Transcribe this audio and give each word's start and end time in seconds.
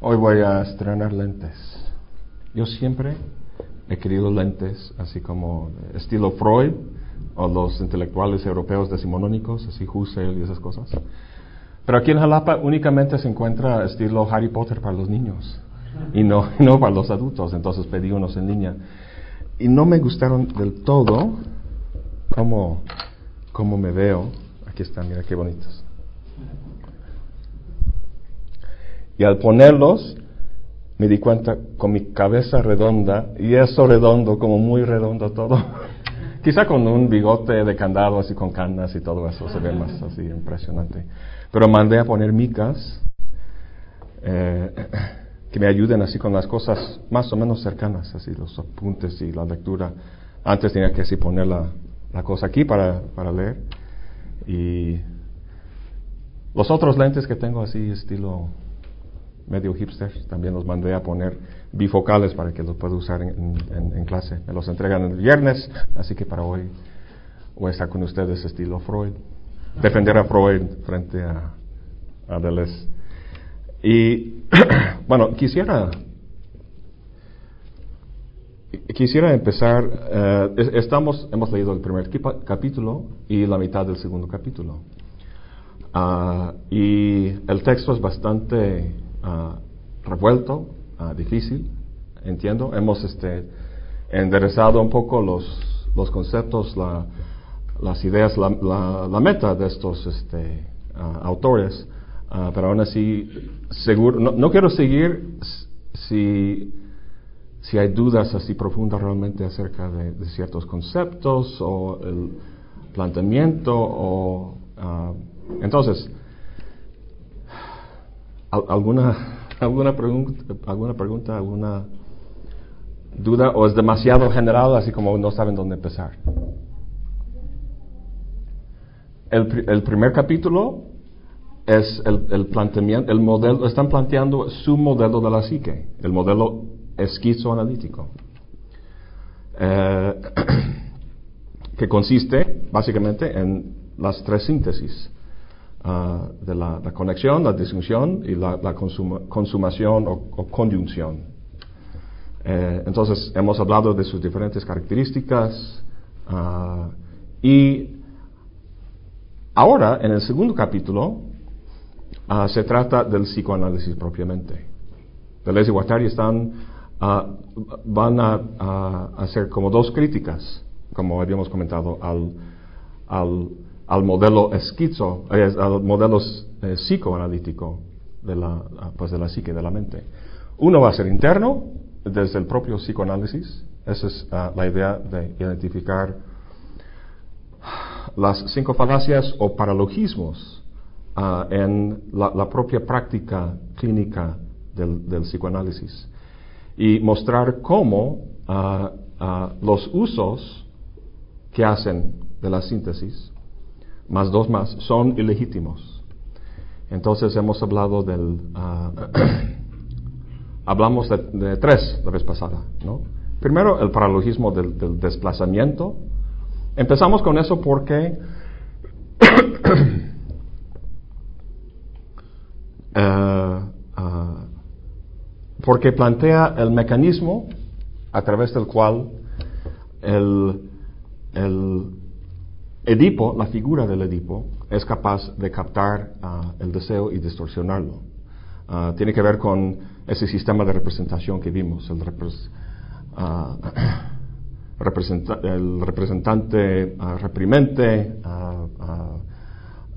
Hoy 0.00 0.16
voy 0.16 0.38
a 0.42 0.62
estrenar 0.62 1.12
lentes. 1.12 1.56
Yo 2.54 2.66
siempre 2.66 3.16
he 3.88 3.96
querido 3.96 4.30
lentes 4.30 4.94
así 4.96 5.20
como 5.20 5.72
estilo 5.92 6.30
Freud 6.32 6.72
o 7.34 7.48
los 7.48 7.80
intelectuales 7.80 8.46
europeos 8.46 8.88
decimonónicos, 8.90 9.66
así 9.66 9.88
Husserl 9.92 10.38
y 10.38 10.42
esas 10.42 10.60
cosas. 10.60 10.88
Pero 11.84 11.98
aquí 11.98 12.12
en 12.12 12.20
Jalapa 12.20 12.58
únicamente 12.58 13.18
se 13.18 13.28
encuentra 13.28 13.84
estilo 13.86 14.28
Harry 14.30 14.50
Potter 14.50 14.80
para 14.80 14.96
los 14.96 15.08
niños 15.08 15.60
y 16.12 16.22
no, 16.22 16.48
no 16.60 16.78
para 16.78 16.94
los 16.94 17.10
adultos. 17.10 17.52
Entonces 17.52 17.84
pedí 17.86 18.12
unos 18.12 18.36
en 18.36 18.46
línea 18.46 18.76
y 19.58 19.66
no 19.66 19.84
me 19.84 19.98
gustaron 19.98 20.46
del 20.46 20.84
todo 20.84 21.38
cómo, 22.32 22.82
cómo 23.50 23.76
me 23.76 23.90
veo. 23.90 24.26
Aquí 24.64 24.84
están, 24.84 25.08
mira 25.08 25.24
qué 25.24 25.34
bonitos. 25.34 25.77
Y 29.18 29.24
al 29.24 29.38
ponerlos, 29.38 30.16
me 30.96 31.08
di 31.08 31.18
cuenta 31.18 31.56
con 31.76 31.90
mi 31.90 32.12
cabeza 32.12 32.62
redonda, 32.62 33.26
y 33.38 33.54
eso 33.54 33.86
redondo, 33.86 34.38
como 34.38 34.58
muy 34.58 34.84
redondo 34.84 35.32
todo. 35.32 35.58
Quizá 36.42 36.66
con 36.66 36.86
un 36.86 37.08
bigote 37.08 37.64
de 37.64 37.74
candado, 37.74 38.20
así 38.20 38.32
con 38.34 38.52
canas 38.52 38.94
y 38.94 39.00
todo 39.00 39.28
eso, 39.28 39.48
se 39.48 39.58
ve 39.58 39.72
más 39.72 40.00
así 40.02 40.22
impresionante. 40.22 41.04
Pero 41.50 41.68
mandé 41.68 41.98
a 41.98 42.04
poner 42.04 42.32
micas 42.32 43.02
eh, 44.22 44.70
que 45.50 45.58
me 45.58 45.66
ayuden 45.66 46.00
así 46.02 46.16
con 46.16 46.32
las 46.32 46.46
cosas 46.46 47.00
más 47.10 47.32
o 47.32 47.36
menos 47.36 47.60
cercanas, 47.60 48.14
así 48.14 48.30
los 48.34 48.56
apuntes 48.56 49.20
y 49.20 49.32
la 49.32 49.44
lectura. 49.44 49.92
Antes 50.44 50.72
tenía 50.72 50.92
que 50.92 51.02
así 51.02 51.16
poner 51.16 51.48
la, 51.48 51.66
la 52.12 52.22
cosa 52.22 52.46
aquí 52.46 52.64
para, 52.64 53.02
para 53.16 53.32
leer. 53.32 53.56
Y 54.46 55.00
los 56.54 56.70
otros 56.70 56.96
lentes 56.96 57.26
que 57.26 57.34
tengo 57.34 57.62
así, 57.62 57.90
estilo 57.90 58.48
medio 59.48 59.74
hipster, 59.74 60.12
también 60.28 60.54
los 60.54 60.64
mandé 60.64 60.94
a 60.94 61.02
poner 61.02 61.38
bifocales 61.72 62.34
para 62.34 62.52
que 62.52 62.62
los 62.62 62.76
pueda 62.76 62.94
usar 62.94 63.22
en, 63.22 64.04
clase. 64.06 64.40
Me 64.46 64.52
los 64.52 64.68
entregan 64.68 65.02
el 65.02 65.16
viernes, 65.16 65.70
así 65.96 66.14
que 66.14 66.24
para 66.24 66.42
hoy 66.42 66.62
voy 67.56 67.68
a 67.68 67.72
estar 67.72 67.88
con 67.88 68.02
ustedes 68.02 68.44
estilo 68.44 68.80
Freud. 68.80 69.12
Defender 69.80 70.16
a 70.18 70.24
Freud 70.24 70.62
frente 70.84 71.22
a, 71.22 71.54
a 72.28 72.38
Deleuze. 72.40 72.88
Y 73.82 74.44
bueno, 75.08 75.34
quisiera 75.34 75.90
quisiera 78.94 79.32
empezar. 79.32 79.88
Eh, 80.10 80.70
estamos, 80.74 81.28
hemos 81.32 81.52
leído 81.52 81.72
el 81.72 81.80
primer 81.80 82.10
capítulo 82.44 83.04
y 83.28 83.46
la 83.46 83.58
mitad 83.58 83.86
del 83.86 83.96
segundo 83.96 84.28
capítulo. 84.28 84.80
Ah, 85.92 86.52
y 86.70 87.28
el 87.48 87.62
texto 87.62 87.92
es 87.92 88.00
bastante 88.00 88.92
Ah, 89.22 89.58
revuelto, 90.04 90.68
ah, 90.98 91.14
difícil, 91.14 91.70
entiendo. 92.24 92.74
Hemos 92.74 93.02
este, 93.04 93.48
enderezado 94.10 94.80
un 94.80 94.90
poco 94.90 95.20
los, 95.20 95.44
los 95.94 96.10
conceptos, 96.10 96.76
la, 96.76 97.06
las 97.80 98.04
ideas, 98.04 98.36
la, 98.36 98.50
la, 99.10 99.20
meta 99.20 99.54
de 99.54 99.66
estos 99.66 100.06
este, 100.06 100.66
ah, 100.94 101.20
autores, 101.24 101.86
pero 102.54 102.68
aún 102.68 102.80
así, 102.80 103.30
seguro, 103.70 104.20
no, 104.20 104.50
quiero 104.50 104.68
seguir 104.68 105.38
si, 105.94 106.74
si 107.62 107.78
hay 107.78 107.88
dudas 107.88 108.34
así 108.34 108.52
profundas 108.52 109.00
realmente 109.00 109.44
acerca 109.44 109.90
de, 109.90 110.12
de 110.12 110.26
ciertos 110.26 110.66
conceptos 110.66 111.56
o 111.60 111.98
el 112.04 112.32
planteamiento 112.92 113.74
o... 113.74 114.58
entonces, 115.62 116.10
¿Alguna, 118.50 119.16
alguna, 119.60 119.94
pregunta, 119.94 120.54
¿Alguna 120.66 120.94
pregunta, 120.94 121.36
alguna 121.36 121.86
duda 123.14 123.50
o 123.50 123.66
es 123.66 123.74
demasiado 123.74 124.30
general 124.30 124.74
así 124.76 124.90
como 124.90 125.18
no 125.18 125.30
saben 125.30 125.54
dónde 125.54 125.74
empezar? 125.74 126.12
El, 129.30 129.64
el 129.68 129.82
primer 129.82 130.12
capítulo 130.12 130.84
es 131.66 132.02
el, 132.06 132.26
el, 132.30 132.46
planteamiento, 132.46 133.12
el 133.12 133.20
modelo, 133.20 133.66
están 133.66 133.90
planteando 133.90 134.48
su 134.48 134.78
modelo 134.78 135.20
de 135.20 135.30
la 135.30 135.42
psique, 135.42 135.90
el 136.02 136.12
modelo 136.12 136.64
esquizoanalítico, 136.96 138.08
eh, 139.60 140.14
que 141.76 141.86
consiste 141.86 142.62
básicamente 142.72 143.38
en 143.38 143.92
las 143.98 144.24
tres 144.24 144.44
síntesis. 144.44 145.10
Ah, 145.90 146.28
de 146.42 146.54
la, 146.54 146.82
conexión, 146.92 147.42
la 147.42 147.54
disjunción 147.54 148.22
y 148.22 148.34
la, 148.34 148.74
consumación 148.74 150.04
o, 150.06 150.46
conjunción. 150.50 151.20
Eh, 152.44 152.82
entonces, 152.84 153.32
hemos 153.34 153.58
hablado 153.58 153.94
de 153.94 154.04
sus 154.04 154.20
diferentes 154.20 154.66
características 154.66 155.82
ah, 156.26 156.90
y 157.40 157.88
ahora, 159.54 160.00
en 160.02 160.10
el 160.12 160.20
segundo 160.20 160.54
capítulo, 160.54 161.22
ah, 162.28 162.46
se 162.48 162.64
trata 162.64 163.02
del 163.04 163.22
psicoanálisis 163.22 163.94
propiamente. 163.96 164.66
Deleuze 165.42 165.70
y 165.70 165.72
Guattari 165.72 166.04
están, 166.04 166.52
van 167.00 168.20
a, 168.20 169.08
hacer 169.16 169.48
como 169.48 169.70
dos 169.70 169.90
críticas, 169.92 170.62
como 170.92 171.22
habíamos 171.22 171.48
comentado, 171.48 171.96
al, 172.02 172.34
al 173.06 173.48
al 173.88 174.04
modelo 174.04 174.52
esquizo, 174.52 175.24
eh, 175.30 175.54
al 175.58 175.82
modelo 175.82 176.20
eh, 176.62 176.74
psicoanalítico 176.74 177.80
de 178.22 178.36
la, 178.36 178.62
pues 178.96 179.10
de 179.10 179.18
la 179.18 179.28
psique, 179.28 179.52
de 179.52 179.62
la 179.62 179.70
mente. 179.70 180.04
Uno 180.58 180.80
va 180.80 180.90
a 180.90 180.92
ser 180.92 181.06
interno, 181.06 181.64
desde 182.04 182.38
el 182.38 182.46
propio 182.46 182.76
psicoanálisis. 182.76 183.64
Esa 183.86 184.06
es 184.06 184.26
ah, 184.30 184.52
la 184.54 184.66
idea 184.66 184.98
de 184.98 185.34
identificar 185.38 186.16
las 188.16 188.44
cinco 188.52 188.74
falacias 188.74 189.34
o 189.38 189.56
paralogismos 189.56 190.62
ah, 191.16 191.46
en 191.50 192.02
la, 192.12 192.48
propia 192.48 192.84
práctica 192.84 193.56
clínica 193.74 194.36
del, 194.74 195.08
del, 195.08 195.22
psicoanálisis 195.22 196.08
y 196.76 197.00
mostrar 197.00 197.60
cómo 197.62 198.26
los 199.60 199.90
usos 199.92 200.64
que 201.52 201.64
hacen 201.64 202.14
de 202.40 202.48
la 202.48 202.62
síntesis 202.62 203.32
más 204.08 204.30
dos 204.30 204.48
más, 204.48 204.70
son 204.80 205.18
ilegítimos. 205.18 206.02
Entonces 206.90 207.34
hemos 207.36 207.62
hablado 207.62 208.02
del... 208.02 208.40
Ah, 208.54 208.92
hablamos 210.66 211.08
de, 211.08 211.56
tres 211.56 212.00
la 212.04 212.10
vez 212.10 212.22
pasada, 212.24 212.62
¿no? 212.84 213.02
Primero, 213.40 213.80
el 213.80 213.90
paralogismo 213.90 214.50
del, 214.50 214.98
desplazamiento. 214.98 215.96
Empezamos 216.76 217.22
con 217.22 217.38
eso 217.38 217.60
porque... 217.60 218.18
Eh, 222.94 223.60
ah, 223.96 224.44
porque 225.62 225.92
plantea 225.92 226.54
el 226.58 226.72
mecanismo 226.72 227.46
a 228.10 228.22
través 228.22 228.52
del 228.54 228.66
cual 228.66 229.10
el, 230.02 230.70
el 231.34 231.97
Edipo, 232.88 233.34
la 233.36 233.44
figura 233.48 233.86
del 233.86 234.00
Edipo, 234.00 234.46
es 234.70 234.82
capaz 234.82 235.36
de 235.36 235.50
captar 235.50 236.14
ah, 236.22 236.54
el 236.58 236.72
deseo 236.72 237.12
y 237.12 237.18
distorsionarlo. 237.18 238.00
Ah, 238.66 238.94
tiene 238.96 239.12
que 239.12 239.20
ver 239.20 239.36
con 239.36 239.76
ese 240.06 240.26
sistema 240.26 240.64
de 240.64 240.72
representación 240.72 241.38
que 241.38 241.50
vimos, 241.50 241.90
el, 241.90 242.02
ah, 243.14 243.58
el 245.42 245.80
representante 245.82 246.96
reprimente, 247.18 248.22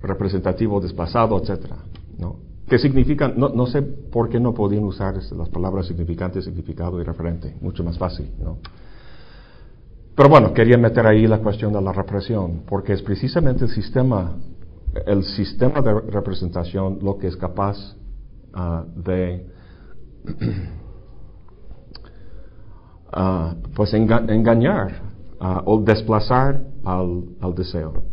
representativo 0.01 0.81
desplazado, 0.81 1.41
etc. 1.41 1.71
no, 2.17 3.49
no, 3.49 3.67
sé 3.67 3.81
por 3.83 4.27
qué 4.27 4.37
no 4.37 4.53
podían 4.53 4.83
usar 4.83 5.15
las 5.15 5.47
palabras 5.47 5.87
significante, 5.87 6.41
significado 6.41 6.99
y 6.99 7.05
referente, 7.05 7.55
mucho 7.61 7.85
más 7.85 7.97
fácil. 7.97 8.29
¿no? 8.37 8.57
Pero 10.21 10.29
bueno, 10.29 10.53
quería 10.53 10.77
meter 10.77 11.07
ahí 11.07 11.25
la 11.25 11.39
cuestión 11.39 11.73
de 11.73 11.81
la 11.81 11.91
represión, 11.91 12.61
porque 12.67 12.93
es 12.93 13.01
precisamente 13.01 13.65
el 13.65 13.71
sistema, 13.71 14.37
el 15.07 15.23
sistema 15.23 15.81
de 15.81 15.99
representación 15.99 16.99
lo 17.01 17.17
que 17.17 17.25
es 17.25 17.35
capaz 17.35 17.75
ah, 18.53 18.85
de 18.97 19.47
uh, 23.17 23.55
pues 23.75 23.95
engañar 23.95 25.01
ah, 25.39 25.63
o 25.65 25.81
desplazar 25.81 26.67
al, 26.85 27.23
al 27.41 27.55
deseo. 27.55 28.03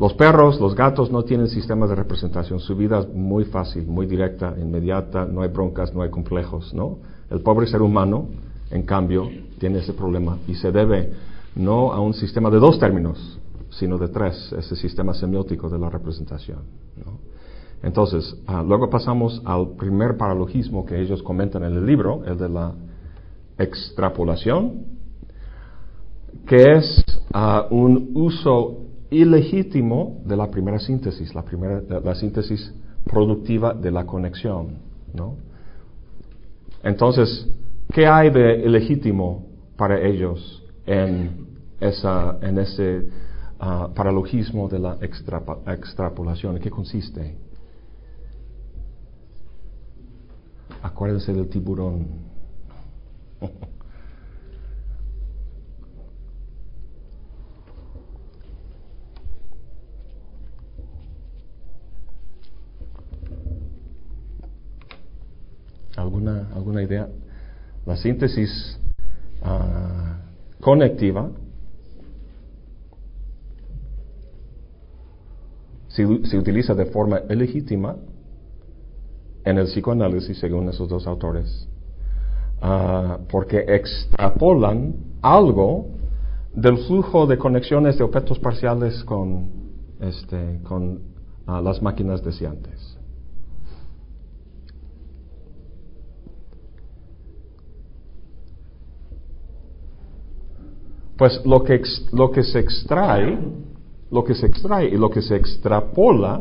Los 0.00 0.14
perros, 0.14 0.60
los 0.60 0.74
gatos 0.74 1.12
no 1.12 1.22
tienen 1.22 1.46
sistemas 1.46 1.90
de 1.90 1.94
representación. 1.94 2.58
Su 2.58 2.74
vida 2.74 2.98
es 2.98 3.08
muy 3.14 3.44
fácil, 3.44 3.86
muy 3.86 4.06
directa, 4.06 4.52
inmediata, 4.58 5.26
no 5.26 5.42
hay 5.42 5.48
broncas, 5.48 5.94
no 5.94 6.02
hay 6.02 6.10
complejos, 6.10 6.74
¿no? 6.74 6.98
El 7.30 7.40
pobre 7.42 7.68
ser 7.68 7.82
humano 7.82 8.49
en 8.70 8.82
cambio, 8.82 9.28
tiene 9.58 9.78
ese 9.78 9.92
problema 9.92 10.38
y 10.46 10.54
se 10.54 10.70
debe 10.70 11.12
no 11.54 11.92
a 11.92 12.00
un 12.00 12.14
sistema 12.14 12.50
de 12.50 12.58
dos 12.58 12.78
términos, 12.78 13.38
sino 13.70 13.98
de 13.98 14.08
tres, 14.08 14.52
ese 14.52 14.76
sistema 14.76 15.14
semiótico 15.14 15.68
de 15.68 15.78
la 15.78 15.90
representación. 15.90 16.60
Entonces, 17.82 18.36
ah, 18.46 18.62
luego 18.66 18.90
pasamos 18.90 19.40
al 19.44 19.70
primer 19.70 20.16
paralogismo 20.16 20.84
que 20.84 21.00
ellos 21.00 21.22
comentan 21.22 21.64
en 21.64 21.74
el 21.74 21.86
libro, 21.86 22.22
el 22.26 22.36
de 22.36 22.48
la 22.48 22.74
extrapolación, 23.58 24.84
que 26.46 26.72
es 26.76 27.04
ah, 27.32 27.66
un 27.70 28.10
uso 28.14 28.86
ilegítimo 29.10 30.20
de 30.24 30.36
la 30.36 30.50
primera 30.50 30.78
síntesis, 30.78 31.34
la, 31.34 31.42
primera, 31.42 31.82
la 32.04 32.14
síntesis 32.14 32.72
productiva 33.04 33.74
de 33.74 33.90
la 33.90 34.06
conexión. 34.06 34.78
Entonces, 36.82 37.48
¿qué 37.92 38.06
hay 38.06 38.30
de 38.30 38.60
ilegítimo 38.64 39.46
para 39.76 40.00
ellos 40.00 40.64
en, 40.86 41.46
esa, 41.80 42.38
ese 42.42 43.08
uh, 43.60 43.92
paralogismo 43.94 44.68
de 44.68 44.78
la 44.78 44.98
extrapolación? 45.00 46.56
¿En 46.56 46.62
qué 46.62 46.70
consiste? 46.70 47.36
Acuérdense 50.82 51.32
del 51.32 51.48
tiburón. 51.48 52.06
¿Alguna, 65.96 66.48
¿Alguna 66.54 66.82
idea? 66.82 67.08
La 67.86 67.96
síntesis 67.96 68.78
uh, 69.42 70.62
conectiva 70.62 71.30
se, 75.88 76.24
se, 76.24 76.38
utiliza 76.38 76.74
de 76.74 76.86
forma 76.86 77.22
ilegítima 77.28 77.96
en 79.44 79.58
el 79.58 79.66
psicoanálisis, 79.66 80.38
según 80.38 80.68
esos 80.68 80.88
dos 80.88 81.06
autores, 81.06 81.66
uh, 82.62 83.24
porque 83.28 83.64
extrapolan 83.66 84.94
algo 85.22 85.88
del 86.54 86.78
flujo 86.78 87.26
de 87.26 87.38
conexiones 87.38 87.96
de 87.96 88.04
objetos 88.04 88.38
parciales 88.38 89.02
con, 89.04 89.48
este, 90.00 90.60
con 90.64 91.00
uh, 91.46 91.60
las 91.62 91.80
máquinas 91.80 92.22
deseantes. 92.22 92.89
Pues 101.20 101.44
lo 101.44 101.62
que, 101.62 101.82
lo 102.12 102.30
que 102.30 102.42
se 102.42 102.60
extrae, 102.60 103.38
lo 104.10 104.24
que 104.24 104.34
se 104.34 104.46
extrae 104.46 104.88
y 104.88 104.96
lo 104.96 105.10
que 105.10 105.20
se 105.20 105.36
extrapola 105.36 106.40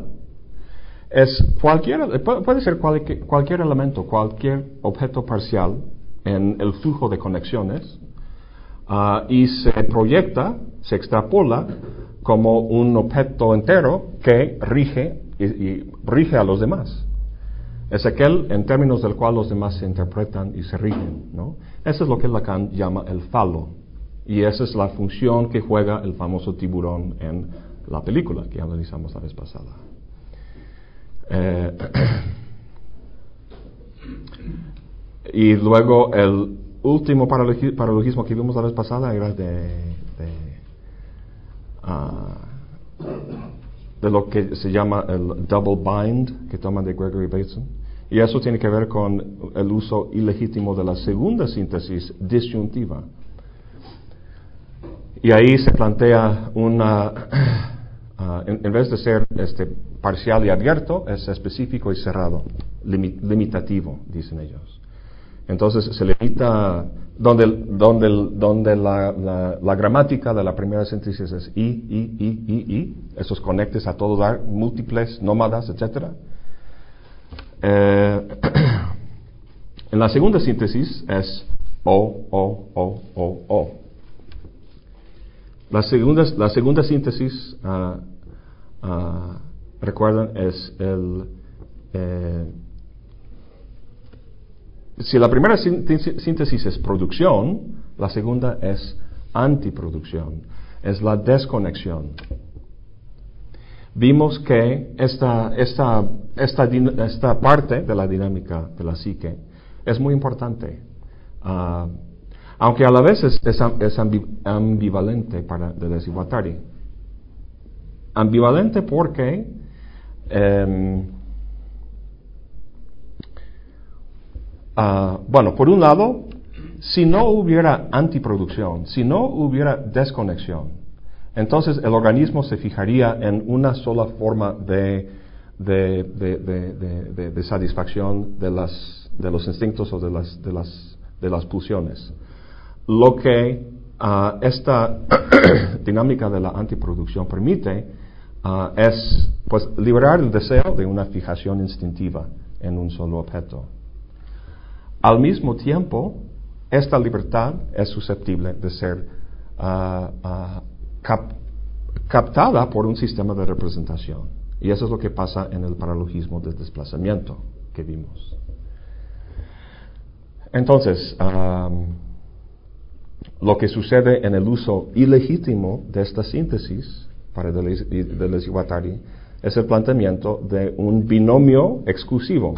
es 1.09 1.45
cualquier, 1.59 2.23
puede 2.23 2.61
ser 2.61 2.77
cualquier, 2.77 3.59
elemento, 3.59 4.03
cualquier 4.03 4.63
objeto 4.81 5.25
parcial 5.25 5.83
en 6.23 6.55
el 6.61 6.71
flujo 6.75 7.09
de 7.09 7.17
conexiones 7.17 7.99
uh, 8.87 9.27
y 9.27 9.47
se 9.47 9.83
proyecta, 9.83 10.55
se 10.79 10.95
extrapola 10.95 11.67
como 12.23 12.59
un 12.59 12.95
objeto 12.95 13.53
entero 13.53 14.11
que 14.23 14.59
rige 14.61 15.23
y, 15.39 15.91
rige 16.05 16.37
a 16.37 16.45
los 16.45 16.61
demás. 16.61 17.05
Es 17.89 18.05
aquel 18.05 18.49
en 18.49 18.65
términos 18.65 19.01
del 19.01 19.17
cual 19.17 19.35
los 19.35 19.49
demás 19.49 19.75
se 19.75 19.85
interpretan 19.85 20.53
y 20.55 20.63
se 20.63 20.77
rigen. 20.77 21.31
Eso 21.83 22.05
es 22.05 22.09
lo 22.09 22.17
que 22.17 22.29
Lacan 22.29 22.71
llama 22.71 23.03
el 23.09 23.23
falo. 23.23 23.78
Y 24.29 24.43
esa 24.43 24.63
es 24.63 24.75
la 24.75 24.89
función 24.89 25.49
que 25.49 25.59
juega 25.59 26.01
el 26.03 26.13
famoso 26.13 26.53
tiburón 26.53 27.15
en 27.19 27.49
la 27.87 28.03
película 28.03 28.43
que 28.47 28.61
analizamos 28.61 29.11
la 29.15 29.21
vez 29.21 29.33
pasada. 29.33 29.75
Eh, 31.31 31.77
y 35.33 35.55
luego 35.55 36.13
el 36.13 36.57
último 36.83 37.27
paralogismo 37.27 38.23
que 38.23 38.35
vimos 38.35 38.55
la 38.55 38.61
vez 38.61 38.73
pasada 38.73 39.15
era 39.15 39.33
de, 39.33 39.95
de, 43.99 44.11
lo 44.11 44.29
que 44.29 44.55
se 44.55 44.71
llama 44.71 45.05
el 45.09 45.47
double 45.47 45.77
bind 45.77 46.49
que 46.49 46.59
toman 46.59 46.85
de 46.85 46.93
Gregory 46.93 47.25
Bateson. 47.25 47.67
Y 48.11 48.19
eso 48.19 48.39
tiene 48.39 48.59
que 48.59 48.69
ver 48.69 48.87
con 48.87 49.51
el 49.55 49.71
uso 49.71 50.11
ilegítimo 50.13 50.75
de 50.75 50.83
la 50.83 50.95
segunda 50.95 51.47
síntesis 51.47 52.13
disyuntiva 52.19 53.03
y 55.21 55.31
ahí 55.31 55.57
se 55.57 55.71
plantea 55.71 56.51
una, 56.53 57.11
uh, 58.19 58.41
en, 58.45 58.71
vez 58.71 58.89
de 58.89 58.97
ser 58.97 59.25
este, 59.37 59.67
parcial 60.01 60.45
y 60.45 60.49
abierto, 60.49 61.05
es 61.07 61.27
específico 61.27 61.91
y 61.91 61.95
cerrado, 61.97 62.43
limitativo, 62.83 63.99
dicen 64.07 64.39
ellos. 64.39 64.79
Entonces 65.47 65.85
se 65.95 66.05
limita, 66.05 66.85
donde, 67.17 67.47
donde, 67.47 68.07
donde 68.33 68.75
la, 68.75 69.11
la, 69.61 69.75
gramática 69.75 70.33
de 70.33 70.43
la 70.43 70.55
primera 70.55 70.85
síntesis 70.85 71.31
es 71.31 71.51
i, 71.55 71.61
i, 71.61 72.15
i, 72.19 72.27
i, 72.47 72.75
i, 72.77 72.95
esos 73.17 73.41
conectes 73.41 73.87
a 73.87 73.97
todos 73.97 74.19
dar, 74.19 74.41
múltiples, 74.41 75.21
nómadas, 75.21 75.67
etc. 75.69 76.05
Eh, 77.61 78.27
en 79.91 79.99
la 79.99 80.07
segunda 80.09 80.39
síntesis 80.39 81.03
es 81.07 81.45
o, 81.83 82.27
o, 82.29 82.69
o, 82.75 83.01
o, 83.15 83.45
o. 83.47 83.78
La 85.69 85.83
segunda, 85.83 86.23
la 86.35 86.49
segunda 86.49 86.83
síntesis, 86.83 87.55
uh, 87.63 87.99
recuerdan, 89.81 90.35
es 90.35 90.73
el... 90.79 91.25
Eh, 91.93 92.45
si 94.99 95.17
la 95.19 95.29
primera 95.29 95.57
síntesis 95.57 96.65
es 96.65 96.77
producción, 96.79 97.83
la 97.97 98.09
segunda 98.09 98.57
es 98.61 98.97
antiproducción, 99.31 100.41
es 100.81 101.01
la 101.01 101.15
desconexión. 101.15 102.13
Vimos 103.93 104.39
que 104.39 104.93
esta, 104.97 105.55
esta, 105.55 106.03
esta, 106.35 106.65
esta 106.65 107.39
parte 107.39 107.81
de 107.83 107.95
la 107.95 108.07
dinámica 108.07 108.69
de 108.77 108.83
la 108.83 108.95
psique 108.95 109.37
es 109.85 109.99
muy 109.99 110.13
importante. 110.13 110.81
Uh, 111.45 112.08
aunque 112.59 112.85
a 112.85 112.91
la 112.91 113.01
vez 113.01 113.23
es, 113.23 113.61
ambivalente 114.43 115.43
para 115.43 115.71
Deleuze 115.71 116.11
y 116.11 116.13
Ambivalente 118.13 118.81
porque 118.81 119.47
em, 120.29 121.07
ah, 124.75 125.19
bueno, 125.25 125.55
por 125.55 125.69
un 125.69 125.79
lado, 125.79 126.25
si 126.81 127.05
no 127.05 127.29
hubiera 127.29 127.87
antiproducción, 127.91 128.85
si 128.87 129.05
no 129.05 129.25
hubiera 129.25 129.77
desconexión, 129.77 130.71
entonces 131.35 131.77
el 131.77 131.93
organismo 131.93 132.43
se 132.43 132.57
fijaría 132.57 133.17
en 133.21 133.41
una 133.47 133.73
sola 133.73 134.05
forma 134.19 134.51
de, 134.51 135.09
de, 135.57 137.43
satisfacción 137.43 138.37
de, 138.37 138.49
de 139.17 139.31
los 139.31 139.47
instintos 139.47 139.93
o 139.93 139.99
de 139.99 140.11
las, 140.11 140.41
de 140.41 140.51
las, 140.51 140.97
de 141.21 141.29
las 141.29 141.45
pulsiones 141.45 142.13
lo 142.89 143.15
que 143.15 143.69
ah, 143.99 144.39
esta 144.41 145.01
dinámica 145.85 146.27
de 146.27 146.39
la 146.39 146.49
antiproducción 146.49 147.27
permite 147.27 147.85
ah, 148.43 148.73
es 148.75 149.29
pues, 149.47 149.69
liberar 149.77 150.19
el 150.19 150.31
deseo 150.31 150.73
de 150.75 150.87
una 150.87 151.05
fijación 151.05 151.61
instintiva 151.61 152.27
en 152.59 152.79
un 152.79 152.89
solo 152.89 153.19
objeto. 153.19 153.65
Al 155.03 155.19
mismo 155.19 155.55
tiempo, 155.55 156.15
esta 156.71 156.97
libertad 156.97 157.53
es 157.75 157.89
susceptible 157.89 158.53
de 158.53 158.69
ser 158.71 159.07
ah, 159.59 160.61
captada 162.07 162.69
por 162.71 162.87
un 162.87 162.95
sistema 162.95 163.35
de 163.35 163.45
representación. 163.45 164.29
Y 164.59 164.71
eso 164.71 164.85
es 164.85 164.91
lo 164.91 164.97
que 164.97 165.11
pasa 165.11 165.47
en 165.51 165.63
el 165.63 165.75
paralogismo 165.75 166.39
del 166.39 166.57
desplazamiento 166.57 167.37
que 167.71 167.83
vimos. 167.83 168.35
Entonces, 170.51 171.15
lo 173.41 173.57
que 173.57 173.67
sucede 173.67 174.25
en 174.25 174.35
el 174.35 174.47
uso 174.47 174.89
ilegítimo 174.95 175.83
de 175.89 176.01
esta 176.01 176.23
síntesis 176.23 177.07
para 177.33 177.51
Deleuze 177.51 177.85
y 177.89 178.49
Guattari 178.49 178.99
es 179.41 179.55
el 179.55 179.65
planteamiento 179.65 180.41
de 180.49 180.73
un 180.77 181.07
binomio 181.07 181.83
exclusivo, 181.85 182.53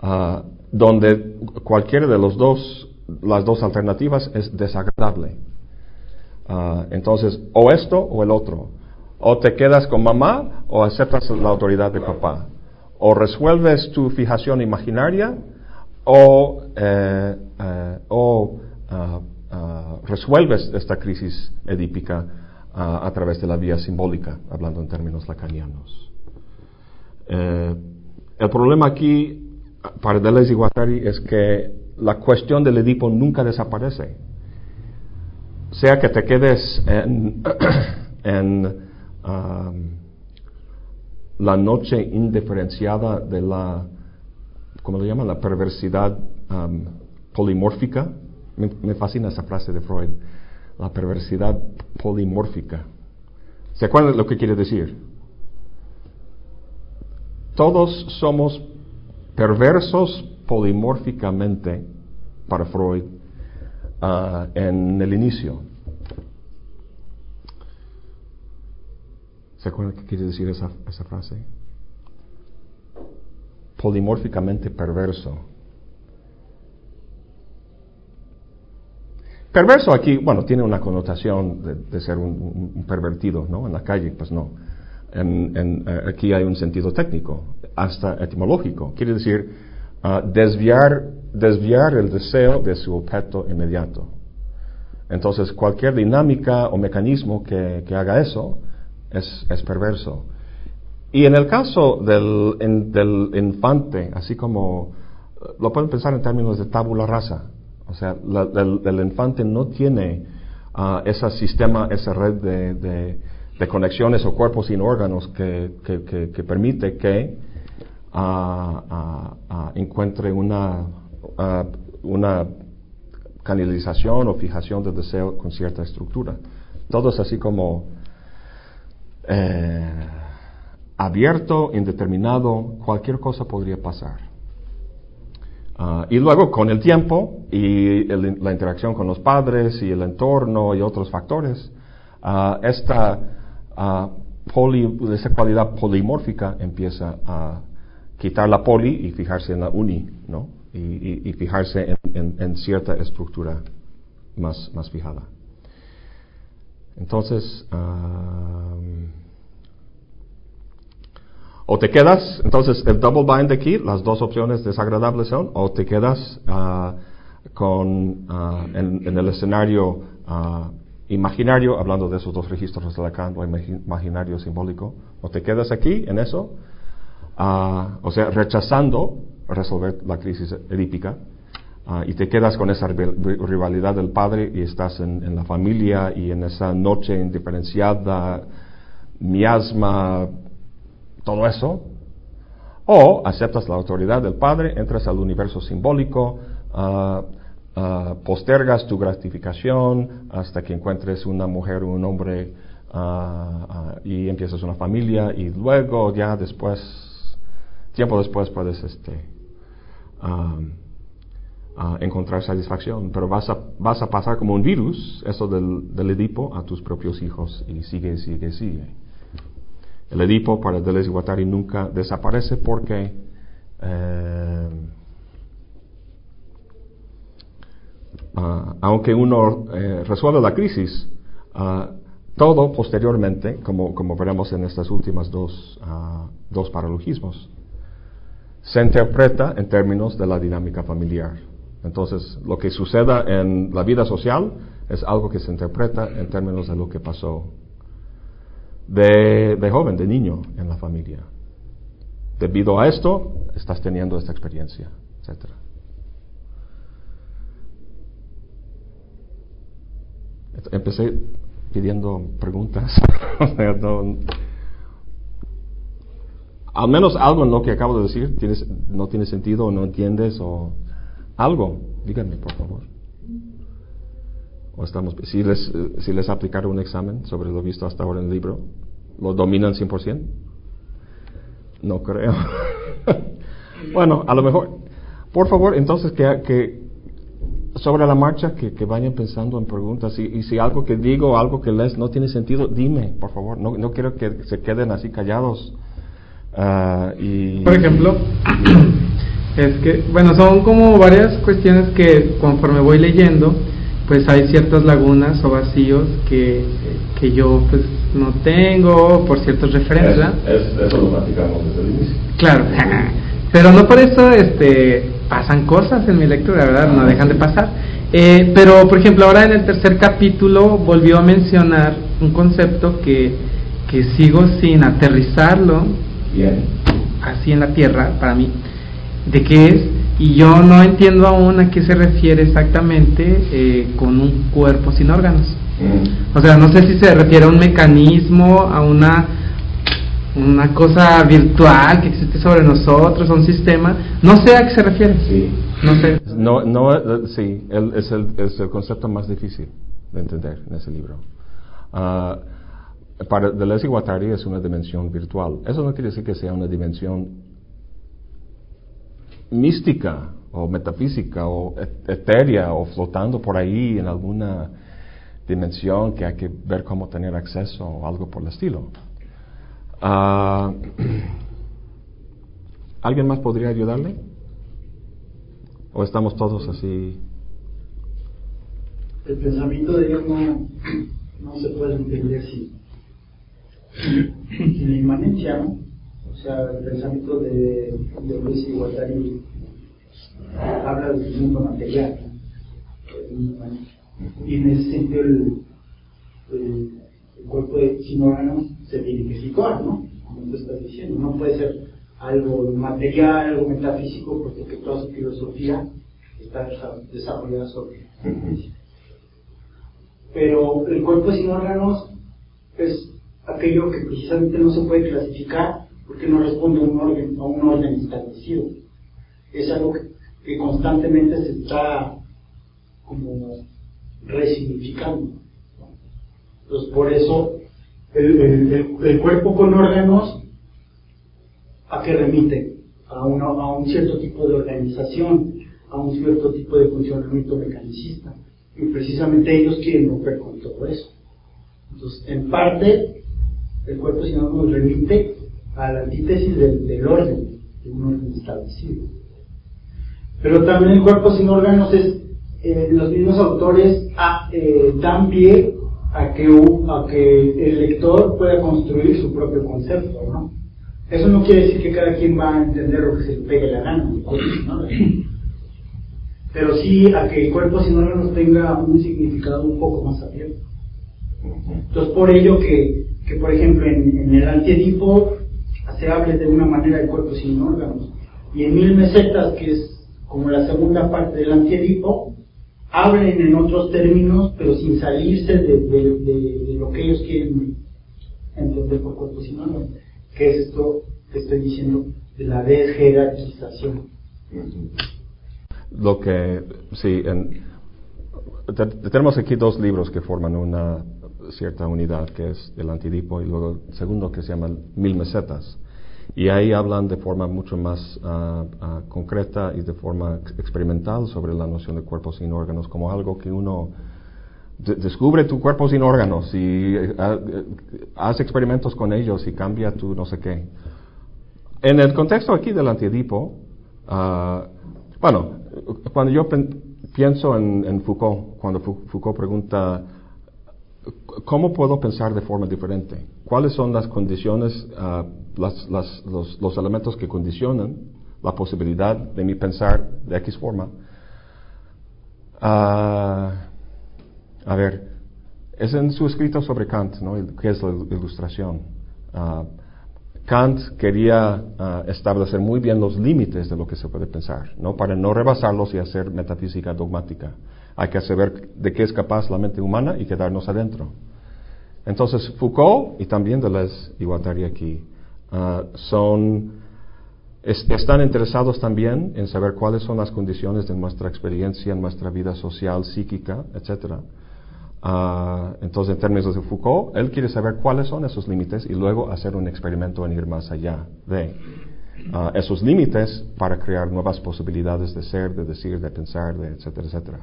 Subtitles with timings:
[0.00, 0.42] ah,
[0.72, 2.88] donde cualquiera de los dos,
[3.22, 5.36] las dos alternativas es desagradable.
[6.48, 8.70] Ah, entonces, o esto o el otro.
[9.20, 12.48] O te quedas con mamá o aceptas la autoridad de papá.
[12.98, 15.36] O resuelves tu fijación imaginaria
[16.04, 18.58] o, eh, eh, o
[18.90, 19.20] ah,
[19.54, 22.24] Ah, resuelves esta crisis edípica
[22.72, 26.10] ah, a través de la vía simbólica, hablando en términos lacanianos.
[27.28, 27.76] Eh,
[28.38, 29.60] el problema aquí
[30.00, 34.16] para Deleuze y Guattari es que la cuestión del Edipo nunca desaparece.
[35.72, 37.42] Sea que te quedes en,
[41.38, 43.84] la noche indiferenciada de la,
[44.82, 45.26] ¿cómo le llaman?
[45.28, 46.18] La perversidad
[47.34, 48.12] polimórfica.
[48.56, 50.10] Me, fascina esa frase de Freud.
[50.78, 51.58] La perversidad
[52.02, 52.84] polimórfica.
[53.74, 54.96] ¿Se acuerdan de lo que quiere decir?
[57.54, 58.62] Todos somos
[59.34, 61.84] perversos polimórficamente
[62.48, 63.04] para Freud
[64.02, 65.62] uh, en el inicio.
[69.58, 71.36] ¿Se acuerdan qué quiere decir esa, esa frase?
[73.76, 75.51] Polimórficamente perverso.
[79.52, 83.66] Perverso aquí, bueno, tiene una connotación de, ser un, pervertido, ¿no?
[83.66, 84.52] En la calle, pues no.
[85.12, 88.94] En, eh, aquí hay un sentido técnico, hasta etimológico.
[88.96, 89.50] Quiere decir
[90.02, 91.02] ah, desviar,
[91.34, 94.08] desviar el deseo de su objeto inmediato.
[95.10, 98.58] Entonces, cualquier dinámica o mecanismo que, que haga eso
[99.10, 100.24] es, perverso.
[101.12, 102.56] Y en el caso del,
[102.90, 104.92] del infante, así como
[105.60, 107.51] lo pueden pensar en términos de tabula rasa,
[107.88, 110.24] o sea, el, infante no tiene
[110.76, 116.96] uh, ese sistema, esa red de, de, conexiones o cuerpos sin órganos que, que, permite
[116.96, 117.38] que
[118.12, 120.84] uh, encuentre una,
[122.02, 122.44] una
[123.42, 126.36] canalización o fijación de deseo con cierta estructura.
[126.90, 127.84] Todo es así como
[129.28, 129.90] eh,
[130.96, 134.31] abierto, indeterminado, cualquier cosa podría pasar.
[135.76, 140.74] Ah, y luego, con el tiempo y la interacción con los padres y el entorno
[140.74, 141.70] y otros factores,
[142.22, 143.18] uh, esta
[143.76, 147.60] uh, esa cualidad polimórfica empieza a
[148.18, 150.48] quitar la poli y fijarse en la uni, ¿no?
[150.74, 153.62] Y, fijarse en, cierta estructura
[154.36, 155.22] más, más fijada.
[156.96, 157.66] Entonces,
[161.74, 165.86] o te quedas, entonces el double bind aquí, las dos opciones desagradables son, o te
[165.86, 166.96] quedas ah,
[167.54, 170.70] con, ah, en, el escenario ah,
[171.08, 176.04] imaginario, hablando de esos dos registros de Lacan, o imaginario simbólico, o te quedas aquí
[176.06, 176.50] en eso,
[177.38, 181.16] o sea, rechazando resolver la crisis edípica,
[182.06, 186.32] y te quedas con esa rivalidad del padre y estás en, en la familia y
[186.32, 188.42] en esa noche indiferenciada,
[189.20, 190.28] miasma,
[191.24, 191.82] todo eso,
[192.86, 196.38] o aceptas la autoridad del Padre, entras al universo simbólico,
[196.72, 197.22] ah,
[197.76, 202.54] ah, postergas tu gratificación hasta que encuentres una mujer o un hombre
[202.92, 206.80] ah, y empiezas una familia y luego ya después,
[207.92, 209.28] tiempo después puedes este,
[212.00, 216.54] encontrar satisfacción, pero vas a, vas a pasar como un virus, eso del, del Edipo,
[216.56, 219.01] a tus propios hijos y sigue, sigue, sigue.
[220.12, 223.14] El Edipo para Deleuze y Guattari nunca desaparece porque
[223.80, 224.68] eh,
[228.36, 231.08] ah, aunque uno eh, resuelve la crisis,
[231.54, 231.90] ah,
[232.36, 237.50] todo posteriormente, como, como, veremos en estas últimas dos, uh, dos paralogismos,
[238.62, 241.36] se interpreta en términos de la dinámica familiar.
[241.84, 244.52] Entonces, lo que suceda en la vida social
[244.88, 247.52] es algo que se interpreta en términos de lo que pasó
[248.86, 251.20] de, joven, de niño en la familia.
[252.38, 254.90] Debido a esto, estás teniendo esta experiencia,
[255.22, 255.46] etc.
[260.72, 261.18] Empecé
[261.72, 262.92] pidiendo preguntas.
[266.74, 269.84] al menos algo en lo que acabo de decir tienes, no tiene sentido o no
[269.84, 270.72] entiendes o
[271.36, 271.80] algo.
[272.04, 272.91] Díganme, por favor.
[274.76, 278.26] O estamos, si les, si les aplicaron un examen sobre lo visto hasta ahora en
[278.26, 278.60] el libro,
[279.20, 280.20] ¿lo dominan 100%?
[281.82, 282.32] No creo.
[283.92, 284.78] bueno, a lo mejor,
[285.32, 286.82] por favor, entonces que, que
[287.76, 291.36] sobre la marcha que, que, vayan pensando en preguntas y, y, si algo que digo,
[291.36, 293.58] algo que les no tiene sentido, dime, por favor.
[293.58, 295.74] No, no quiero que se queden así callados.
[296.56, 297.60] Uh, y...
[297.64, 298.16] Por ejemplo,
[299.56, 303.54] es que, bueno, son como varias cuestiones que conforme voy leyendo,
[304.12, 306.62] pues hay ciertas lagunas o vacíos que,
[307.18, 307.80] que yo pues
[308.14, 310.34] no tengo por ciertas referencias.
[310.46, 312.16] eso lo platicamos desde el inicio.
[312.36, 312.66] Claro,
[313.52, 316.92] pero no por eso este, pasan cosas en mi lectura, ¿verdad?
[316.92, 317.70] No dejan de pasar.
[318.12, 323.34] Eh, pero, por ejemplo, ahora en el tercer capítulo volvió a mencionar un concepto que,
[323.90, 325.86] que sigo sin aterrizarlo.
[326.34, 326.64] Bien.
[327.22, 328.50] así en la tierra, para mí,
[329.24, 329.86] de qué es,
[330.18, 335.10] y yo no entiendo aún a qué se refiere exactamente eh, con un cuerpo sin
[335.10, 335.46] órganos.
[335.80, 336.36] Mm.
[336.36, 339.26] O sea, no sé si se refiere a un mecanismo, a una
[340.34, 343.96] una cosa virtual que existe sobre nosotros, a un sistema.
[344.22, 345.16] No sé a qué se refiere.
[345.28, 345.50] Sí.
[345.82, 346.20] No sé.
[346.36, 349.68] No, no, eh, sí, es, el, es el concepto más difícil
[350.12, 351.16] de entender en ese libro.
[351.92, 355.60] Uh, para Deleuze y Guattari es una dimensión virtual.
[355.66, 357.41] Eso no quiere decir que sea una dimensión
[359.52, 361.74] mística o metafísica o
[362.08, 364.70] etérea o flotando por ahí en alguna
[365.46, 368.88] dimensión que hay que ver cómo tener acceso o algo por el estilo.
[370.02, 370.72] Uh,
[373.02, 374.14] ¿Alguien más podría ayudarle?
[375.92, 377.20] ¿O estamos todos así?
[379.26, 380.68] El pensamiento de Dios no,
[381.42, 382.72] no se puede entender sin,
[384.50, 385.81] sin la inmanencia, ¿no?
[386.32, 389.42] O sea, el pensamiento de, de Luis y Guattari
[390.58, 392.18] habla del mundo material,
[394.46, 395.62] Y en ese sentido el,
[396.52, 396.90] el,
[397.48, 400.06] cuerpo de, sin órganos se tiene que situar, ¿no?
[400.24, 405.88] Como tú estás diciendo, no puede ser algo material, algo metafísico, porque toda su filosofía
[406.40, 406.68] está
[407.12, 408.06] desarrollada sobre
[410.32, 412.10] Pero el cuerpo sin órganos
[412.78, 413.10] es
[413.46, 417.68] aquello que precisamente no se puede clasificar porque no responde a un orden, a un
[417.68, 418.64] orden establecido.
[419.52, 422.18] Es algo que, constantemente se está
[423.06, 423.66] como
[424.26, 425.32] resignificando.
[426.64, 427.58] Entonces por eso
[428.14, 430.42] el cuerpo con órganos
[431.92, 432.74] ¿A qué remite?
[433.06, 435.52] A, a un cierto tipo de organización,
[435.90, 438.34] a un cierto tipo de funcionamiento mecanicista.
[438.74, 441.12] Y precisamente ellos quieren romper con todo eso.
[441.92, 443.22] Entonces, en parte,
[443.86, 445.36] el cuerpo si no nos remite
[445.76, 449.04] a la antítesis del, orden, de un orden establecido.
[450.42, 452.22] Pero también el cuerpo sin órganos es,
[452.62, 455.74] eh, los mismos autores ah, eh, dan pie
[456.12, 460.52] a que, a que el lector pueda construir su propio concepto, ¿no?
[461.10, 463.70] Eso no quiere decir que cada quien va a entender lo que se le pegue
[463.70, 464.10] la gana,
[466.54, 470.60] pero sí a que el cuerpo sin órganos tenga un significado un poco más abierto.
[471.88, 475.36] Entonces, por ello que, que por ejemplo, en, el antiedipo
[476.02, 478.12] se hable de una manera del cuerpo sin órganos,
[478.52, 482.34] y en Mil Mesetas, que es como la segunda parte del antiedipo,
[482.90, 487.76] hablen en otros términos, pero sin salirse de, de lo que ellos quieren
[488.56, 489.90] entender por cuerpo sin órganos
[490.34, 494.08] que es esto que estoy diciendo de la desjerarquización.
[495.92, 496.62] Lo que,
[496.94, 497.22] sí,
[499.10, 501.04] tenemos aquí dos libros que forman una
[501.50, 505.78] cierta unidad, que es el antidipo, y luego el segundo que se llama Mil Mesetas.
[506.34, 511.52] Y ahí hablan de forma mucho más ah, ah, concreta y de forma experimental sobre
[511.52, 513.90] la noción de cuerpo sin órganos como algo que uno
[514.78, 517.64] descubre tu cuerpo sin órganos y eh, eh,
[518.16, 520.64] haz experimentos con ellos y cambia tu no sé qué.
[521.82, 523.58] En el contexto aquí del antiedipo,
[524.08, 524.66] ah,
[525.20, 525.50] bueno,
[526.12, 526.48] cuando yo
[527.14, 530.02] pienso en, Foucault, cuando Foucault pregunta,
[531.44, 533.26] ¿cómo puedo pensar de forma diferente?
[533.44, 534.88] ¿Cuáles son las condiciones,
[535.58, 536.02] ah,
[536.60, 537.96] los, elementos que condicionan
[538.42, 540.88] la posibilidad de mi pensar de X forma?
[542.60, 543.50] Uh,
[544.64, 545.12] a ver,
[545.76, 547.34] es en su escrito sobre Kant, ¿no?
[547.56, 548.82] que es la ilustración.
[549.34, 549.64] Ah,
[550.44, 554.96] Kant quería ah, establecer muy bien los límites de lo que se puede pensar, ¿no?
[554.96, 557.52] para no rebasarlos y hacer metafísica dogmática.
[557.96, 561.12] Hay que saber de qué es capaz la mente humana y quedarnos adentro.
[562.06, 565.04] Entonces, Foucault y también Deleuze y Guattari aquí
[565.52, 566.82] ah, son,
[567.62, 573.04] están interesados también en saber cuáles son las condiciones de nuestra experiencia, nuestra vida social,
[573.04, 574.20] psíquica, etcétera
[575.04, 579.32] Ah, entonces, en términos de Foucault, él quiere saber cuáles son esos límites y luego
[579.32, 581.56] hacer un experimento en ir más allá de
[582.32, 587.06] ah, esos límites para crear nuevas posibilidades de ser, de decir, de pensar, de etcétera,
[587.08, 587.38] etcétera.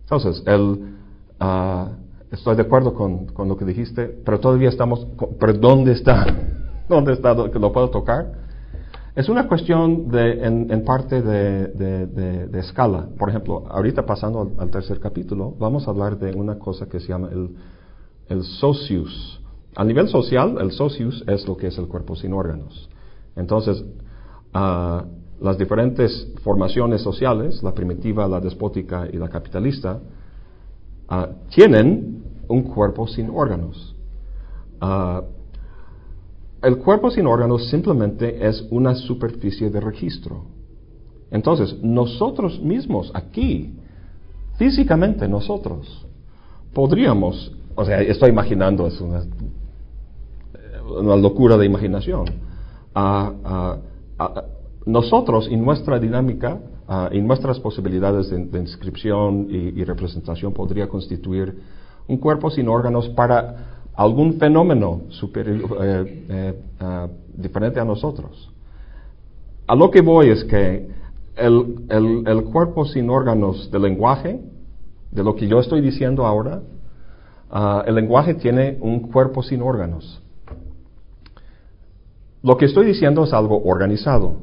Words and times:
Entonces, 0.00 0.42
él, 0.46 0.96
uh, 1.40 1.88
estoy 2.32 2.56
de 2.56 2.62
acuerdo 2.62 2.94
con, 2.94 3.26
con, 3.26 3.48
lo 3.48 3.56
que 3.56 3.64
dijiste, 3.64 4.04
pero 4.24 4.40
todavía 4.40 4.68
estamos, 4.68 5.06
pero 5.38 5.52
¿dónde 5.54 5.92
está? 5.92 6.26
¿Dónde 6.94 7.14
está? 7.14 7.34
¿Que 7.50 7.58
lo 7.58 7.72
puedo 7.72 7.90
tocar? 7.90 8.44
Es 9.16 9.28
una 9.28 9.48
cuestión 9.48 10.08
de, 10.10 10.44
en, 10.44 10.84
parte 10.84 11.22
de, 11.22 12.58
escala. 12.58 13.08
Por 13.18 13.28
ejemplo, 13.30 13.64
ahorita 13.68 14.06
pasando 14.06 14.52
al, 14.58 14.70
tercer 14.70 15.00
capítulo, 15.00 15.54
vamos 15.58 15.88
a 15.88 15.90
hablar 15.90 16.18
de 16.18 16.32
una 16.34 16.56
cosa 16.56 16.86
que 16.86 17.00
se 17.00 17.08
llama 17.08 17.30
el, 18.28 18.42
socius. 18.44 19.40
A 19.74 19.84
nivel 19.84 20.08
social, 20.08 20.56
el 20.60 20.70
socius 20.70 21.24
es 21.26 21.46
lo 21.48 21.56
que 21.56 21.66
es 21.66 21.78
el 21.78 21.88
cuerpo 21.88 22.14
sin 22.14 22.32
órganos. 22.32 22.88
Entonces, 23.34 23.84
ah, 24.52 25.04
las 25.40 25.58
diferentes 25.58 26.32
formaciones 26.44 27.02
sociales, 27.02 27.60
la 27.64 27.74
primitiva, 27.74 28.28
la 28.28 28.38
despótica 28.38 29.08
y 29.12 29.16
la 29.16 29.28
capitalista, 29.28 29.98
ah, 31.08 31.28
tienen 31.50 32.22
un 32.46 32.62
cuerpo 32.62 33.08
sin 33.08 33.30
órganos. 33.30 33.96
Ah, 34.80 35.22
el 36.64 36.78
cuerpo 36.78 37.10
sin 37.10 37.26
órganos 37.26 37.68
simplemente 37.68 38.46
es 38.46 38.66
una 38.70 38.94
superficie 38.94 39.70
de 39.70 39.80
registro. 39.80 40.44
Entonces, 41.30 41.76
nosotros 41.82 42.60
mismos 42.60 43.10
aquí, 43.14 43.74
físicamente 44.56 45.28
nosotros, 45.28 46.06
podríamos, 46.72 47.52
o 47.74 47.84
sea, 47.84 48.00
estoy 48.00 48.30
imaginando, 48.30 48.86
es 48.86 49.00
una, 49.00 49.24
una 51.00 51.16
locura 51.16 51.56
de 51.56 51.66
imaginación, 51.66 52.26
nosotros 54.86 55.48
y 55.50 55.56
nuestra 55.56 55.98
dinámica 55.98 56.60
y 57.10 57.20
nuestras 57.20 57.58
posibilidades 57.60 58.30
de, 58.30 58.58
inscripción 58.58 59.48
y, 59.50 59.82
representación 59.84 60.52
podría 60.52 60.88
constituir 60.88 61.58
un 62.06 62.18
cuerpo 62.18 62.50
sin 62.50 62.68
órganos 62.68 63.08
para 63.10 63.73
algún 63.96 64.38
fenómeno 64.38 65.02
superior, 65.08 65.78
eh, 65.80 66.24
eh, 66.80 67.08
diferente 67.36 67.80
a 67.80 67.84
nosotros. 67.84 68.50
A 69.66 69.74
lo 69.74 69.90
que 69.90 70.00
voy 70.00 70.28
es 70.28 70.44
que 70.44 70.88
el, 71.36 72.24
el, 72.26 72.44
cuerpo 72.44 72.84
sin 72.84 73.08
órganos 73.10 73.70
del 73.70 73.82
lenguaje, 73.82 74.40
de 75.10 75.24
lo 75.24 75.34
que 75.34 75.48
yo 75.48 75.58
estoy 75.58 75.80
diciendo 75.80 76.26
ahora, 76.26 76.62
ah, 77.50 77.82
el 77.86 77.94
lenguaje 77.94 78.34
tiene 78.34 78.78
un 78.80 79.00
cuerpo 79.00 79.42
sin 79.42 79.62
órganos. 79.62 80.20
Lo 82.42 82.56
que 82.56 82.66
estoy 82.66 82.86
diciendo 82.86 83.24
es 83.24 83.32
algo 83.32 83.62
organizado. 83.64 84.36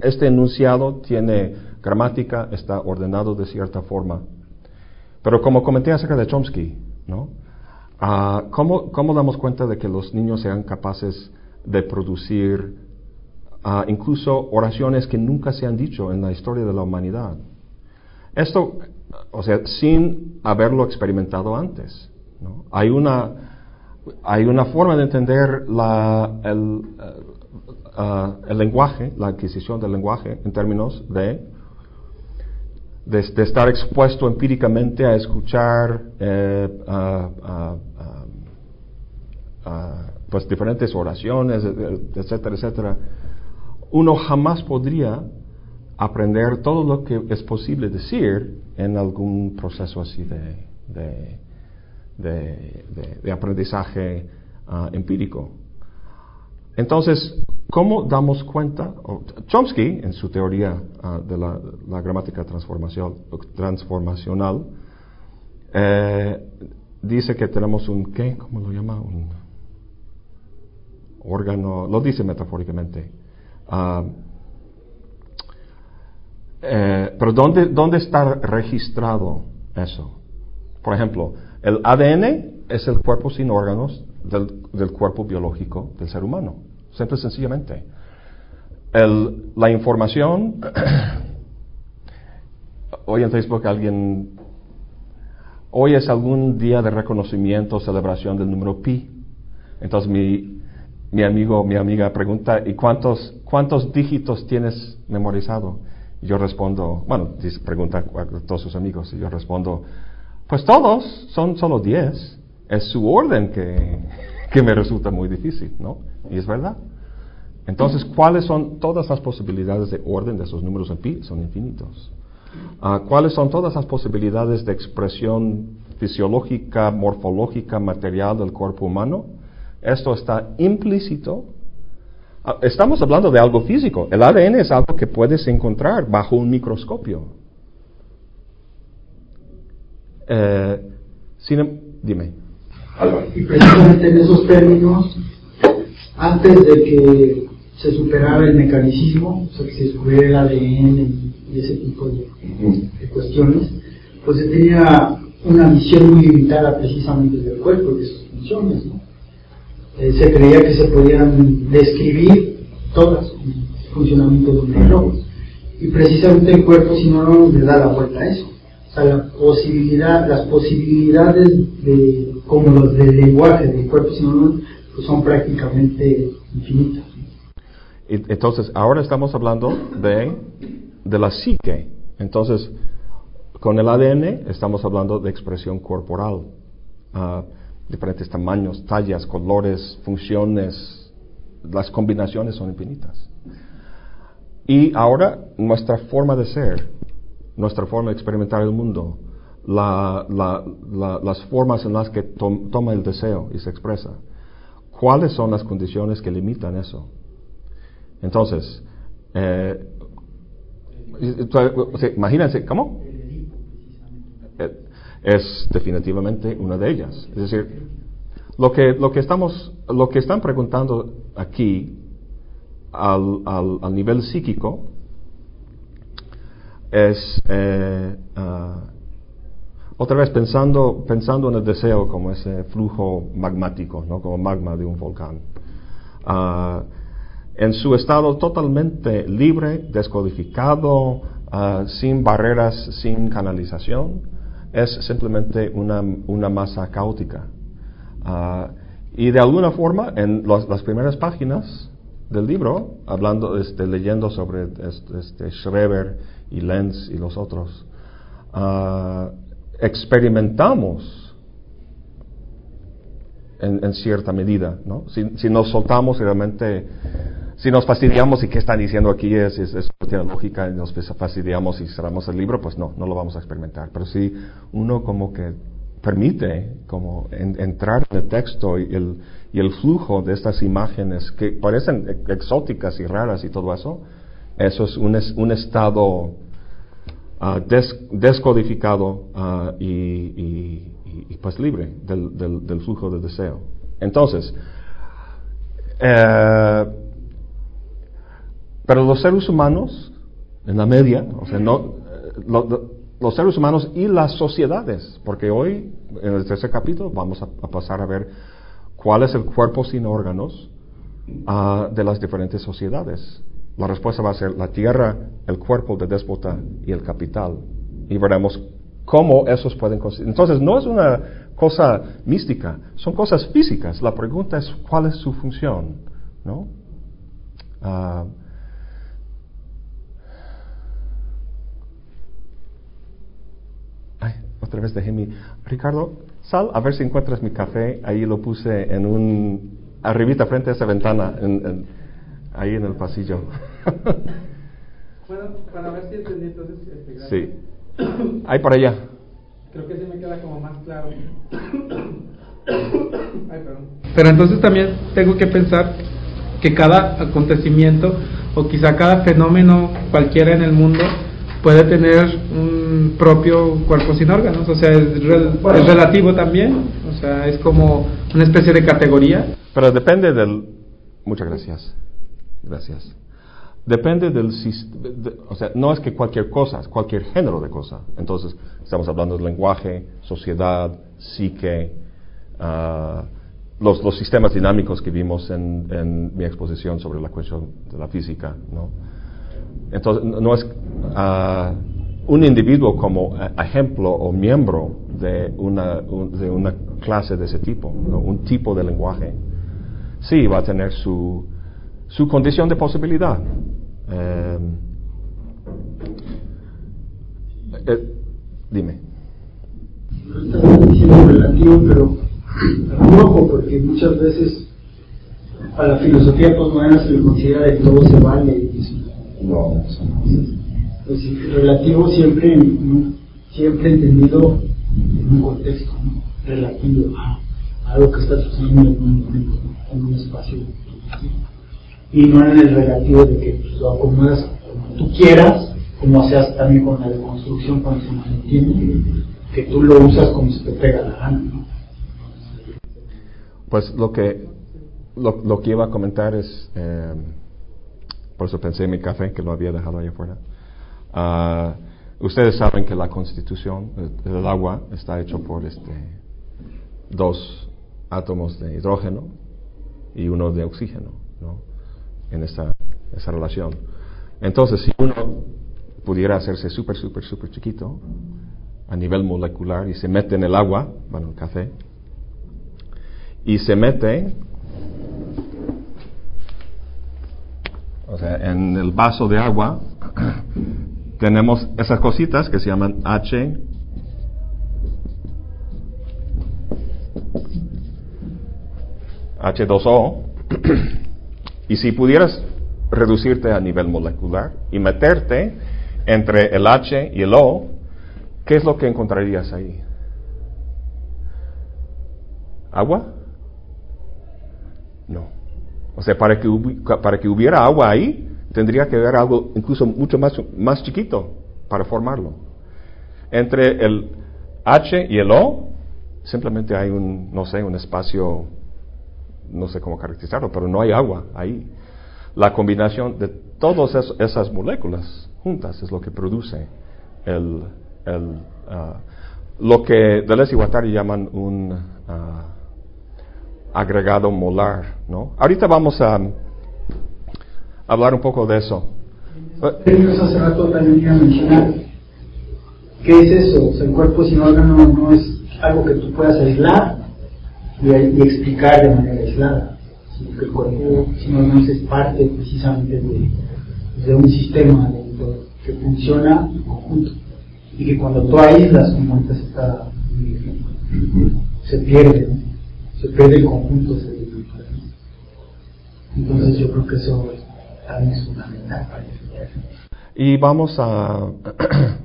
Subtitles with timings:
[0.00, 4.20] Este enunciado tiene gramática, está ordenado de cierta forma.
[5.22, 6.76] Pero como comenté acerca de Chomsky,
[8.00, 11.30] Ah, ¿cómo, ¿cómo, damos cuenta de que los niños sean capaces
[11.64, 12.76] de producir
[13.64, 17.36] uh, incluso oraciones que nunca se han dicho en la historia de la humanidad?
[18.34, 18.78] Esto,
[19.32, 22.10] o sea, sin haberlo experimentado antes.
[22.70, 23.32] Hay, una,
[24.22, 26.82] hay una forma de entender el,
[27.98, 31.49] uh, el lenguaje, la adquisición del lenguaje en términos de
[33.06, 36.68] de, estar expuesto empíricamente a escuchar eh,
[40.28, 41.64] pues diferentes oraciones,
[42.14, 42.96] etcétera, etcétera,
[43.90, 45.22] uno jamás podría
[45.98, 51.38] aprender todo lo que es posible decir en algún proceso así de,
[52.16, 54.26] de, aprendizaje
[54.66, 55.50] ah, empírico.
[56.80, 57.36] Entonces,
[57.70, 58.94] ¿cómo damos cuenta?
[59.48, 64.64] Chomsky, en su teoría ah, de la, gramática transformacional,
[65.74, 66.38] eh,
[67.02, 68.38] dice que tenemos un, ¿qué?
[68.38, 68.98] ¿Cómo lo llama?
[68.98, 69.28] Un
[71.22, 73.12] órgano, lo dice metafóricamente.
[73.68, 74.02] Ah,
[76.62, 79.42] eh, pero ¿dónde, ¿dónde está registrado
[79.76, 80.18] eso?
[80.82, 86.24] Por ejemplo, el ADN es el cuerpo sin órganos del, del cuerpo biológico del ser
[86.24, 86.69] humano.
[86.92, 87.84] Simple sencillamente.
[88.92, 90.60] El, la información,
[93.06, 94.30] hoy en Facebook alguien,
[95.70, 99.08] hoy es algún día de reconocimiento, celebración del número pi.
[99.80, 100.60] Entonces mi,
[101.12, 105.78] mi amigo, mi amiga pregunta, ¿y cuántos, cuántos dígitos tienes memorizado?
[106.22, 107.30] Yo respondo, bueno,
[107.64, 109.82] pregunta a todos sus amigos, y yo respondo,
[110.46, 112.38] pues todos, son solo diez.
[112.68, 113.98] Es su orden que,
[114.50, 115.98] que me resulta muy difícil, ¿no?
[116.30, 116.76] Y es verdad.
[117.66, 121.22] Entonces, ¿cuáles son todas las posibilidades de orden de esos números en pi?
[121.22, 122.10] Son infinitos.
[122.80, 129.26] Ah, ¿Cuáles son todas las posibilidades de expresión fisiológica, morfológica, material del cuerpo humano?
[129.80, 131.44] Esto está implícito.
[132.42, 134.08] Ah, estamos hablando de algo físico.
[134.10, 137.24] El ADN es algo que puedes encontrar bajo un microscopio.
[140.26, 140.90] Eh,
[141.50, 142.49] em, dime.
[143.34, 145.16] Y precisamente en esos términos,
[146.16, 147.46] antes de que
[147.78, 152.28] se superara el mecanicismo, o sea, que se descubriera el ADN y, ese tipo de,
[153.08, 153.68] cuestiones,
[154.24, 158.84] pues se tenía una visión muy limitada precisamente del cuerpo y de sus funciones.
[158.84, 159.00] ¿no?
[159.98, 162.58] Eh, se creía que se podían describir
[162.94, 165.14] todas el funcionamiento de un reloj.
[165.80, 168.46] Y precisamente el cuerpo, si no, le da la vuelta a eso.
[168.90, 171.48] O sea, la posibilidad, las posibilidades
[171.84, 174.60] de, como los del lenguaje del cuerpo, si no,
[174.94, 177.04] pues son prácticamente infinitas.
[178.08, 179.72] Entonces, ahora estamos hablando
[180.02, 180.36] de,
[181.04, 181.88] de la psique.
[182.18, 182.70] Entonces,
[183.60, 186.46] con el ADN estamos hablando de expresión corporal,
[187.14, 187.42] uh,
[187.88, 191.12] diferentes tamaños, tallas, colores, funciones,
[191.62, 193.28] las combinaciones son infinitas.
[194.66, 196.88] Y ahora nuestra forma de ser,
[197.60, 199.18] nuestra forma de experimentar el mundo,
[199.66, 204.10] las formas en las que toma el deseo y se expresa,
[204.90, 207.08] ¿cuáles son las condiciones que limitan eso?
[208.22, 208.82] Entonces,
[209.34, 209.86] eh,
[212.16, 213.00] imagínense, ¿cómo?
[214.58, 214.86] Eh,
[215.22, 217.28] es definitivamente una de ellas.
[217.30, 217.88] Es decir,
[218.58, 221.98] lo que, lo que, estamos, lo que están preguntando aquí
[222.92, 224.90] al, al, nivel psíquico
[226.90, 228.84] es, eh, ah,
[229.96, 234.20] otra vez pensando, pensando en el deseo como ese flujo magmático, ¿no?
[234.20, 235.40] como magma de un volcán.
[236.26, 236.82] Uh,
[237.56, 244.22] en su estado totalmente libre, descodificado, ah, sin barreras, sin canalización,
[244.72, 247.48] es simplemente una, masa caótica.
[249.12, 251.89] Y de alguna forma, en las primeras páginas
[252.30, 254.68] del libro, hablando, este, leyendo sobre
[255.18, 256.18] este, Schreber
[256.50, 257.84] y Lenz y los otros,
[258.52, 259.30] ah,
[259.80, 261.34] experimentamos
[263.60, 265.04] en, cierta medida, ¿no?
[265.08, 266.86] Si, nos soltamos realmente,
[267.56, 270.92] si nos fastidiamos y qué están diciendo aquí es, es, es tiene lógica y nos
[271.16, 273.90] fastidiamos y cerramos el libro, pues no, no lo vamos a experimentar.
[273.92, 274.34] Pero si
[274.72, 275.52] uno como que
[276.00, 279.16] permite como entrar en el texto y el,
[279.52, 284.00] y el flujo de estas imágenes que parecen exóticas y raras y todo eso,
[284.56, 286.32] eso es un, un estado
[287.38, 287.60] ah,
[288.10, 290.92] descodificado ah, y,
[291.40, 292.36] pues libre del,
[292.66, 293.60] del, flujo de deseo.
[294.00, 294.54] Entonces,
[295.98, 296.84] eh,
[298.86, 300.12] pero los seres humanos,
[300.66, 301.94] en la media, o sea, no,
[302.46, 307.46] eh, los seres humanos y las sociedades, porque hoy, en el tercer capítulo, vamos a,
[307.68, 308.28] pasar a ver
[308.96, 310.70] cuál es el cuerpo sin órganos
[311.46, 313.42] ah, de las diferentes sociedades.
[313.76, 317.58] La respuesta va a ser la tierra, el cuerpo de déspota y el capital.
[318.08, 318.58] Y veremos
[319.04, 320.00] cómo esos pueden...
[320.20, 321.20] Entonces, no es una
[321.54, 324.00] cosa mística, son cosas físicas.
[324.00, 325.96] La pregunta es cuál es su función,
[326.42, 326.68] ¿no?
[327.82, 328.24] Ah,
[334.60, 335.28] otra vez dejé mi...
[335.64, 338.00] Ricardo, sal a ver si encuentras mi café.
[338.04, 339.78] Ahí lo puse en un...
[340.02, 341.86] arribita frente a esa ventana, en,
[342.54, 343.40] ahí en el pasillo.
[345.28, 346.76] bueno, para ver si entendí entonces...
[346.86, 347.54] Este, sí.
[348.46, 348.94] Ahí para allá.
[349.72, 351.08] Creo que sí me queda como más claro.
[352.66, 353.88] Ay, perdón.
[354.14, 355.94] Pero entonces también tengo que pensar
[356.60, 358.14] que cada acontecimiento
[358.54, 361.00] o quizá cada fenómeno cualquiera en el mundo
[361.62, 367.58] puede tener un propio cuerpo sin órganos, o sea, es, relativo también, o sea, es
[367.58, 369.56] como una especie de categoría.
[369.74, 370.64] Pero depende del...
[371.24, 371.94] Muchas gracias.
[372.62, 373.14] Gracias.
[373.86, 374.50] Depende del
[375.48, 378.00] o sea, no es que cualquier cosa, es cualquier género de cosa.
[378.16, 381.92] Entonces, estamos hablando de lenguaje, sociedad, psique,
[382.58, 383.24] ah,
[383.80, 388.08] los, los, sistemas dinámicos que vimos en, en mi exposición sobre la cuestión de la
[388.08, 388.90] física, ¿no?
[389.92, 396.74] Entonces, no es uh, un individuo como uh, ejemplo o miembro de una, de una
[397.00, 399.32] clase de ese tipo, un tipo de lenguaje.
[400.20, 401.44] Sí, va a tener su,
[402.08, 403.38] su condición de posibilidad.
[403.38, 404.90] Um,
[407.86, 408.14] eh,
[408.70, 408.98] dime.
[410.44, 412.16] Estás diciendo relativo, pero
[413.16, 414.68] rojo, porque muchas veces
[415.76, 418.99] a la filosofía postmoderna se le considera que todo se vale y
[419.42, 419.82] no,
[421.06, 422.58] pues, relativo siempre,
[423.50, 424.60] siempre entendido
[424.96, 425.92] en un contexto,
[426.46, 427.40] relativo a
[427.86, 429.58] algo que está sucediendo en un momento,
[429.92, 430.58] en un espacio.
[432.12, 436.84] Y no en el relativo de que lo acomodas como tú quieras, como haces también
[436.84, 439.24] con la deconstrucción cuando se malentiende,
[439.54, 441.66] que tú lo usas como se te pega la gana.
[443.68, 444.48] Pues lo que,
[445.16, 446.70] lo, lo que iba a comentar es...
[446.74, 447.14] Eh,
[448.40, 450.38] por eso pensé en mi café, que lo había dejado ahí afuera.
[451.12, 451.74] Ah,
[452.20, 453.90] ustedes saben que la constitución
[454.24, 455.92] del agua está hecho por este,
[457.10, 457.68] dos
[458.08, 459.28] átomos de hidrógeno
[460.14, 461.58] y uno de oxígeno, ¿no?
[462.30, 462.72] En esa,
[463.14, 463.76] esa relación.
[464.40, 465.44] Entonces, si uno
[466.06, 468.00] pudiera hacerse súper, súper, súper chiquito
[468.88, 471.70] a nivel molecular y se mete en el agua, bueno, el café,
[473.44, 474.34] y se mete
[478.10, 479.80] o sea, en el vaso de agua
[481.18, 483.56] tenemos esas cositas que se llaman H,
[489.38, 490.22] H2O,
[491.68, 492.42] y si pudieras
[492.90, 495.54] reducirte a nivel molecular y meterte
[496.06, 497.68] entre el H y el O,
[498.44, 499.80] ¿qué es lo que encontrarías ahí?
[502.72, 503.14] ¿Agua?
[505.06, 505.39] No.
[505.96, 506.48] O sea, para que,
[507.02, 511.34] para que hubiera agua ahí, tendría que haber algo incluso mucho más, más chiquito
[511.68, 512.34] para formarlo.
[513.30, 514.10] Entre el
[514.64, 515.70] H y el O,
[516.24, 518.46] simplemente hay un, no sé, un espacio,
[519.50, 521.70] no sé cómo caracterizarlo, pero no hay agua ahí.
[522.34, 526.66] La combinación de todas esas moléculas juntas es lo que produce
[527.24, 527.64] el,
[528.06, 528.96] el ah,
[529.58, 532.59] lo que Deleuze y Guattari llaman un uh,
[533.72, 535.32] agregado molar, ¿no?
[535.38, 536.18] Ahorita vamos a
[537.86, 538.84] hablar un poco de eso.
[539.62, 541.74] hace rato también iba a mencionar,
[543.04, 543.82] ¿qué es eso?
[543.82, 545.22] El cuerpo sin órgano no es
[545.60, 547.00] algo que tú puedas aislar,
[547.82, 549.78] y, explicar de manera aislada,
[550.16, 554.90] sino que el cuerpo no es parte precisamente de, un sistema
[555.64, 557.12] que funciona en conjunto
[557.78, 559.90] y que cuando tú aíslas un está,
[561.64, 562.28] se pierde,
[563.00, 563.96] se pierde el conjunto.
[566.16, 567.32] Entonces yo creo que eso
[567.86, 569.04] también es fundamental para
[570.14, 571.30] Y vamos a,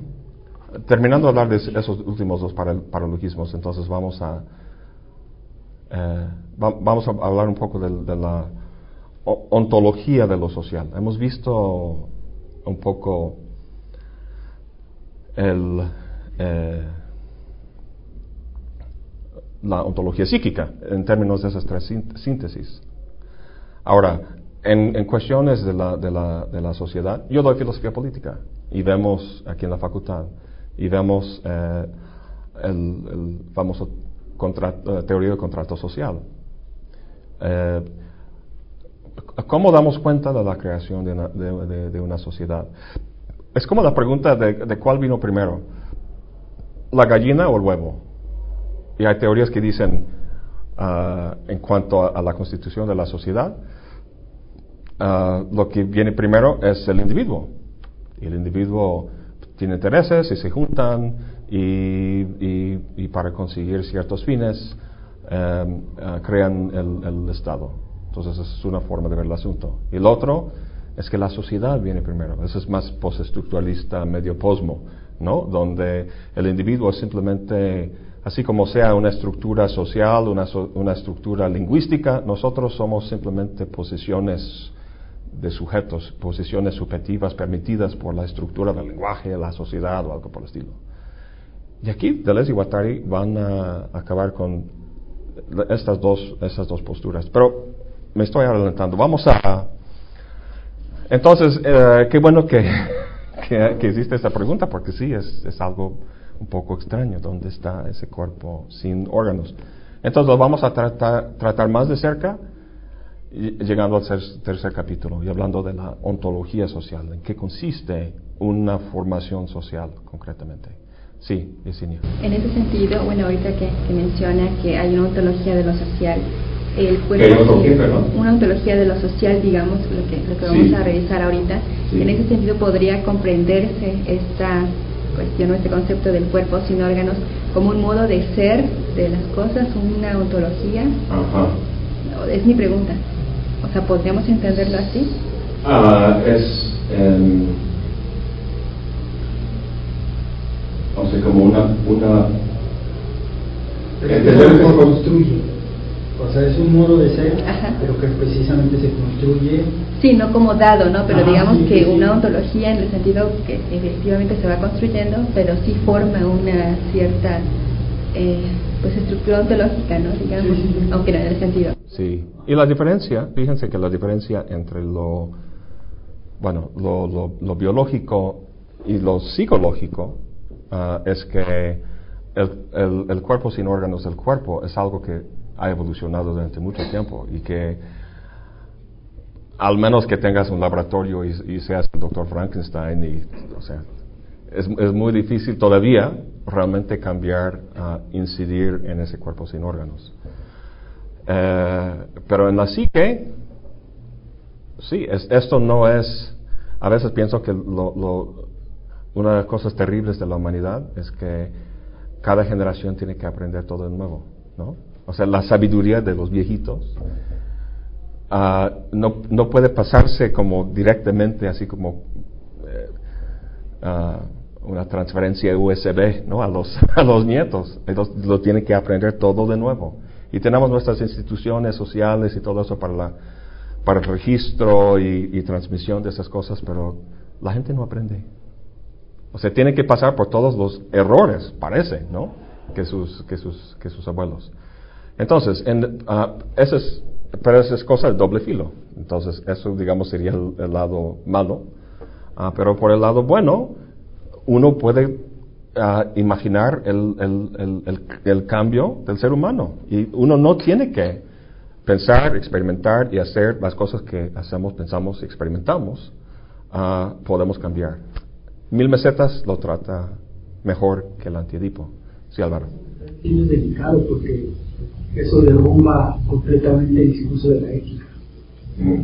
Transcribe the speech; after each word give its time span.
terminando 0.86 1.26
de 1.26 1.28
hablar 1.30 1.48
de 1.48 1.56
esos 1.56 2.00
últimos 2.00 2.40
dos 2.40 2.54
paralogismos, 2.54 3.52
entonces 3.54 3.88
vamos 3.88 4.22
a, 4.22 4.44
eh, 5.90 6.28
vamos 6.56 7.08
a 7.08 7.10
hablar 7.10 7.48
un 7.48 7.54
poco 7.54 7.78
de, 7.78 8.16
la 8.16 8.46
ontología 9.24 10.26
de 10.26 10.36
lo 10.36 10.48
social. 10.48 10.88
Hemos 10.96 11.18
visto 11.18 12.08
un 12.64 12.80
poco 12.80 13.36
el, 15.34 15.82
eh, 16.38 16.88
la 19.62 19.82
ontología 19.82 20.26
psíquica 20.26 20.70
en 20.88 21.04
términos 21.04 21.42
de 21.42 21.48
esas 21.48 21.64
tres 21.66 21.92
síntesis. 22.16 22.80
Ahora, 23.84 24.20
en, 24.62 25.04
cuestiones 25.04 25.64
de 25.64 25.72
la, 25.72 25.96
de, 25.96 26.10
la, 26.10 26.46
de 26.46 26.60
la, 26.60 26.74
sociedad, 26.74 27.24
yo 27.30 27.42
doy 27.42 27.56
filosofía 27.56 27.92
política 27.92 28.40
y 28.70 28.82
vemos 28.82 29.44
aquí 29.46 29.64
en 29.64 29.70
la 29.70 29.78
facultad 29.78 30.26
y 30.76 30.88
vemos 30.88 31.40
eh, 31.44 31.86
el, 32.64 33.40
famoso 33.54 33.88
eh, 33.88 35.02
teoría 35.06 35.30
del 35.30 35.38
contrato 35.38 35.76
social. 35.76 36.20
Eh, 37.40 37.84
¿Cómo 39.46 39.70
damos 39.70 39.98
cuenta 39.98 40.32
de 40.32 40.44
la 40.44 40.56
creación 40.56 41.04
de 41.04 41.12
una, 41.12 41.28
de, 41.28 42.00
una 42.00 42.18
sociedad? 42.18 42.66
Es 43.54 43.66
como 43.66 43.82
la 43.82 43.94
pregunta 43.94 44.36
de, 44.36 44.78
cuál 44.78 44.98
vino 44.98 45.18
primero, 45.18 45.60
la 46.92 47.06
gallina 47.06 47.48
o 47.48 47.56
el 47.56 47.62
huevo. 47.62 48.05
Y 48.98 49.04
hay 49.04 49.18
teorías 49.18 49.50
que 49.50 49.60
dicen, 49.60 50.06
ah, 50.76 51.36
en 51.48 51.58
cuanto 51.58 52.16
a, 52.16 52.22
la 52.22 52.34
constitución 52.34 52.88
de 52.88 52.94
la 52.94 53.06
sociedad, 53.06 53.56
ah, 54.98 55.44
lo 55.52 55.68
que 55.68 55.84
viene 55.84 56.12
primero 56.12 56.60
es 56.62 56.86
el 56.88 57.00
individuo. 57.00 57.48
Y 58.20 58.26
el 58.26 58.34
individuo 58.34 59.10
tiene 59.56 59.74
intereses 59.74 60.30
y 60.30 60.36
se 60.36 60.50
juntan 60.50 61.16
y, 61.48 63.08
para 63.08 63.32
conseguir 63.32 63.84
ciertos 63.84 64.24
fines 64.24 64.76
em, 65.30 65.82
ah, 66.00 66.20
crean 66.22 66.70
el, 66.72 67.28
Estado. 67.30 67.70
Entonces 68.08 68.38
es 68.38 68.64
una 68.64 68.80
forma 68.80 69.08
de 69.08 69.16
ver 69.16 69.26
el 69.26 69.32
asunto. 69.32 69.80
Y 69.92 69.96
el 69.96 70.06
otro 70.06 70.52
es 70.96 71.10
que 71.10 71.18
la 71.18 71.28
sociedad 71.28 71.80
viene 71.80 72.00
primero. 72.00 72.42
Eso 72.44 72.58
es 72.58 72.68
más 72.68 72.90
postestructuralista, 72.92 74.04
medio 74.06 74.38
posmo, 74.38 74.84
¿no? 75.20 75.42
Donde 75.42 76.08
el 76.34 76.46
individuo 76.46 76.90
es 76.90 76.96
simplemente 76.96 77.92
así 78.26 78.42
como 78.42 78.66
sea 78.66 78.92
una 78.96 79.10
estructura 79.10 79.68
social, 79.68 80.26
una, 80.26 80.46
una 80.74 80.94
estructura 80.94 81.48
lingüística, 81.48 82.20
nosotros 82.26 82.74
somos 82.74 83.08
simplemente 83.08 83.66
posiciones 83.66 84.72
de 85.32 85.48
sujetos, 85.48 86.12
posiciones 86.20 86.74
subjetivas 86.74 87.34
permitidas 87.34 87.94
por 87.94 88.16
la 88.16 88.24
estructura 88.24 88.72
del 88.72 88.88
lenguaje, 88.88 89.38
la 89.38 89.52
sociedad 89.52 90.04
o 90.04 90.12
algo 90.12 90.28
por 90.32 90.42
el 90.42 90.46
estilo. 90.46 90.72
Y 91.84 91.88
aquí 91.88 92.20
Deleuze 92.24 92.50
y 92.50 92.54
Guattari 92.54 92.98
van 93.06 93.38
a 93.38 93.90
acabar 93.92 94.32
con 94.32 94.64
estas 95.70 96.00
dos, 96.00 96.34
estas 96.40 96.66
dos 96.66 96.82
posturas. 96.82 97.30
Pero 97.30 97.66
me 98.12 98.24
estoy 98.24 98.44
adelantando. 98.44 98.96
Vamos 98.96 99.24
a... 99.28 99.68
Entonces, 101.08 101.60
eh, 101.62 102.08
qué 102.10 102.18
bueno 102.18 102.44
que, 102.44 102.68
que, 103.48 103.76
que, 103.78 103.86
existe 103.86 104.16
esta 104.16 104.30
pregunta, 104.30 104.68
porque 104.68 104.90
sí, 104.90 105.12
es, 105.12 105.44
es 105.44 105.60
algo 105.60 105.98
un 106.38 106.46
poco 106.46 106.74
extraño, 106.74 107.18
¿dónde 107.20 107.48
está 107.48 107.88
ese 107.88 108.08
cuerpo 108.08 108.66
sin 108.68 109.08
órganos? 109.10 109.54
Entonces 110.02 110.28
lo 110.28 110.38
vamos 110.38 110.62
a 110.62 110.72
tratar, 110.72 111.34
tratar 111.38 111.68
más 111.68 111.88
de 111.88 111.96
cerca, 111.96 112.38
llegando 113.30 113.96
al 113.96 114.42
tercer, 114.42 114.72
capítulo 114.72 115.22
y 115.22 115.28
hablando 115.28 115.62
de 115.62 115.74
la 115.74 115.96
ontología 116.02 116.68
social, 116.68 117.12
en 117.12 117.20
qué 117.20 117.34
consiste 117.34 118.14
una 118.38 118.78
formación 118.78 119.48
social 119.48 119.90
concretamente. 120.04 120.70
Sí, 121.20 121.56
Yesenia. 121.64 122.00
En 122.22 122.32
ese 122.32 122.52
sentido, 122.52 123.02
bueno, 123.04 123.24
ahorita 123.24 123.56
que, 123.56 123.70
menciona 123.92 124.48
que 124.62 124.78
hay 124.78 124.94
una 124.94 125.08
ontología 125.08 125.56
de 125.56 125.64
lo 125.64 125.72
social, 125.74 126.20
el 126.76 127.00
cuerpo, 127.00 127.62
una 128.16 128.34
ontología 128.34 128.76
de 128.76 128.86
lo 128.86 129.00
social, 129.00 129.40
digamos, 129.42 129.80
lo 129.80 130.06
que, 130.08 130.22
lo 130.28 130.38
que 130.38 130.44
vamos 130.44 130.72
a 130.74 130.84
revisar 130.84 131.22
ahorita, 131.22 131.58
en 131.92 132.08
ese 132.08 132.28
sentido 132.28 132.56
podría 132.56 133.02
comprenderse 133.02 133.98
esta 134.06 134.66
cuestiono 135.16 135.54
este 135.54 135.68
concepto 135.68 136.12
del 136.12 136.24
cuerpo 136.24 136.60
sin 136.68 136.82
órganos 136.82 137.16
como 137.52 137.70
un 137.70 137.80
modo 137.80 138.06
de 138.06 138.22
ser 138.34 138.64
de 138.94 139.08
las 139.08 139.22
cosas, 139.34 139.68
una 139.74 140.16
ontología. 140.18 140.84
Es 142.30 142.44
mi 142.46 142.54
pregunta. 142.54 142.92
O 143.68 143.72
sea, 143.72 143.82
¿podríamos 143.82 144.28
entenderlo 144.28 144.78
así? 144.78 145.08
Ah, 145.64 146.20
es 146.26 146.72
eh, 146.92 147.46
o 150.96 151.10
sea, 151.10 151.20
como 151.20 151.44
una... 151.44 151.66
una 151.86 152.26
se 154.00 154.62
construye. 154.76 155.55
O 156.28 156.32
sea, 156.32 156.46
es 156.46 156.58
un 156.58 156.76
modo 156.76 156.98
de 156.98 157.14
ser, 157.14 157.36
pero 157.80 157.98
que 158.00 158.08
precisamente 158.08 158.78
se 158.80 158.90
construye. 158.90 159.64
Sí, 160.00 160.14
no 160.14 160.32
como 160.32 160.54
dado, 160.54 160.90
¿no? 160.90 161.06
Pero 161.06 161.24
digamos 161.24 161.58
que 161.68 161.86
una 161.86 162.12
ontología 162.12 162.72
en 162.72 162.82
el 162.82 162.90
sentido 162.90 163.30
que 163.46 163.54
efectivamente 163.70 164.36
se 164.40 164.48
va 164.48 164.56
construyendo, 164.56 165.18
pero 165.34 165.54
sí 165.64 165.74
forma 165.84 166.26
una 166.26 166.76
cierta 166.92 167.40
eh, 168.14 168.44
pues 168.82 168.96
estructura 168.96 169.40
ontológica, 169.40 169.98
¿no? 169.98 170.10
Digamos, 170.10 170.58
aunque 170.90 171.12
no 171.12 171.18
en 171.18 171.26
el 171.26 171.38
sentido. 171.38 171.74
Sí, 171.88 172.24
y 172.46 172.54
la 172.54 172.66
diferencia, 172.66 173.28
fíjense 173.34 173.68
que 173.68 173.78
la 173.78 173.88
diferencia 173.88 174.44
entre 174.48 174.82
lo, 174.82 175.30
bueno, 176.40 176.70
lo, 176.76 177.36
lo, 177.40 177.54
biológico 177.56 178.40
y 178.84 178.98
lo 178.98 179.20
psicológico 179.20 180.18
ah, 180.70 181.02
es 181.06 181.24
que 181.26 181.80
el, 182.34 182.50
el, 182.74 183.06
el 183.08 183.22
cuerpo 183.22 183.50
sin 183.50 183.66
órganos 183.66 184.04
del 184.04 184.16
cuerpo 184.16 184.64
es 184.64 184.76
algo 184.76 185.00
que 185.00 185.22
ha 185.58 185.70
evolucionado 185.70 186.32
durante 186.32 186.60
mucho 186.60 186.82
tiempo 186.90 187.26
y 187.30 187.40
que 187.40 187.78
al 189.58 189.78
menos 189.78 190.06
que 190.06 190.16
tengas 190.16 190.50
un 190.50 190.60
laboratorio 190.60 191.24
y, 191.24 191.60
seas 191.60 191.88
el 191.92 192.00
doctor 192.00 192.26
Frankenstein 192.26 193.04
y 193.04 193.54
o 193.56 193.62
sea 193.62 193.82
es, 194.52 194.68
es 194.78 194.92
muy 194.92 195.12
difícil 195.12 195.58
todavía 195.58 196.12
realmente 196.46 197.00
cambiar 197.00 197.60
incidir 198.12 198.82
en 198.84 199.00
ese 199.00 199.18
cuerpo 199.18 199.46
sin 199.46 199.64
órganos 199.64 200.12
eh, 201.26 202.06
pero 202.28 202.48
en 202.48 202.56
la 202.56 202.66
psique 202.66 203.32
sí 204.78 205.06
es, 205.08 205.26
esto 205.30 205.58
no 205.58 205.88
es 205.88 206.36
a 206.78 206.88
veces 206.88 207.10
pienso 207.12 207.40
que 207.42 207.52
lo, 207.52 208.48
una 209.14 209.30
de 209.30 209.36
las 209.36 209.46
cosas 209.46 209.74
terribles 209.74 210.18
de 210.18 210.26
la 210.26 210.36
humanidad 210.36 210.96
es 210.98 211.10
que 211.12 211.50
cada 212.20 212.44
generación 212.44 212.96
tiene 212.96 213.16
que 213.16 213.24
aprender 213.24 213.64
todo 213.64 213.88
de 213.88 213.96
nuevo 213.96 214.26
¿no? 214.58 214.76
O 215.06 215.12
sea, 215.12 215.24
la 215.24 215.42
sabiduría 215.42 216.00
de 216.00 216.14
los 216.14 216.30
viejitos, 216.30 216.84
ah, 218.30 218.70
no, 218.92 219.22
no, 219.30 219.48
puede 219.48 219.68
pasarse 219.68 220.32
como 220.32 220.64
directamente, 220.64 221.46
así 221.48 221.66
como 221.66 222.02
eh, 222.66 222.90
ah, 223.82 224.20
una 224.62 224.84
transferencia 224.86 225.56
USB 225.56 226.26
¿no? 226.26 226.42
a, 226.42 226.48
los, 226.48 226.76
a 226.96 227.02
los 227.04 227.24
nietos. 227.24 227.78
Ellos 227.86 228.10
lo 228.16 228.40
tienen 228.40 228.64
que 228.64 228.74
aprender 228.74 229.14
todo 229.14 229.46
de 229.46 229.56
nuevo. 229.56 229.98
Y 230.32 230.40
tenemos 230.40 230.68
nuestras 230.68 231.00
instituciones 231.00 231.76
sociales 231.76 232.36
y 232.36 232.40
todo 232.40 232.62
eso 232.62 232.76
para, 232.78 232.92
la, 232.92 233.12
para 233.84 234.00
el 234.00 234.06
registro 234.06 234.98
y, 234.98 235.30
y 235.32 235.42
transmisión 235.42 236.02
de 236.02 236.10
esas 236.10 236.28
cosas, 236.28 236.60
pero 236.66 236.96
la 237.40 237.52
gente 237.52 237.72
no 237.72 237.84
aprende. 237.84 238.24
O 239.32 239.38
sea, 239.38 239.52
tiene 239.52 239.74
que 239.74 239.84
pasar 239.84 240.16
por 240.16 240.28
todos 240.30 240.56
los 240.56 240.82
errores, 240.92 241.52
parece, 241.60 242.04
¿no? 242.10 242.34
Que 242.74 242.84
sus, 242.84 243.22
que 243.24 243.36
sus, 243.36 243.76
que 243.80 243.88
sus 243.88 244.06
abuelos. 244.08 244.50
Entonces, 245.18 245.62
en, 245.66 245.98
ah, 246.06 246.34
es, 246.56 247.02
pero 247.42 247.60
eso 247.60 247.74
es 247.74 247.84
cosa 247.84 248.10
de 248.10 248.14
doble 248.14 248.40
filo. 248.40 248.72
Entonces, 248.96 249.42
eso, 249.46 249.74
digamos, 249.76 250.10
sería 250.10 250.32
el, 250.32 250.72
lado 250.72 251.18
malo. 251.26 251.62
Ah, 252.36 252.52
pero 252.54 252.76
por 252.76 252.90
el 252.92 253.00
lado 253.00 253.22
bueno, 253.22 253.70
uno 254.46 254.76
puede 254.76 255.18
ah, 255.76 256.06
imaginar 256.16 256.82
el, 256.84 258.46
cambio 258.46 258.98
del 259.06 259.18
ser 259.18 259.32
humano. 259.32 259.74
Y 259.88 260.08
uno 260.12 260.36
no 260.36 260.56
tiene 260.56 260.92
que 260.92 261.22
pensar, 261.84 262.36
experimentar 262.36 263.12
y 263.12 263.18
hacer 263.18 263.58
las 263.60 263.74
cosas 263.74 264.02
que 264.02 264.30
hacemos, 264.34 264.74
pensamos 264.74 265.22
y 265.22 265.24
experimentamos. 265.24 266.12
podemos 267.24 267.58
cambiar. 267.58 267.98
Mil 268.70 268.88
mesetas 268.88 269.44
lo 269.46 269.58
trata 269.58 270.10
mejor 270.64 271.06
que 271.18 271.28
el 271.28 271.36
antiedipo. 271.36 271.88
Sí, 272.30 272.42
Álvaro. 272.42 272.66
Es 273.22 273.48
delicado 273.48 274.04
porque 274.08 274.50
eso 275.16 275.40
derrumba 275.40 276.18
completamente 276.28 277.02
el 277.02 277.12
discurso 277.12 277.50
de 277.50 277.60
la 277.60 277.72
ética. 277.72 278.04
Mm. 278.78 279.00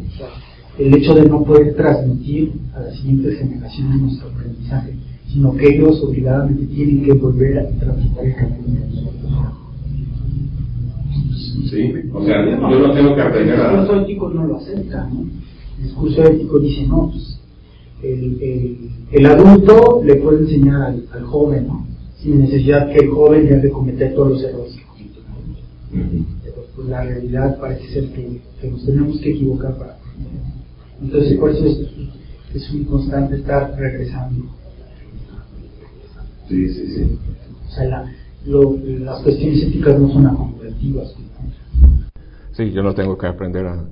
el 0.78 0.94
hecho 0.96 1.14
de 1.14 1.24
no 1.26 1.44
poder 1.44 1.74
transmitir 1.74 2.52
a 2.74 2.80
las 2.80 2.96
siguientes 2.96 3.38
generaciones 3.38 4.02
nuestro 4.02 4.28
aprendizaje, 4.28 4.94
sino 5.28 5.56
que 5.56 5.66
ellos 5.66 6.02
obligadamente 6.02 6.66
tienen 6.66 7.04
que 7.04 7.12
volver 7.14 7.58
a 7.58 7.68
transitar 7.78 8.24
el 8.24 8.34
camino 8.34 8.62
Sí, 11.70 11.90
o 12.12 12.22
sea, 12.22 12.44
yo 12.44 12.78
no 12.80 12.92
tengo 12.92 13.14
que 13.14 13.22
aprender 13.22 13.58
a... 13.58 13.70
El 13.70 13.80
discurso 13.80 14.02
ético 14.02 14.28
no 14.28 14.46
lo 14.46 14.56
acepta, 14.58 15.08
¿no? 15.08 15.22
El 15.78 15.84
discurso 15.84 16.22
ético 16.24 16.58
dice, 16.58 16.86
no, 16.86 17.10
pues, 17.10 17.40
el, 18.02 18.90
el, 19.10 19.26
adulto 19.26 20.02
le 20.04 20.16
puede 20.16 20.40
enseñar 20.40 20.82
al, 20.82 21.04
al, 21.12 21.24
joven, 21.24 21.66
¿no? 21.66 21.86
Sin 22.18 22.40
necesidad 22.40 22.92
que 22.92 22.98
el 22.98 23.08
joven 23.08 23.48
debe 23.48 23.70
cometer 23.70 24.14
todos 24.14 24.32
los 24.32 24.42
errores 24.42 24.74
que 24.74 24.84
Pero 25.92 26.66
pues 26.74 26.88
la 26.88 27.04
realidad 27.04 27.58
parece 27.60 27.86
ser 27.92 28.12
que, 28.12 28.40
que, 28.60 28.70
nos 28.70 28.84
tenemos 28.86 29.20
que 29.20 29.30
equivocar 29.30 29.76
para 29.76 29.98
Entonces, 31.02 31.38
por 31.38 31.50
eso 31.50 31.66
es, 31.66 31.80
es 32.54 32.70
un 32.72 32.84
constante 32.84 33.36
estar 33.36 33.74
regresando. 33.76 34.46
Sí, 36.48 36.68
sí, 36.72 36.86
sí. 36.88 37.18
O 37.68 37.70
sea, 37.70 37.84
la, 37.84 38.12
lo, 38.46 38.78
las 39.00 39.22
cuestiones 39.22 39.62
éticas 39.64 40.00
no 40.00 40.10
son 40.12 40.26
acumulativas. 40.26 41.14
Sí, 42.52 42.72
yo 42.72 42.82
no 42.82 42.94
tengo 42.94 43.18
que 43.18 43.26
aprender 43.26 43.66
a, 43.66 43.84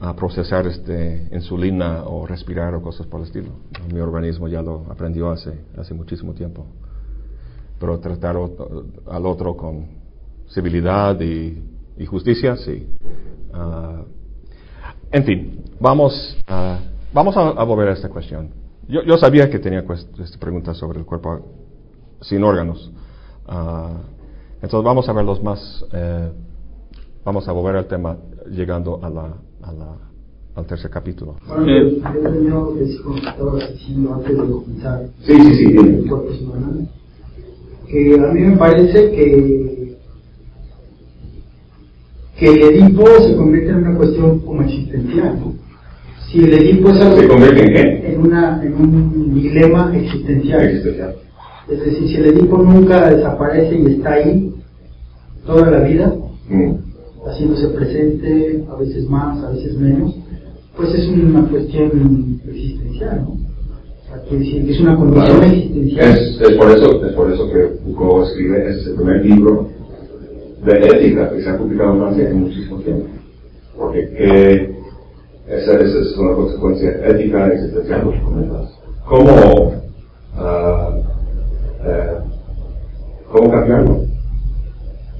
a 0.00 0.14
procesar 0.14 0.66
este 0.68 1.28
insulina 1.32 2.04
o 2.04 2.24
respirar 2.24 2.74
o 2.74 2.82
cosas 2.82 3.06
por 3.08 3.20
el 3.20 3.26
estilo. 3.26 3.50
Mi 3.92 3.98
organismo 3.98 4.46
ya 4.46 4.62
lo 4.62 4.84
aprendió 4.90 5.30
hace, 5.30 5.52
hace 5.76 5.92
muchísimo 5.92 6.34
tiempo. 6.34 6.66
Pero 7.80 7.98
tratar 7.98 8.36
al 8.36 9.26
otro 9.26 9.56
con 9.56 10.03
civilidad 10.54 11.20
y, 11.20 12.06
justicia, 12.06 12.56
sí. 12.56 12.86
Ah, 13.52 14.02
en 15.10 15.24
fin, 15.24 15.64
vamos, 15.80 16.36
a 16.46 16.78
vamos 17.12 17.36
a, 17.36 17.62
volver 17.64 17.88
a 17.88 17.92
esta 17.92 18.08
cuestión. 18.08 18.50
Yo, 18.88 19.02
yo 19.02 19.16
sabía 19.16 19.50
que 19.50 19.58
tenía 19.58 19.84
esta 20.18 20.38
pregunta 20.38 20.74
sobre 20.74 20.98
el 20.98 21.04
cuerpo 21.04 21.40
sin 22.20 22.42
órganos. 22.42 22.92
Uh, 23.46 23.98
entonces 24.62 24.84
vamos 24.84 25.08
a 25.08 25.12
ver 25.12 25.24
los 25.24 25.42
más, 25.42 25.84
eh, 25.92 26.30
vamos 27.24 27.46
a 27.46 27.52
volver 27.52 27.76
al 27.76 27.86
tema 27.86 28.16
llegando 28.50 28.98
a 29.02 29.10
la, 29.10 29.34
a 29.62 29.72
la, 29.72 29.96
al 30.54 30.66
tercer 30.66 30.90
capítulo. 30.90 31.36
Bueno, 31.46 31.70
eh, 31.70 32.00
yo 32.02 32.30
tengo 32.30 32.74
que 32.74 33.02
como 33.02 33.16
estaba 33.16 33.58
diciendo 33.68 34.14
antes 34.14 34.30
de 34.30 34.36
comenzar 34.36 35.06
sí, 35.22 35.34
sí, 35.34 35.54
sí, 35.54 36.88
que 37.86 38.14
a 38.18 38.32
mí 38.32 38.40
me 38.40 38.56
parece 38.56 39.10
que 39.10 39.93
que 42.38 42.46
el 42.46 42.62
Edipo 42.62 43.06
se 43.22 43.36
convierte 43.36 43.70
en 43.70 43.76
una 43.76 43.96
cuestión 43.96 44.40
como 44.40 44.62
existencial. 44.62 45.38
Si 46.30 46.40
el 46.40 46.52
Edipo 46.52 46.90
es 46.90 47.00
algo 47.00 47.16
¿Se 47.16 47.28
convierte 47.28 47.60
en 47.60 47.72
qué? 47.72 48.12
En, 48.12 48.20
una, 48.20 48.62
en 48.64 48.74
un 48.74 49.34
dilema 49.34 49.96
existencial. 49.96 50.62
existencial. 50.62 51.14
Es 51.70 51.80
decir, 51.80 52.08
si 52.08 52.16
el 52.16 52.26
Edipo 52.26 52.58
nunca 52.58 53.08
desaparece 53.10 53.78
y 53.78 53.86
está 53.92 54.14
ahí 54.14 54.52
toda 55.46 55.70
la 55.70 55.80
vida, 55.80 56.14
mm. 56.48 56.72
haciéndose 57.28 57.68
presente, 57.68 58.64
a 58.70 58.76
veces 58.76 59.08
más, 59.08 59.42
a 59.44 59.50
veces 59.50 59.78
menos, 59.78 60.14
pues 60.76 60.92
es 60.92 61.08
una 61.08 61.48
cuestión 61.48 62.40
existencial, 62.48 63.22
¿no? 63.22 63.44
es 64.30 64.80
una 64.80 64.96
condición 64.96 65.44
existencial. 65.44 66.10
Es, 66.10 66.40
es, 66.40 66.56
por 66.56 66.70
eso, 66.70 67.06
es 67.06 67.12
por 67.14 67.32
eso 67.32 67.52
que 67.52 67.78
Foucault 67.84 68.26
escribe, 68.28 68.70
es 68.70 68.86
el 68.86 68.94
primer 68.94 69.24
libro 69.24 69.68
de 70.64 70.78
ética 70.78 71.30
que 71.30 71.42
se 71.42 71.50
ha 71.50 71.58
publicado 71.58 71.92
en 71.92 71.98
Francia 72.00 72.30
en 72.30 72.40
muchísimo 72.40 72.78
tiempo. 72.80 73.06
Porque 73.76 74.08
que 74.10 74.74
esa, 75.46 75.72
esa 75.74 75.98
es 75.98 76.16
una 76.16 76.34
consecuencia 76.34 76.90
ética 77.06 77.48
existencial, 77.48 78.02
¿Cómo 79.06 79.74
uh, 80.34 81.04
¿Cómo 83.30 83.50
cambiarlo? 83.50 84.06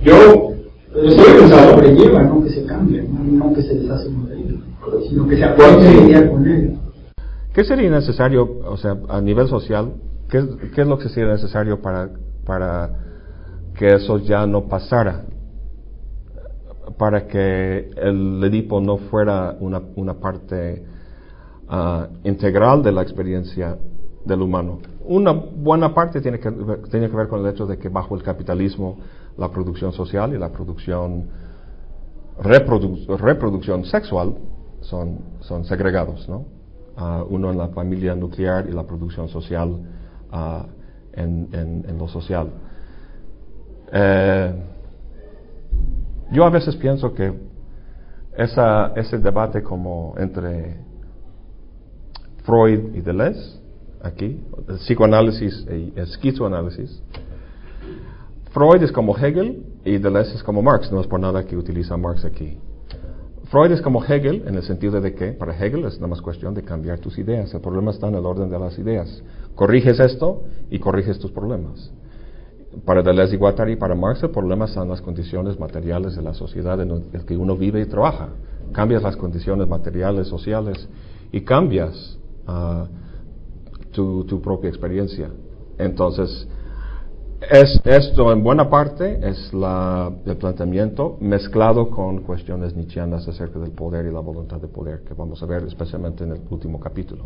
Yo 0.03 0.53
estoy 0.95 1.41
pensando. 1.41 1.83
lleva, 1.83 2.23
no 2.23 2.43
que 2.43 2.51
se 2.51 2.65
cambie, 2.65 3.03
no, 3.03 3.53
que 3.53 3.63
se 3.63 3.75
deshace 3.75 4.09
de 4.09 4.35
él, 4.35 4.61
sino 5.09 5.29
que 5.29 5.37
se 5.37 5.45
aprende 5.45 5.89
a 5.89 5.93
lidiar 5.93 6.31
con 6.31 6.47
él. 6.47 6.79
¿Qué 7.53 7.65
sería 7.65 7.91
necesario, 7.91 8.61
o 8.67 8.77
sea, 8.77 8.97
a 9.09 9.21
nivel 9.21 9.49
social, 9.49 9.93
qué, 10.31 10.43
qué 10.75 10.81
es 10.83 10.87
lo 10.87 10.99
que 10.99 11.09
sería 11.09 11.33
necesario 11.33 11.83
para, 11.83 12.11
para 12.47 12.91
que 13.77 13.95
eso 13.95 14.19
ya 14.19 14.47
no 14.47 14.69
pasara? 14.69 15.25
Para 16.99 17.27
que 17.27 17.91
el 17.97 18.43
Edipo 18.45 18.81
no 18.81 18.99
fuera 18.99 19.57
una, 19.61 19.83
una 19.97 20.15
parte 20.15 20.85
uh, 21.69 22.29
integral 22.29 22.83
de 22.83 22.93
la 22.93 23.03
experiencia 23.03 23.77
del 24.25 24.43
humano. 24.43 24.79
Una 25.07 25.33
buena 25.33 25.93
parte 25.93 26.21
tiene 26.21 26.39
que, 26.39 26.51
tiene 26.91 27.11
que 27.11 27.17
ver 27.17 27.29
con 27.29 27.41
el 27.45 27.53
hecho 27.53 27.67
de 27.67 27.77
que 27.77 27.89
bajo 27.89 28.15
el 28.15 28.23
capitalismo 28.23 28.99
la 29.37 29.51
producción 29.51 29.93
social 29.93 30.33
y 30.35 30.39
la 30.39 30.51
producción 30.51 31.29
reproducción 32.39 33.85
sexual 33.85 34.35
son, 34.81 35.19
son 35.41 35.65
segregados, 35.65 36.29
¿no? 36.29 36.45
Ah, 36.97 37.25
uno 37.29 37.51
en 37.51 37.59
la 37.59 37.69
familia 37.69 38.15
nuclear 38.15 38.69
y 38.69 38.73
la 38.73 38.85
producción 38.85 39.29
social 39.29 39.69
uh, 40.33 40.67
en, 41.13 41.49
en, 41.53 41.99
lo 41.99 42.07
social. 42.09 42.51
Eh, 43.93 44.55
yo 46.33 46.45
a 46.45 46.51
veces 46.51 46.77
pienso 46.77 47.15
que 47.15 47.33
esa, 48.37 48.93
ese 48.97 49.19
debate 49.19 49.63
como 49.63 50.15
entre 50.19 50.77
Freud 52.45 52.95
y 52.95 53.01
Deleuze 53.01 53.61
aquí, 54.03 54.41
psicoanálisis 54.81 55.67
y 55.71 55.99
esquizoanálisis. 55.99 57.03
Freud 58.51 58.83
es 58.83 58.93
como 58.93 59.17
Hegel 59.17 59.65
y 59.85 59.99
Deleuze 59.99 60.35
es 60.35 60.43
como 60.43 60.63
Marx, 60.63 60.93
no 60.93 61.01
es 61.01 61.07
por 61.07 61.21
nada 61.21 61.45
que 61.45 61.57
utiliza 61.57 61.97
Marx 61.97 62.25
aquí. 62.25 62.59
Freud 63.45 63.73
es 63.73 63.83
como 63.83 64.05
Hegel 64.05 64.45
en 64.47 64.55
el 64.57 64.63
sentido 64.63 65.01
de 65.01 65.15
que 65.15 65.33
para 65.33 65.57
Hegel 65.57 65.85
es 65.85 65.97
nada 65.97 66.09
más 66.09 66.21
cuestión 66.21 66.55
de 66.55 66.63
cambiar 66.63 66.99
tus 66.99 67.19
ideas. 67.19 67.53
El 67.55 67.61
problema 67.61 67.91
está 67.91 68.09
en 68.09 68.15
el 68.15 68.27
orden 68.27 68.51
de 68.51 68.59
las 68.59 68.79
ideas. 68.79 69.23
Corriges 69.55 70.01
esto 70.01 70.45
y 70.71 70.79
corriges 70.79 71.19
tus 71.19 71.31
problemas. 71.31 71.93
Para 72.85 73.03
Deleuze 73.03 73.35
y 73.35 73.39
Guattari, 73.39 73.77
para 73.77 73.95
Marx, 73.95 74.23
el 74.23 74.31
problema 74.31 74.65
están 74.65 74.89
las 74.89 75.01
condiciones 75.01 75.59
materiales 75.59 76.17
de 76.17 76.23
la 76.23 76.35
sociedad 76.35 76.81
en 76.81 77.05
la 77.13 77.21
que 77.25 77.37
uno 77.37 77.57
vive 77.57 77.81
y 77.81 77.87
trabaja. 77.87 78.31
Cambias 78.73 79.03
las 79.03 79.17
condiciones 79.17 79.69
materiales, 79.69 80.27
sociales 80.29 80.89
y 81.31 81.43
cambias 81.43 82.19
uh, 82.49 82.87
tu, 83.93 84.25
tu 84.25 84.41
propia 84.41 84.69
experiencia. 84.69 85.31
Entonces, 85.79 86.49
es, 87.51 87.81
esto 87.85 88.33
en 88.33 88.43
buena 88.43 88.69
parte 88.69 89.21
es 89.29 89.53
la, 89.53 90.11
el 90.25 90.37
planteamiento 90.37 91.17
mezclado 91.21 91.91
con 91.91 92.23
cuestiones 92.23 92.75
nietzscheanas 92.75 93.29
acerca 93.29 93.59
del 93.59 93.73
poder 93.73 94.07
y 94.07 94.13
la 94.13 94.21
voluntad 94.21 94.61
de 94.61 94.69
poder, 94.69 95.03
que 95.05 95.15
vamos 95.15 95.43
a 95.43 95.47
ver 95.47 95.63
especialmente 95.65 96.25
en 96.25 96.33
el 96.33 96.41
último 96.51 96.81
capítulo. 96.81 97.25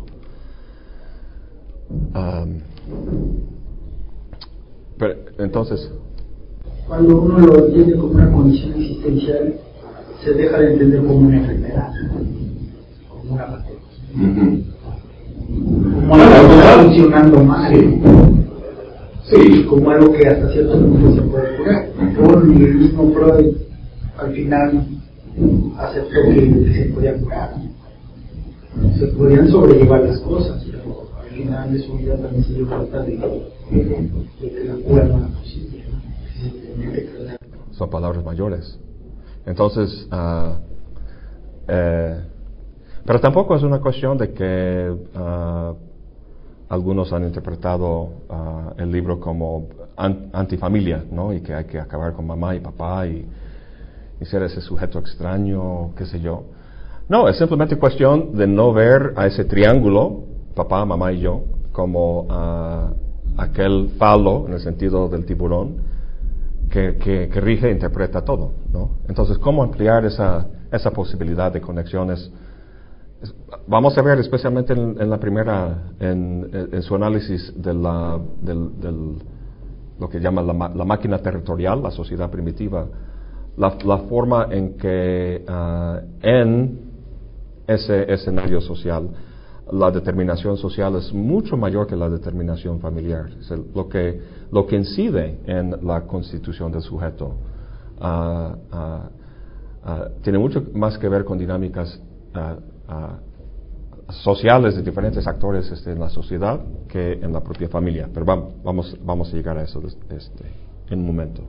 Pero, 4.99 5.15
entonces. 5.39 5.91
Cuando 6.87 7.21
uno 7.21 7.39
lo 7.39 7.65
entiende 7.65 7.95
como 7.95 8.13
una 8.13 8.31
condición 8.31 8.73
existencial, 8.79 9.55
se 10.23 10.33
deja 10.33 10.59
de 10.59 10.73
entender 10.73 10.99
como 10.99 11.19
una 11.19 11.37
enfermedad, 11.37 11.91
como 13.09 13.33
una 13.33 13.45
patología 13.47 13.79
como 15.49 16.15
algo 16.15 16.47
que 16.47 16.55
está 16.55 16.83
funcionando 16.83 17.43
mal. 17.43 17.73
Sí. 19.29 19.65
Como 19.65 19.89
algo 19.91 20.11
que 20.11 20.27
hasta 20.27 20.51
cierto 20.51 20.79
punto 20.79 21.15
se 21.15 21.21
puede 21.21 21.57
curar. 21.57 21.89
Por 22.17 22.43
el 22.43 22.75
mismo 22.75 23.13
Freud 23.13 23.55
al 24.17 24.33
final 24.33 24.87
aceptó 25.77 26.21
que 26.23 26.73
se 26.73 26.85
podía 26.93 27.17
curar. 27.17 27.55
Se 28.97 29.07
podían 29.07 29.47
sobrellevar 29.49 30.01
las 30.01 30.19
cosas, 30.19 30.63
pero 30.71 31.09
al 31.21 31.29
final 31.29 31.73
de 31.73 31.79
su 31.79 31.97
vida 31.97 32.15
también 32.17 32.43
se 32.43 32.53
dio 32.53 32.67
cuenta 32.67 33.03
de, 33.03 33.19
Son 37.71 37.89
palabras 37.89 38.23
mayores. 38.23 38.79
Entonces, 39.45 40.07
uh, 40.11 40.55
pero 43.05 43.19
tampoco 43.19 43.55
es 43.55 43.63
una 43.63 43.79
cuestión 43.79 44.17
de 44.17 44.33
que 44.33 44.95
uh, 45.15 45.75
algunos 46.69 47.11
han 47.11 47.23
interpretado 47.23 48.03
uh, 48.29 48.73
el 48.77 48.91
libro 48.91 49.19
como 49.19 49.67
antifamilia, 49.97 51.03
¿no? 51.11 51.33
Y 51.33 51.41
que 51.41 51.53
hay 51.53 51.65
que 51.65 51.79
acabar 51.79 52.13
con 52.13 52.27
mamá 52.27 52.55
y 52.55 52.59
papá 52.59 53.07
y, 53.07 53.27
ser 54.21 54.43
ese 54.43 54.61
sujeto 54.61 54.99
extraño, 54.99 55.95
qué 55.95 56.05
sé 56.05 56.19
yo. 56.19 56.43
No, 57.07 57.27
es 57.27 57.37
simplemente 57.37 57.77
cuestión 57.77 58.37
de 58.37 58.45
no 58.45 58.73
ver 58.73 59.13
a 59.15 59.25
ese 59.25 59.45
triángulo, 59.45 60.25
papá, 60.53 60.85
mamá 60.85 61.11
y 61.11 61.21
yo, 61.21 61.45
como 61.71 62.21
uh, 62.23 62.93
aquel 63.39 63.91
falo, 63.97 64.45
en 64.47 64.53
el 64.53 64.59
sentido 64.59 65.07
del 65.07 65.25
tiburón, 65.25 65.77
que, 66.69 66.97
que, 66.97 67.41
rige 67.41 67.67
e 67.67 67.71
interpreta 67.71 68.21
todo. 68.23 68.51
¿no? 68.71 68.97
Entonces, 69.07 69.37
¿cómo 69.39 69.63
ampliar 69.63 70.05
esa, 70.05 70.45
esa 70.71 70.91
posibilidad 70.91 71.51
de 71.51 71.61
conexiones? 71.61 72.31
Vamos 73.67 73.97
a 73.97 74.01
ver 74.01 74.19
especialmente 74.19 74.73
en, 74.73 75.09
la 75.09 75.19
primera, 75.19 75.91
en, 75.99 76.81
su 76.81 76.95
análisis 76.95 77.51
de 77.55 77.73
la, 77.73 78.19
del, 78.41 79.17
lo 79.99 80.09
que 80.09 80.19
llama 80.19 80.41
la, 80.41 80.85
máquina 80.85 81.17
territorial, 81.17 81.83
la 81.83 81.91
sociedad 81.91 82.29
primitiva, 82.29 82.87
la, 83.57 83.97
forma 84.09 84.47
en 84.51 84.77
que 84.77 85.43
ah, 85.47 85.99
en 86.21 86.79
ese 87.67 88.11
escenario 88.11 88.61
social 88.61 89.09
la 89.71 89.91
determinación 89.91 90.57
social 90.57 90.95
es 90.95 91.13
mucho 91.13 91.57
mayor 91.57 91.87
que 91.87 91.95
la 91.95 92.09
determinación 92.09 92.79
familiar. 92.79 93.29
lo, 93.73 93.87
que, 93.87 94.19
lo 94.51 94.65
que 94.65 94.75
incide 94.75 95.39
en 95.45 95.75
la 95.85 96.01
constitución 96.01 96.71
del 96.71 96.81
sujeto 96.81 97.35
ah, 97.99 98.55
ah, 98.71 99.09
ah, 99.83 100.07
tiene 100.21 100.39
mucho 100.39 100.63
más 100.73 100.97
que 100.97 101.07
ver 101.09 101.23
con 101.23 101.37
dinámicas 101.37 102.01
sociales 104.09 104.75
de 104.75 104.81
diferentes 104.81 105.27
actores 105.27 105.69
este, 105.71 105.91
en 105.91 105.99
la 105.99 106.09
sociedad 106.09 106.59
que 106.87 107.13
en 107.13 107.31
la 107.31 107.41
propia 107.41 107.69
familia. 107.69 108.09
Pero 108.11 108.25
vamos, 108.25 108.53
vamos, 108.63 108.97
vamos 109.03 109.33
a 109.33 109.35
llegar 109.35 109.57
a 109.57 109.63
eso 109.63 109.81
este, 110.09 110.45
en 110.89 110.99
un 110.99 111.05
momento. 111.05 111.43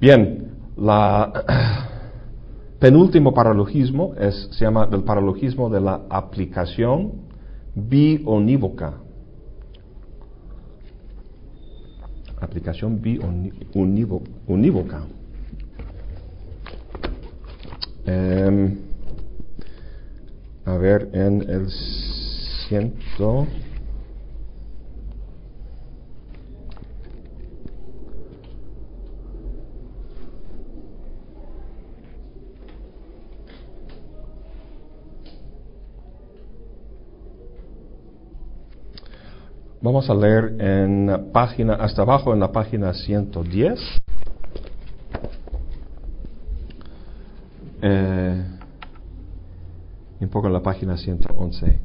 Bien, 0.00 0.52
la. 0.76 1.90
Penúltimo 2.78 3.32
paralogismo 3.32 4.14
es, 4.18 4.48
se 4.52 4.64
llama 4.64 4.88
el 4.92 5.04
paralogismo 5.04 5.70
de 5.70 5.80
la 5.80 6.02
aplicación 6.10 7.12
bionívoca. 7.74 8.94
Aplicación 12.40 13.00
bionívoca. 13.00 15.06
Em, 18.06 18.76
a 20.66 20.76
ver, 20.76 21.08
en 21.14 21.42
el 21.48 21.70
ciento. 22.68 23.46
Vamos 39.84 40.08
a 40.08 40.14
leer 40.14 40.56
en 40.60 41.30
página, 41.30 41.74
hasta 41.74 42.00
abajo 42.00 42.32
en 42.32 42.40
la 42.40 42.50
página 42.50 42.94
110. 42.94 43.78
Eh, 47.82 48.44
un 50.20 50.28
poco 50.30 50.46
en 50.46 50.54
la 50.54 50.62
página 50.62 50.96
111. 50.96 51.80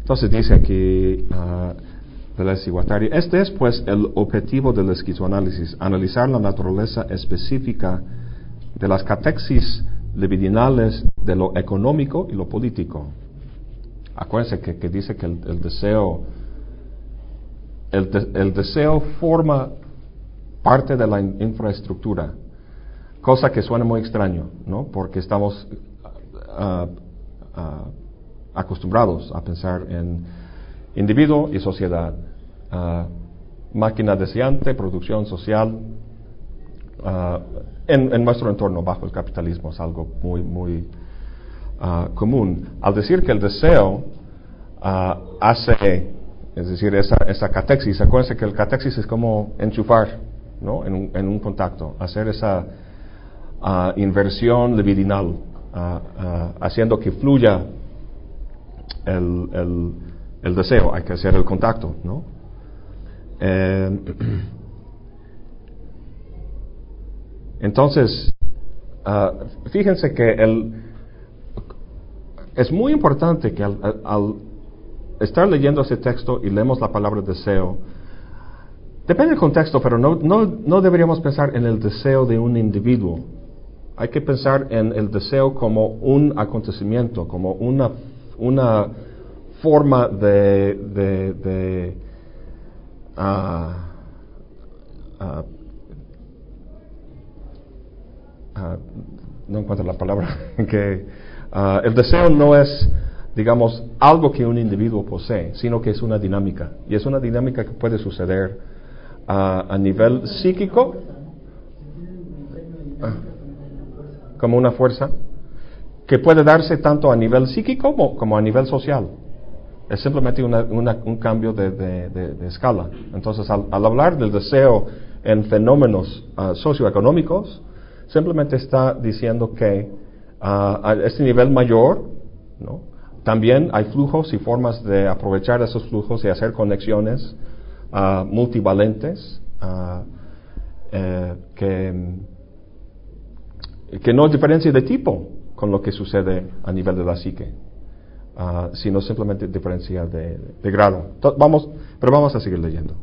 Entonces 0.00 0.28
dice 0.28 0.52
aquí 0.52 1.28
uh, 1.30 1.74
de 2.36 2.44
la 2.44 2.54
Este 3.18 3.40
es 3.40 3.52
pues 3.52 3.84
el 3.86 4.10
objetivo 4.16 4.72
del 4.72 4.90
esquizoanálisis, 4.90 5.76
analizar 5.78 6.28
la 6.28 6.40
naturaleza 6.40 7.02
específica 7.02 8.02
de 8.74 8.88
las 8.88 9.04
catexis 9.04 9.84
libidinales 10.16 11.04
de 11.22 11.36
lo 11.36 11.56
económico 11.56 12.26
y 12.28 12.32
lo 12.32 12.48
político. 12.48 13.12
Acuérdense 14.16 14.58
que, 14.58 14.76
que 14.76 14.88
dice 14.88 15.14
que 15.14 15.26
el 15.26 15.60
deseo 15.62 16.42
el, 17.94 18.52
deseo 18.52 19.00
forma 19.20 19.70
parte 20.62 20.96
de 20.96 21.06
la 21.06 21.20
infraestructura, 21.20 22.32
cosa 23.20 23.50
que 23.50 23.62
suena 23.62 23.84
muy 23.84 24.00
extraño, 24.00 24.50
¿no? 24.66 24.86
Porque 24.86 25.18
estamos 25.18 25.66
ah, 26.56 26.86
ah, 27.54 27.84
acostumbrados 28.54 29.32
a 29.34 29.42
pensar 29.42 29.86
en 29.90 30.24
individuo 30.96 31.50
y 31.52 31.58
sociedad, 31.58 32.14
uh, 32.72 33.76
máquina 33.76 34.14
deseante, 34.14 34.74
producción 34.74 35.26
social, 35.26 35.76
en, 37.86 38.14
en, 38.14 38.24
nuestro 38.24 38.48
entorno 38.48 38.82
bajo 38.82 39.04
el 39.04 39.12
capitalismo 39.12 39.70
es 39.70 39.80
algo 39.80 40.08
muy, 40.22 40.42
muy 40.42 40.88
común. 42.14 42.66
Al 42.80 42.94
decir 42.94 43.22
que 43.22 43.32
el 43.32 43.40
deseo 43.40 44.04
hace 44.80 46.14
es 46.56 46.68
decir, 46.68 46.94
esa, 46.94 47.16
esa 47.26 47.48
catexis, 47.48 48.00
acuérdense 48.00 48.36
que 48.36 48.44
el 48.44 48.52
catexis 48.52 48.96
es 48.98 49.06
como 49.06 49.54
enchufar 49.58 50.20
¿no? 50.60 50.84
en, 50.86 50.94
un, 50.94 51.10
en 51.14 51.28
un 51.28 51.40
contacto, 51.40 51.96
hacer 51.98 52.28
esa 52.28 52.64
ah, 53.60 53.92
inversión 53.96 54.76
libidinal, 54.76 55.34
ah, 55.72 56.00
ah, 56.16 56.52
haciendo 56.60 56.98
que 57.00 57.10
fluya 57.10 57.60
el, 59.04 59.48
el, 59.52 59.92
el, 60.42 60.54
deseo, 60.54 60.94
hay 60.94 61.02
que 61.02 61.14
hacer 61.14 61.34
el 61.34 61.44
contacto. 61.44 61.96
¿no? 62.04 62.22
Eh, 63.40 63.98
entonces, 67.60 68.32
fíjense 69.72 70.14
que 70.14 70.30
el, 70.34 70.84
es 72.54 72.70
muy 72.70 72.92
importante 72.92 73.52
que 73.52 73.64
al, 73.64 74.00
al 74.04 74.34
estar 75.24 75.48
leyendo 75.48 75.82
ese 75.82 75.96
texto 75.96 76.40
y 76.42 76.50
leemos 76.50 76.80
la 76.80 76.90
palabra 76.92 77.20
deseo, 77.20 77.78
depende 79.06 79.30
del 79.30 79.38
contexto, 79.38 79.80
pero 79.80 79.98
no, 79.98 80.16
no, 80.16 80.44
no 80.44 80.80
deberíamos 80.80 81.20
pensar 81.20 81.54
en 81.56 81.64
el 81.64 81.80
deseo 81.80 82.26
de 82.26 82.38
un 82.38 82.56
individuo. 82.56 83.20
Hay 83.96 84.08
que 84.08 84.20
pensar 84.20 84.68
en 84.70 84.92
el 84.92 85.10
deseo 85.10 85.54
como 85.54 85.86
un 85.86 86.34
acontecimiento, 86.36 87.28
como 87.28 87.52
una, 87.52 87.90
una 88.38 88.88
forma 89.62 90.08
de, 90.08 90.74
de, 90.74 91.96
ah, 93.16 93.76
ah, 95.20 95.44
ah, 98.56 98.76
no 99.46 99.58
encuentro 99.58 99.86
la 99.86 99.94
palabra, 99.94 100.28
que 100.68 101.06
el 101.84 101.94
deseo 101.94 102.28
no 102.30 102.56
es 102.56 102.90
digamos, 103.34 103.82
algo 103.98 104.30
que 104.30 104.46
un 104.46 104.58
individuo 104.58 105.04
posee, 105.04 105.54
sino 105.54 105.80
que 105.80 105.90
es 105.90 106.02
una 106.02 106.18
dinámica. 106.18 106.72
Y 106.88 106.94
es 106.94 107.04
una 107.04 107.18
dinámica 107.18 107.64
que 107.64 107.72
puede 107.72 107.98
suceder 107.98 108.58
a 109.26 109.76
nivel 109.78 110.28
psíquico, 110.28 110.96
ah, 113.02 113.14
como 114.38 114.58
una 114.58 114.72
fuerza, 114.72 115.08
que 116.06 116.18
puede 116.18 116.44
darse 116.44 116.76
tanto 116.76 117.10
a 117.10 117.16
nivel 117.16 117.46
psíquico 117.46 117.96
como, 117.96 118.36
a 118.36 118.42
nivel 118.42 118.66
social. 118.66 119.08
Es 119.88 120.00
simplemente 120.00 120.42
un 120.42 121.16
cambio 121.18 121.52
de, 121.52 122.36
escala. 122.46 122.90
Entonces, 123.14 123.48
al, 123.50 123.66
hablar 123.70 124.16
del 124.16 124.30
deseo 124.30 124.86
en 125.24 125.44
fenómenos 125.44 126.24
ah, 126.36 126.52
socioeconómicos, 126.54 127.62
simplemente 128.08 128.56
está 128.56 128.94
diciendo 128.94 129.54
que 129.54 129.90
a 130.40 130.94
este 131.06 131.22
nivel 131.22 131.50
mayor, 131.50 132.04
¿no? 132.60 132.93
También 133.24 133.70
hay 133.72 133.86
flujos 133.86 134.32
y 134.34 134.38
formas 134.38 134.84
de 134.84 135.08
aprovechar 135.08 135.62
esos 135.62 135.88
flujos 135.88 136.22
y 136.24 136.28
hacer 136.28 136.52
conexiones 136.52 137.34
uh, 137.90 138.24
multivalentes 138.26 139.40
uh, 139.62 140.02
eh, 140.92 141.34
que, 141.54 142.18
que, 143.98 144.12
no 144.12 144.28
diferencia 144.28 144.70
de 144.70 144.82
tipo 144.82 145.28
con 145.56 145.70
lo 145.70 145.80
que 145.80 145.90
sucede 145.90 146.50
a 146.62 146.70
nivel 146.70 146.96
de 146.96 147.04
la 147.04 147.16
psique, 147.16 147.50
uh, 148.36 148.74
sino 148.76 149.00
simplemente 149.00 149.48
diferencia 149.48 150.04
de, 150.04 150.38
de 150.62 150.70
grado. 150.70 151.12
vamos, 151.38 151.68
pero 151.98 152.12
vamos 152.12 152.36
a 152.36 152.40
seguir 152.40 152.58
leyendo. 152.58 152.94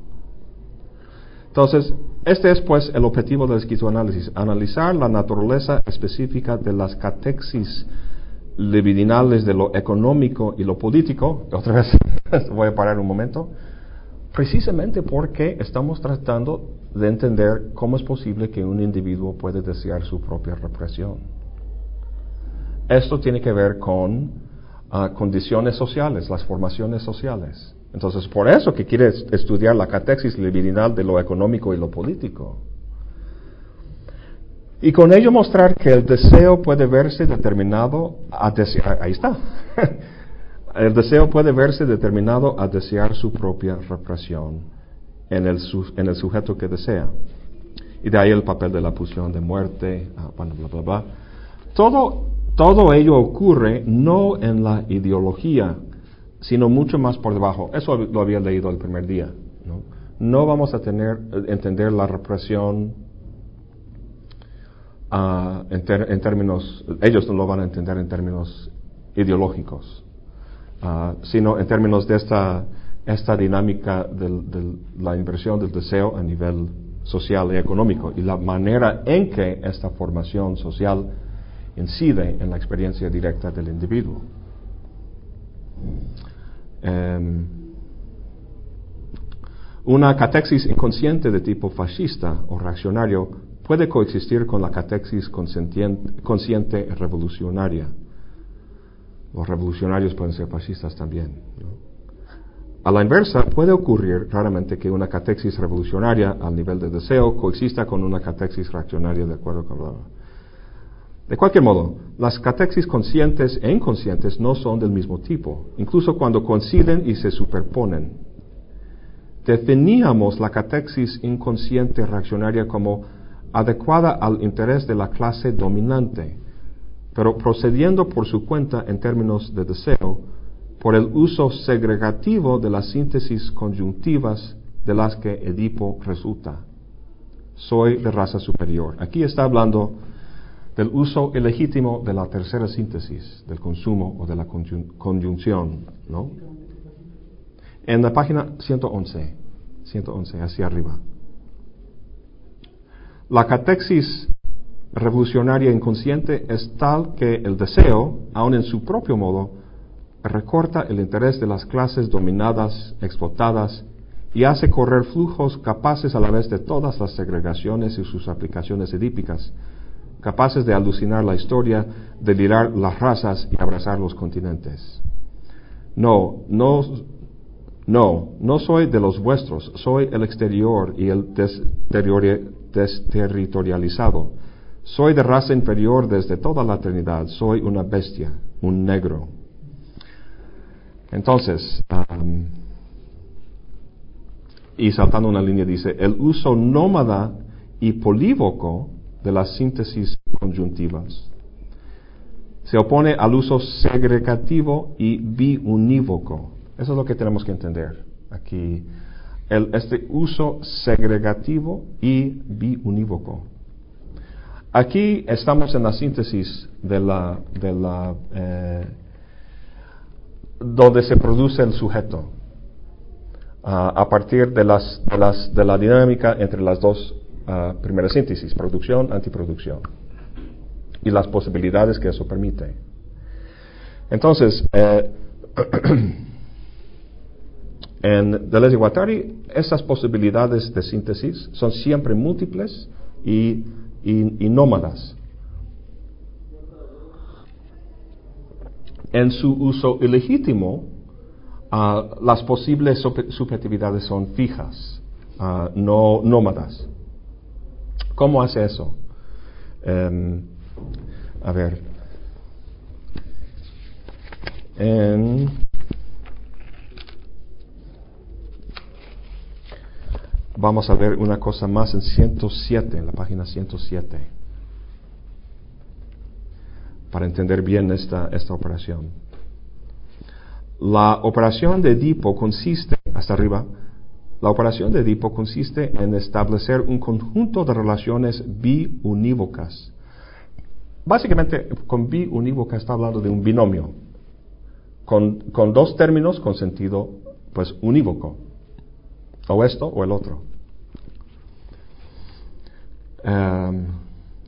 Entonces, 1.47 1.93
este 2.25 2.51
es 2.51 2.61
pues 2.61 2.91
el 2.93 3.03
objetivo 3.03 3.47
del 3.47 3.57
esquizoanálisis, 3.57 4.31
analizar 4.35 4.95
la 4.95 5.09
naturaleza 5.09 5.81
específica 5.85 6.57
de 6.57 6.71
las 6.71 6.95
catexis 6.95 7.87
libidinales 8.61 9.43
de 9.45 9.53
lo 9.53 9.75
económico 9.75 10.55
y 10.57 10.63
lo 10.63 10.77
político, 10.77 11.47
otra 11.51 11.73
vez 11.73 11.97
voy 12.51 12.67
a 12.67 12.75
parar 12.75 12.99
un 12.99 13.07
momento, 13.07 13.49
precisamente 14.33 15.01
porque 15.01 15.57
estamos 15.59 15.99
tratando 15.99 16.69
de 16.93 17.07
entender 17.07 17.71
cómo 17.73 17.95
es 17.95 18.03
posible 18.03 18.49
que 18.49 18.63
un 18.63 18.81
individuo 18.81 19.37
puede 19.37 19.61
desear 19.61 20.03
su 20.03 20.21
propia 20.21 20.55
represión. 20.55 21.19
Esto 22.87 23.19
tiene 23.19 23.39
que 23.39 23.51
ver 23.53 23.79
con 23.79 24.31
ah, 24.89 25.11
condiciones 25.13 25.75
sociales, 25.75 26.29
las 26.29 26.43
formaciones 26.43 27.01
sociales. 27.03 27.75
Entonces, 27.93 28.27
por 28.27 28.47
eso 28.47 28.73
que 28.73 28.85
quiere 28.85 29.07
estudiar 29.31 29.75
la 29.75 29.87
catexis 29.87 30.37
libidinal 30.37 30.93
de 30.95 31.03
lo 31.03 31.19
económico 31.19 31.73
y 31.73 31.77
lo 31.77 31.89
político. 31.89 32.59
Y 34.81 34.91
con 34.91 35.13
ello 35.13 35.31
mostrar 35.31 35.75
que 35.75 35.93
el 35.93 36.05
deseo 36.05 36.61
puede 36.61 36.87
verse 36.87 37.27
determinado 37.27 38.15
a 38.31 38.49
desear, 38.49 38.97
ahí 39.01 39.11
está, 39.11 39.37
el 40.75 40.93
deseo 40.93 41.29
puede 41.29 41.51
verse 41.51 41.85
determinado 41.85 42.59
a 42.59 42.67
desear 42.67 43.13
su 43.13 43.31
propia 43.31 43.77
represión 43.87 44.61
en 45.29 45.45
el, 45.45 45.59
en 45.97 46.07
el 46.07 46.15
sujeto 46.15 46.57
que 46.57 46.67
desea. 46.67 47.07
Y 48.03 48.09
de 48.09 48.17
ahí 48.17 48.31
el 48.31 48.41
papel 48.41 48.71
de 48.71 48.81
la 48.81 48.91
pulsión 48.91 49.31
de 49.31 49.39
muerte, 49.39 50.09
ah, 50.17 50.31
bueno, 50.35 50.55
bla, 50.55 50.67
bla, 50.67 50.81
bla. 50.81 51.03
Todo, 51.75 52.25
todo 52.55 52.91
ello 52.93 53.15
ocurre 53.17 53.83
no 53.85 54.41
en 54.41 54.63
la 54.63 54.83
ideología, 54.89 55.75
sino 56.39 56.69
mucho 56.69 56.97
más 56.97 57.19
por 57.19 57.33
debajo. 57.33 57.69
Eso 57.73 57.95
lo 57.97 58.19
había 58.19 58.39
leído 58.39 58.71
el 58.71 58.77
primer 58.77 59.05
día. 59.05 59.29
No, 59.63 59.83
no 60.19 60.47
vamos 60.47 60.73
a 60.73 60.79
tener, 60.79 61.19
entender 61.47 61.91
la 61.91 62.07
represión 62.07 62.93
uh, 65.11 65.65
en, 65.69 66.21
términos, 66.21 66.85
ellos 67.01 67.27
no 67.27 67.33
lo 67.33 67.47
van 67.47 67.59
a 67.59 67.63
entender 67.63 67.97
en 67.97 68.07
términos 68.07 68.71
ideológicos, 69.15 70.03
uh, 70.81 71.23
sino 71.23 71.59
en 71.59 71.67
términos 71.67 72.07
de 72.07 72.15
esta, 72.15 72.65
esta 73.05 73.35
dinámica 73.35 74.03
de 74.03 74.77
la 74.99 75.15
inversión 75.15 75.59
del 75.59 75.71
deseo 75.71 76.17
a 76.17 76.23
nivel 76.23 76.69
social 77.03 77.53
y 77.53 77.57
económico 77.57 78.13
y 78.15 78.21
la 78.21 78.37
manera 78.37 79.01
en 79.05 79.29
que 79.29 79.59
esta 79.63 79.89
formación 79.89 80.55
social 80.57 81.05
incide 81.75 82.37
en 82.39 82.49
la 82.49 82.57
experiencia 82.57 83.09
directa 83.09 83.51
del 83.51 83.69
individuo. 83.69 84.21
Um, 86.83 87.45
una 89.83 90.15
catexis 90.15 90.65
inconsciente 90.67 91.31
de 91.31 91.41
tipo 91.41 91.69
fascista 91.69 92.43
o 92.47 92.59
reaccionario 92.59 93.29
puede 93.63 93.87
coexistir 93.87 94.45
con 94.45 94.61
la 94.61 94.71
catexis 94.71 95.29
consciente 95.29 96.85
revolucionaria. 96.95 97.87
Los 99.33 99.47
revolucionarios 99.47 100.13
pueden 100.13 100.33
ser 100.33 100.47
fascistas 100.47 100.95
también. 100.95 101.31
A 102.83 102.91
la 102.91 103.03
inversa, 103.03 103.45
puede 103.45 103.71
ocurrir 103.71 104.27
claramente 104.27 104.77
que 104.77 104.89
una 104.89 105.07
catexis 105.07 105.57
revolucionaria 105.59 106.37
al 106.41 106.55
nivel 106.55 106.79
de 106.79 106.89
deseo 106.89 107.37
coexista 107.37 107.85
con 107.85 108.03
una 108.03 108.19
catexis 108.19 108.71
reaccionaria 108.71 109.25
de 109.25 109.35
acuerdo 109.35 109.65
con 109.65 109.79
la... 109.79 109.91
De 111.29 111.37
cualquier 111.37 111.63
modo, 111.63 111.95
las 112.17 112.39
catexis 112.39 112.87
conscientes 112.87 113.59
e 113.61 113.71
inconscientes 113.71 114.39
no 114.39 114.55
son 114.55 114.79
del 114.79 114.89
mismo 114.89 115.19
tipo, 115.19 115.67
incluso 115.77 116.17
cuando 116.17 116.43
coinciden 116.43 117.03
y 117.05 117.15
se 117.15 117.29
superponen. 117.29 118.13
Definíamos 119.45 120.39
la 120.39 120.49
catexis 120.49 121.19
inconsciente 121.23 122.05
reaccionaria 122.05 122.67
como 122.67 123.03
adecuada 123.53 124.11
al 124.11 124.41
interés 124.41 124.87
de 124.87 124.95
la 124.95 125.09
clase 125.09 125.51
dominante, 125.51 126.37
pero 127.13 127.37
procediendo 127.37 128.07
por 128.07 128.25
su 128.25 128.45
cuenta 128.45 128.85
en 128.87 128.99
términos 128.99 129.53
de 129.53 129.65
deseo, 129.65 130.21
por 130.79 130.95
el 130.95 131.05
uso 131.13 131.51
segregativo 131.51 132.59
de 132.59 132.69
las 132.69 132.89
síntesis 132.89 133.51
conjuntivas 133.51 134.55
de 134.85 134.93
las 134.93 135.15
que 135.17 135.33
Edipo 135.33 135.99
resulta. 136.01 136.61
Soy 137.55 137.97
de 137.97 138.09
raza 138.09 138.39
superior. 138.39 138.95
Aquí 138.99 139.21
está 139.21 139.43
hablando 139.43 139.91
del 140.75 140.89
uso 140.93 141.31
ilegítimo 141.35 142.01
de 142.03 142.13
la 142.13 142.25
tercera 142.27 142.67
síntesis, 142.67 143.43
del 143.47 143.59
consumo 143.59 144.15
o 144.19 144.25
de 144.25 144.35
la 144.35 144.45
conjunción, 144.45 145.85
¿no? 146.09 146.31
En 147.85 148.01
la 148.01 148.13
página 148.13 148.53
111, 148.59 149.35
111, 149.83 150.41
hacia 150.41 150.65
arriba. 150.65 150.97
La 153.31 153.47
catexis 153.47 154.27
revolucionaria 154.91 155.71
inconsciente 155.71 156.43
es 156.49 156.69
tal 156.75 157.15
que 157.15 157.35
el 157.35 157.55
deseo, 157.55 158.19
aun 158.33 158.53
en 158.55 158.63
su 158.63 158.83
propio 158.83 159.15
modo, 159.15 159.51
recorta 160.21 160.81
el 160.81 160.99
interés 160.99 161.39
de 161.39 161.47
las 161.47 161.65
clases 161.65 162.09
dominadas, 162.09 162.93
explotadas, 163.01 163.85
y 164.33 164.43
hace 164.43 164.69
correr 164.69 165.05
flujos 165.05 165.57
capaces 165.59 166.13
a 166.13 166.19
la 166.19 166.29
vez 166.29 166.49
de 166.49 166.59
todas 166.59 166.99
las 166.99 167.11
segregaciones 167.13 167.97
y 167.97 168.03
sus 168.03 168.27
aplicaciones 168.27 168.93
edípicas, 168.93 169.53
capaces 170.19 170.65
de 170.65 170.73
alucinar 170.73 171.23
la 171.23 171.35
historia, 171.35 171.85
delirar 172.19 172.71
las 172.71 172.99
razas 172.99 173.47
y 173.49 173.55
abrazar 173.57 173.97
los 173.97 174.13
continentes. 174.13 175.01
No, 175.95 176.41
no, 176.49 176.81
no, 177.85 178.29
no 178.41 178.59
soy 178.59 178.87
de 178.87 178.99
los 178.99 179.19
vuestros, 179.19 179.71
soy 179.75 180.09
el 180.11 180.21
exterior 180.23 180.95
y 180.97 181.07
el 181.07 181.33
desterritorializado. 182.71 184.33
Soy 184.83 185.13
de 185.13 185.23
raza 185.23 185.53
inferior 185.53 186.07
desde 186.07 186.37
toda 186.37 186.63
la 186.63 186.75
eternidad, 186.75 187.27
soy 187.27 187.61
una 187.61 187.83
bestia, 187.83 188.33
un 188.61 188.85
negro. 188.85 189.27
Entonces, 191.11 191.83
y 194.77 194.91
saltando 194.91 195.29
una 195.29 195.41
línea 195.41 195.65
dice, 195.65 195.95
el 195.99 196.15
uso 196.19 196.55
nómada 196.55 197.33
y 197.79 197.93
polívoco 197.93 198.89
de 199.23 199.31
las 199.31 199.55
síntesis 199.55 200.17
conjuntivas 200.39 201.31
se 202.63 202.77
opone 202.77 203.13
al 203.13 203.35
uso 203.35 203.59
segregativo 203.59 204.95
y 204.97 205.17
biunívoco. 205.17 206.51
Eso 206.77 206.93
es 206.93 206.97
lo 206.97 207.03
que 207.03 207.15
tenemos 207.15 207.43
que 207.43 207.51
entender 207.51 208.05
aquí. 208.29 208.83
Este 209.51 210.05
uso 210.09 210.59
segregativo 210.63 211.83
y 211.99 212.29
biunívoco. 212.45 213.43
Aquí 214.71 215.25
estamos 215.27 215.75
en 215.75 215.83
la 215.83 215.91
síntesis 215.91 216.69
de 216.81 216.99
la, 217.01 217.39
de 217.59 217.73
la 217.73 218.15
eh, 218.33 218.85
donde 220.57 221.03
se 221.03 221.17
produce 221.17 221.61
el 221.61 221.73
sujeto, 221.73 222.31
ah, 223.63 223.91
a 223.93 224.07
partir 224.07 224.53
de, 224.53 224.63
las, 224.63 225.01
de, 225.05 225.17
las, 225.17 225.53
de, 225.53 225.65
la 225.65 225.77
dinámica 225.77 226.37
entre 226.39 226.61
las 226.61 226.79
dos 226.79 227.13
uh, 227.47 227.81
primeras 227.81 228.13
síntesis, 228.13 228.53
producción, 228.53 229.11
antiproducción, 229.11 229.81
y 231.03 231.09
las 231.09 231.27
posibilidades 231.27 231.99
que 231.99 232.07
eso 232.07 232.25
permite. 232.25 232.73
Entonces, 234.09 234.63
eh, 234.71 235.11
en 238.03 238.49
Deleuze 238.49 238.73
y 238.73 238.77
Guattari, 238.77 239.43
esas 239.53 239.83
posibilidades 239.83 240.73
de 240.73 240.81
síntesis 240.81 241.49
son 241.53 241.71
siempre 241.71 242.15
múltiples 242.15 242.89
y, 243.23 243.63
nómadas. 244.03 245.15
en 249.13 249.29
su 249.31 249.51
uso 249.51 249.97
ilegítimo, 250.01 250.85
uh, 251.71 252.23
las 252.23 252.43
posibles 252.43 253.01
subjetividades 253.29 254.05
son 254.05 254.27
fijas, 254.27 255.01
uh, 255.39 255.69
no 255.75 256.21
nómadas. 256.23 256.87
¿Cómo 258.15 258.41
hace 258.41 258.63
eso? 258.63 258.95
Um, 259.85 260.43
a 261.43 261.51
ver. 261.51 261.81
En, 264.77 265.49
vamos 270.61 270.89
a 270.91 270.93
ver 270.93 271.17
una 271.17 271.39
cosa 271.39 271.67
más 271.67 271.93
en 271.95 272.01
107, 272.01 272.97
en 272.97 273.07
la 273.07 273.11
página 273.11 273.45
107 273.45 274.19
para 277.11 277.25
entender 277.25 277.61
bien 277.61 277.91
esta, 277.91 278.29
esta 278.31 278.53
operación. 278.53 279.09
La 280.79 281.19
operación 281.23 281.81
de 281.81 281.91
Edipo 281.91 282.35
consiste, 282.35 282.95
hasta 283.13 283.33
arriba, 283.33 283.65
la 284.39 284.49
operación 284.49 284.93
de 284.93 285.01
Edipo 285.01 285.33
consiste 285.33 285.91
en 286.01 286.13
establecer 286.15 286.79
un 286.79 286.99
conjunto 286.99 287.65
de 287.65 287.73
relaciones 287.73 288.43
biunívocas. 288.47 289.91
Básicamente, 291.05 291.69
con 291.87 292.07
biunívoca 292.07 292.77
está 292.77 292.93
hablando 292.93 293.19
de 293.19 293.29
un 293.29 293.43
binomio, 293.43 293.91
con, 295.05 295.39
con 295.51 295.73
dos 295.73 295.95
términos 295.97 296.39
con 296.39 296.53
sentido 296.53 297.09
pues 297.51 297.75
unívoco, 297.81 298.37
o 299.49 299.63
esto 299.65 299.87
o 299.87 300.03
el 300.03 300.11
otro. 300.11 300.50
Um, 303.23 303.85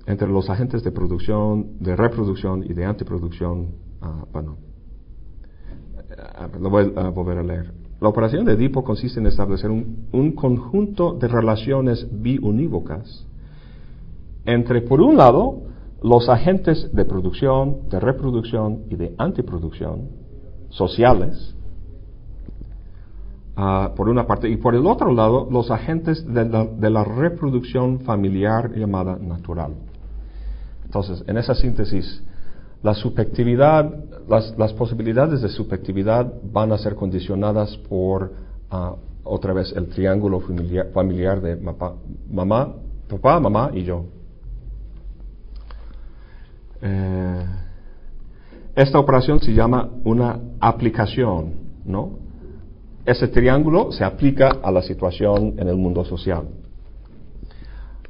entre 0.05 0.27
los 0.27 0.49
agentes 0.49 0.83
de 0.83 0.91
producción, 0.91 1.77
de 1.79 1.95
reproducción 1.95 2.63
y 2.63 2.73
de 2.73 2.85
antiproducción, 2.85 3.69
uh, 4.01 4.25
bueno, 4.31 4.57
lo 6.59 6.69
voy 6.69 6.91
a 6.95 7.09
volver 7.09 7.37
a 7.37 7.43
leer. 7.43 7.73
La 8.01 8.09
operación 8.09 8.45
de 8.45 8.53
Edipo 8.53 8.83
consiste 8.83 9.19
en 9.19 9.27
establecer 9.27 9.71
un 9.71 10.31
conjunto 10.33 11.13
de 11.13 11.27
relaciones 11.27 12.05
biunívocas 12.11 13.25
entre, 14.45 14.81
por 14.81 15.01
un 15.01 15.15
lado, 15.17 15.61
los 16.01 16.27
agentes 16.27 16.93
de 16.93 17.05
producción, 17.05 17.89
de 17.89 17.99
reproducción 17.99 18.83
y 18.89 18.95
de 18.95 19.15
antiproducción 19.17 20.09
sociales, 20.69 21.55
uh, 23.57 23.95
por 23.95 24.09
una 24.09 24.25
parte, 24.25 24.49
y 24.49 24.57
por 24.57 24.75
el 24.75 24.85
otro 24.85 25.11
lado, 25.11 25.47
los 25.49 25.71
agentes 25.71 26.25
de 26.31 26.45
la, 26.45 26.65
de 26.65 26.89
la 26.89 27.03
reproducción 27.03 27.99
familiar 28.01 28.71
llamada 28.75 29.17
natural. 29.17 29.73
Entonces, 30.85 31.23
en 31.27 31.37
esa 31.37 31.55
síntesis, 31.55 32.23
la 32.83 32.93
subjetividad, 32.93 33.91
las, 34.27 34.73
posibilidades 34.73 35.41
de 35.41 35.49
subjetividad 35.49 36.31
van 36.51 36.71
a 36.71 36.77
ser 36.77 36.95
condicionadas 36.95 37.77
por, 37.89 38.33
ah, 38.69 38.95
otra 39.23 39.53
vez, 39.53 39.73
el 39.75 39.87
triángulo 39.87 40.41
familiar, 40.93 41.41
de 41.41 41.55
mamá, 42.29 42.73
papá, 43.09 43.39
mamá 43.39 43.71
y 43.73 43.83
yo. 43.83 44.05
Eh, 46.81 47.45
esta 48.75 48.99
operación 48.99 49.39
se 49.39 49.53
llama 49.53 49.89
una 50.03 50.39
aplicación, 50.59 51.53
¿no? 51.85 52.19
Ese 53.05 53.27
triángulo 53.27 53.91
se 53.91 54.03
aplica 54.03 54.59
a 54.63 54.71
la 54.71 54.81
situación 54.81 55.55
en 55.57 55.67
el 55.67 55.75
mundo 55.75 56.05
social. 56.05 56.47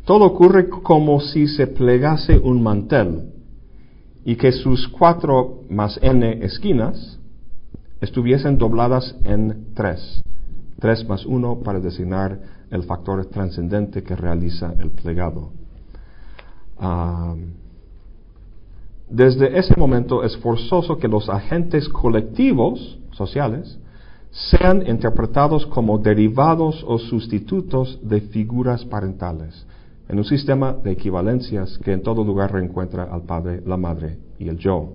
Todo 0.05 0.25
ocurre 0.25 0.69
como 0.69 1.19
si 1.19 1.47
se 1.47 1.67
plegase 1.67 2.37
un 2.37 2.61
mantel 2.61 3.31
y 4.25 4.35
que 4.35 4.51
sus 4.51 4.87
cuatro 4.87 5.61
más 5.69 5.97
n 6.01 6.45
esquinas 6.45 7.19
estuviesen 8.01 8.57
dobladas 8.57 9.15
en 9.23 9.73
tres. 9.73 10.21
Tres 10.79 11.07
más 11.07 11.25
uno 11.25 11.59
para 11.59 11.79
designar 11.79 12.37
el 12.69 12.83
factor 12.83 13.25
trascendente 13.27 14.03
que 14.03 14.15
realiza 14.15 14.73
el 14.79 14.91
plegado. 14.91 15.51
Ah, 16.77 17.35
desde 19.09 19.57
ese 19.57 19.75
momento 19.77 20.23
es 20.23 20.35
forzoso 20.37 20.97
que 20.97 21.07
los 21.07 21.29
agentes 21.29 21.87
colectivos 21.87 22.99
sociales 23.11 23.79
sean 24.33 24.87
interpretados 24.87 25.67
como 25.67 25.99
derivados 25.99 26.83
o 26.87 26.97
sustitutos 26.97 27.99
de 28.01 28.19
figuras 28.19 28.83
parentales, 28.83 29.65
en 30.09 30.17
un 30.17 30.25
sistema 30.25 30.73
de 30.73 30.91
equivalencias 30.91 31.77
que 31.77 31.93
en 31.93 32.01
todo 32.01 32.23
lugar 32.23 32.51
reencuentra 32.51 33.03
al 33.03 33.21
padre, 33.21 33.61
la 33.65 33.77
madre 33.77 34.17
y 34.39 34.49
el 34.49 34.57
yo. 34.57 34.93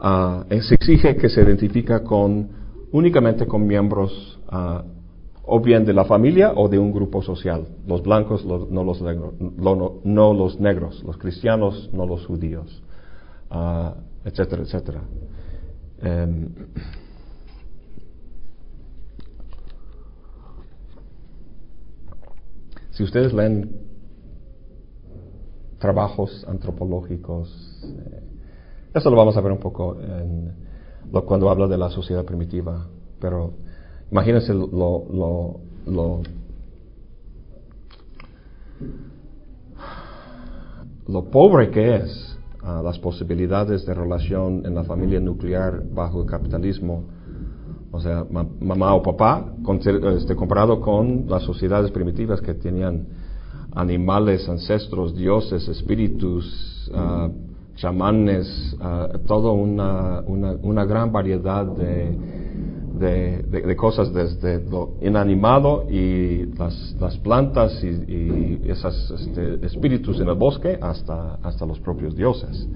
uh, 0.00 0.42
se 0.60 0.74
exige 0.74 1.16
que 1.16 1.28
se 1.28 1.40
identifica 1.42 2.02
con, 2.02 2.48
únicamente 2.90 3.46
con 3.46 3.66
miembros 3.66 4.40
uh, 4.50 4.82
o 5.44 5.60
bien 5.60 5.84
de 5.84 5.92
la 5.92 6.04
familia 6.04 6.52
o 6.54 6.68
de 6.68 6.78
un 6.78 6.92
grupo 6.92 7.22
social, 7.22 7.66
los 7.86 8.02
blancos, 8.02 8.44
no, 8.44 8.84
los 10.34 10.60
negros, 10.60 11.02
los 11.04 11.16
cristianos, 11.16 11.90
no 11.92 12.06
los 12.06 12.26
judíos, 12.26 12.82
uh, 13.50 13.90
etcétera, 14.24 14.62
etcétera. 14.62 15.00
Um, 16.02 16.48
si 22.90 23.04
ustedes 23.04 23.32
leen 23.32 23.81
trabajos 25.82 26.46
antropológicos. 26.48 27.50
Eh, 27.84 28.22
eso 28.94 29.10
lo 29.10 29.16
vamos 29.16 29.36
a 29.36 29.40
ver 29.40 29.50
un 29.50 29.58
poco 29.58 30.00
en, 30.00 30.54
cuando 31.26 31.50
habla 31.50 31.66
de 31.66 31.76
la 31.76 31.90
sociedad 31.90 32.24
primitiva, 32.24 32.86
pero 33.20 33.52
imagínense 34.10 34.54
lo, 34.54 34.68
lo, 34.68 35.60
lo, 35.86 36.22
lo 41.08 41.30
pobre 41.30 41.70
que 41.70 41.96
es 41.96 42.38
ah, 42.62 42.80
las 42.84 42.98
posibilidades 43.00 43.84
de 43.84 43.92
relación 43.92 44.64
en 44.64 44.76
la 44.76 44.84
familia 44.84 45.18
nuclear 45.18 45.82
bajo 45.92 46.22
el 46.22 46.28
capitalismo, 46.28 47.04
o 47.90 48.00
sea, 48.00 48.24
mamá 48.60 48.94
o 48.94 49.02
papá, 49.02 49.52
este, 50.16 50.36
comparado 50.36 50.80
con 50.80 51.26
las 51.28 51.42
sociedades 51.42 51.90
primitivas 51.90 52.40
que 52.40 52.54
tenían 52.54 53.06
animales, 53.74 54.48
ancestros, 54.48 55.14
dioses, 55.14 55.66
espíritus, 55.68 56.90
uh, 56.92 57.30
chamanes, 57.76 58.76
uh, 58.78 59.18
toda 59.26 59.52
una, 59.52 60.20
una, 60.26 60.52
una, 60.62 60.84
gran 60.84 61.10
variedad 61.10 61.64
de, 61.64 63.42
de, 63.42 63.76
cosas 63.76 64.12
desde 64.12 64.62
lo 64.62 64.94
inanimado 65.00 65.86
y 65.90 66.46
las, 66.58 66.94
las 67.00 67.16
plantas 67.18 67.82
y, 67.82 67.88
y 67.88 68.60
esos 68.66 69.10
este, 69.10 69.64
espíritus 69.66 70.20
en 70.20 70.28
el 70.28 70.34
bosque 70.34 70.78
hasta, 70.80 71.38
hasta 71.42 71.66
los 71.66 71.80
propios 71.80 72.14
dioses. 72.14 72.68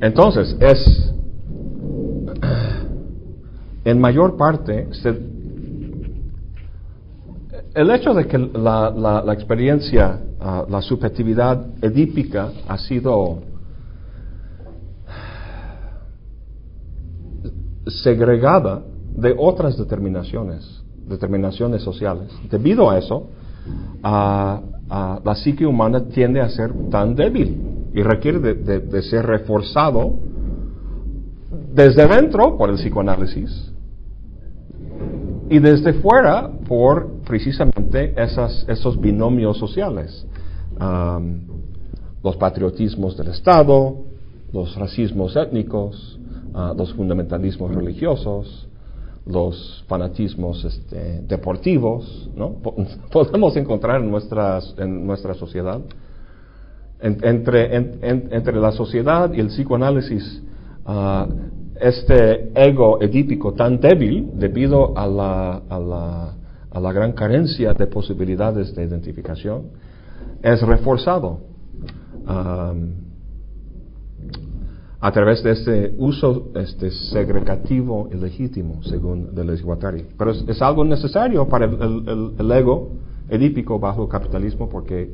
Entonces, 0.00 0.56
es 0.60 1.12
en 3.84 4.00
mayor 4.00 4.36
parte 4.36 4.88
se, 4.92 5.33
el 7.74 7.90
hecho 7.90 8.14
de 8.14 8.26
que 8.26 8.38
la, 8.38 8.90
la, 9.24 9.32
experiencia, 9.32 10.20
ah, 10.40 10.64
la 10.68 10.80
subjetividad 10.80 11.66
edípica 11.82 12.50
ha 12.68 12.78
sido 12.78 13.42
segregada 17.86 18.82
de 19.16 19.34
otras 19.36 19.76
determinaciones, 19.76 20.82
determinaciones 21.06 21.82
sociales. 21.82 22.30
Debido 22.50 22.90
a 22.90 22.98
eso, 22.98 23.28
la 24.02 25.34
psique 25.36 25.66
humana 25.66 26.04
tiende 26.08 26.40
a 26.40 26.48
ser 26.48 26.72
tan 26.90 27.14
débil 27.14 27.90
y 27.94 28.02
requiere 28.02 28.38
de, 28.38 29.02
ser 29.02 29.26
reforzado 29.26 30.18
desde 31.72 32.06
dentro 32.06 32.56
por 32.56 32.70
el 32.70 32.76
psicoanálisis 32.76 33.72
y 35.48 35.58
desde 35.58 35.92
fuera 35.94 36.50
por 36.64 37.20
precisamente 37.24 38.14
esas, 38.16 38.66
esos 38.68 39.00
binomios 39.00 39.58
sociales. 39.58 40.26
los 42.22 42.36
patriotismos 42.36 43.16
del 43.16 43.28
Estado, 43.28 43.96
los 44.52 44.74
racismos 44.76 45.36
étnicos, 45.36 46.18
los 46.76 46.92
fundamentalismos 46.94 47.74
religiosos, 47.74 48.68
los 49.26 49.84
fanatismos 49.88 50.64
este, 50.64 51.22
deportivos, 51.22 52.30
¿no? 52.36 52.56
Podemos 53.12 53.56
encontrar 53.56 54.02
en, 54.02 54.10
nuestras, 54.10 54.74
en 54.78 55.06
nuestra 55.06 55.34
sociedad. 55.34 55.80
entre, 57.00 57.76
entre 57.76 58.56
la 58.56 58.72
sociedad 58.72 59.32
y 59.32 59.40
el 59.40 59.48
psicoanálisis, 59.48 60.42
uh, 60.86 61.26
este 61.80 62.52
ego 62.54 63.00
edípico 63.00 63.52
tan 63.52 63.80
débil 63.80 64.30
debido 64.34 64.96
a 64.96 65.06
la, 65.06 65.62
a 65.68 65.78
la, 65.78 66.34
a 66.74 66.80
la 66.80 66.92
gran 66.92 67.12
carencia 67.12 67.72
de 67.72 67.86
posibilidades 67.86 68.74
de 68.74 68.84
identificación, 68.84 69.70
es 70.42 70.60
reforzado. 70.60 71.40
Um, 72.26 73.04
a 75.00 75.12
través 75.12 75.42
de 75.42 75.50
este 75.50 75.94
uso 75.98 76.48
este, 76.54 76.90
segregativo 76.90 78.08
y 78.10 78.16
legítimo, 78.16 78.82
según 78.84 79.34
Deleuze 79.34 79.62
Guattari. 79.62 80.06
Pero 80.16 80.30
es, 80.30 80.62
algo 80.62 80.82
necesario 80.82 81.46
para 81.46 81.66
el, 81.66 82.50
ego 82.52 82.92
edípico 83.28 83.78
bajo 83.78 84.04
el 84.04 84.08
capitalismo 84.08 84.66
porque, 84.66 85.10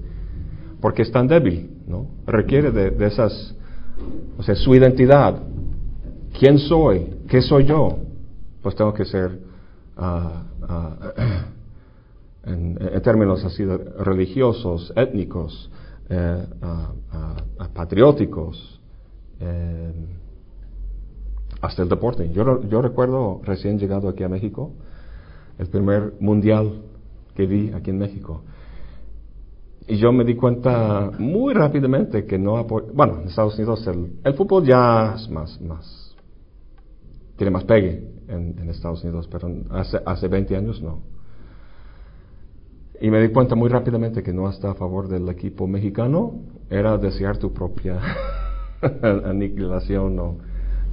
porque 0.81 1.03
es 1.03 1.11
tan 1.11 1.27
débil, 1.27 1.71
¿no? 1.89 2.07
Requiere 2.25 2.71
de, 2.71 3.05
esas, 3.05 3.57
o 4.39 4.45
sea, 4.45 4.55
su 4.55 4.77
identidad. 4.77 5.43
¿Quién 6.39 6.61
soy? 6.61 7.07
¿Qué 7.27 7.43
soy 7.43 7.65
yo? 7.65 7.99
Pues 8.63 8.77
tengo 8.77 8.95
que 8.95 9.05
ser, 9.05 9.41
ah, 9.97 10.45
ah, 10.71 11.45
en, 12.45 12.79
términos 13.03 13.45
así 13.45 13.65
religiosos, 13.65 14.93
étnicos, 14.97 15.71
eh, 16.09 16.47
ah, 16.63 16.93
patrióticos, 17.75 18.81
eh, 19.41 19.93
hasta 21.61 21.83
el 21.83 21.89
deporte. 21.89 22.31
Yo, 22.33 22.63
yo 22.63 22.83
recuerdo 22.83 23.41
recién 23.45 23.79
llegado 23.79 24.09
aquí 24.09 24.23
a 24.23 24.29
México, 24.29 24.73
el 25.59 25.69
primer 25.69 26.15
mundial 26.21 26.83
que 27.35 27.47
vi 27.47 27.73
aquí 27.73 27.91
en 27.91 27.99
México. 27.99 28.43
Y 29.87 29.97
yo 29.97 30.13
me 30.13 30.25
di 30.25 30.37
cuenta 30.37 31.11
muy 31.19 31.53
rápidamente 31.53 32.25
que 32.25 32.39
no 32.39 32.63
Bueno, 32.65 33.21
en 33.23 33.29
Estados 33.29 33.57
Unidos 33.57 33.87
el, 33.89 34.35
fútbol 34.35 34.65
ya 34.65 35.15
es 35.17 35.29
más, 35.29 35.61
más. 35.61 36.15
tiene 37.37 37.51
más 37.51 37.65
pegue 37.65 38.10
en, 38.31 38.69
Estados 38.71 39.03
Unidos, 39.05 39.29
pero 39.31 39.51
hace, 39.71 40.01
hace 40.05 40.29
20 40.29 40.57
años 40.57 40.83
no. 40.83 41.01
Y 43.01 43.11
me 43.11 43.21
di 43.21 43.29
cuenta 43.29 43.55
muy 43.55 43.69
rápidamente 43.69 44.23
que 44.23 44.33
no 44.33 44.49
está 44.49 44.73
a 44.73 44.75
favor 44.75 45.09
del 45.09 45.29
equipo 45.29 45.67
mexicano, 45.67 46.35
era 46.69 46.99
desear 46.99 47.39
tu 47.39 47.53
propia 47.53 47.99
aniquilación 49.25 50.19
o 50.19 50.37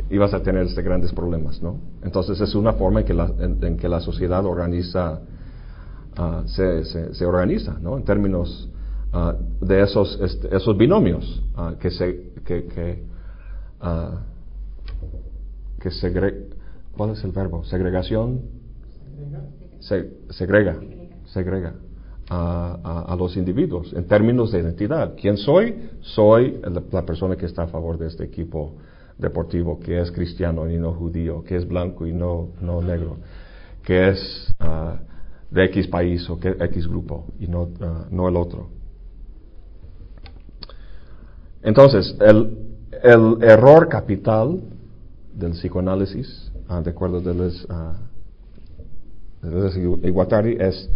ibas 0.09 0.33
a 0.33 0.41
tener 0.41 0.65
este 0.65 0.81
grandes 0.81 1.11
problemas, 1.11 1.61
¿no? 1.61 1.79
Entonces 2.03 2.39
es 2.39 2.55
una 2.55 2.73
forma 2.73 3.01
en 3.01 3.05
que 3.05 3.13
la, 3.13 3.29
en, 3.39 3.77
que 3.77 3.89
la 3.89 3.99
sociedad 3.99 4.45
organiza, 4.45 5.19
ah, 6.15 6.43
se, 6.45 6.85
se, 7.13 7.25
organiza, 7.25 7.77
¿no? 7.81 7.97
En 7.97 8.03
términos 8.03 8.69
ah, 9.11 9.35
de 9.59 9.81
esos, 9.81 10.19
este, 10.21 10.55
esos 10.55 10.77
binomios 10.77 11.43
uh, 11.57 11.77
que 11.77 11.91
se, 11.91 12.31
que, 12.45 12.65
que, 12.65 13.03
que 15.79 15.91
segre, 15.91 16.46
¿cuál 16.97 17.11
es 17.11 17.23
el 17.23 17.31
verbo? 17.31 17.63
Segregación. 17.63 18.41
Se, 19.79 20.09
segrega, 20.31 20.77
segrega 21.25 21.75
a, 22.29 23.15
los 23.17 23.37
individuos 23.37 23.93
en 23.93 24.05
términos 24.05 24.51
de 24.51 24.59
identidad. 24.59 25.13
¿Quién 25.19 25.37
soy? 25.37 25.89
Soy 26.01 26.59
la, 26.91 27.05
persona 27.05 27.35
que 27.35 27.45
está 27.45 27.63
a 27.63 27.67
favor 27.67 27.97
de 27.97 28.07
este 28.07 28.23
equipo 28.23 28.73
deportivo, 29.17 29.79
que 29.79 30.01
es 30.01 30.11
cristiano 30.11 30.69
y 30.69 30.77
no 30.77 30.93
judío, 30.93 31.43
que 31.43 31.55
es 31.55 31.67
blanco 31.67 32.05
y 32.05 32.13
no, 32.13 32.49
no 32.61 32.81
negro, 32.81 33.17
que 33.83 34.09
es 34.09 34.53
ah, 34.59 34.99
de 35.49 35.65
X 35.65 35.87
país 35.87 36.29
o 36.29 36.39
que 36.39 36.49
X 36.49 36.87
grupo 36.87 37.25
y 37.39 37.47
no, 37.47 37.69
ah, 37.81 38.07
no 38.11 38.27
el 38.27 38.35
otro. 38.35 38.69
Entonces, 41.63 42.15
el, 42.19 42.57
el 43.03 43.37
error 43.41 43.87
capital 43.87 44.61
del 45.33 45.51
psicoanálisis, 45.51 46.51
ah, 46.67 46.81
de 46.81 46.89
acuerdo 46.89 47.21
de 47.21 47.33
Les, 47.33 47.67
de 49.41 50.07
Iguatari, 50.07 50.57
es 50.59 50.89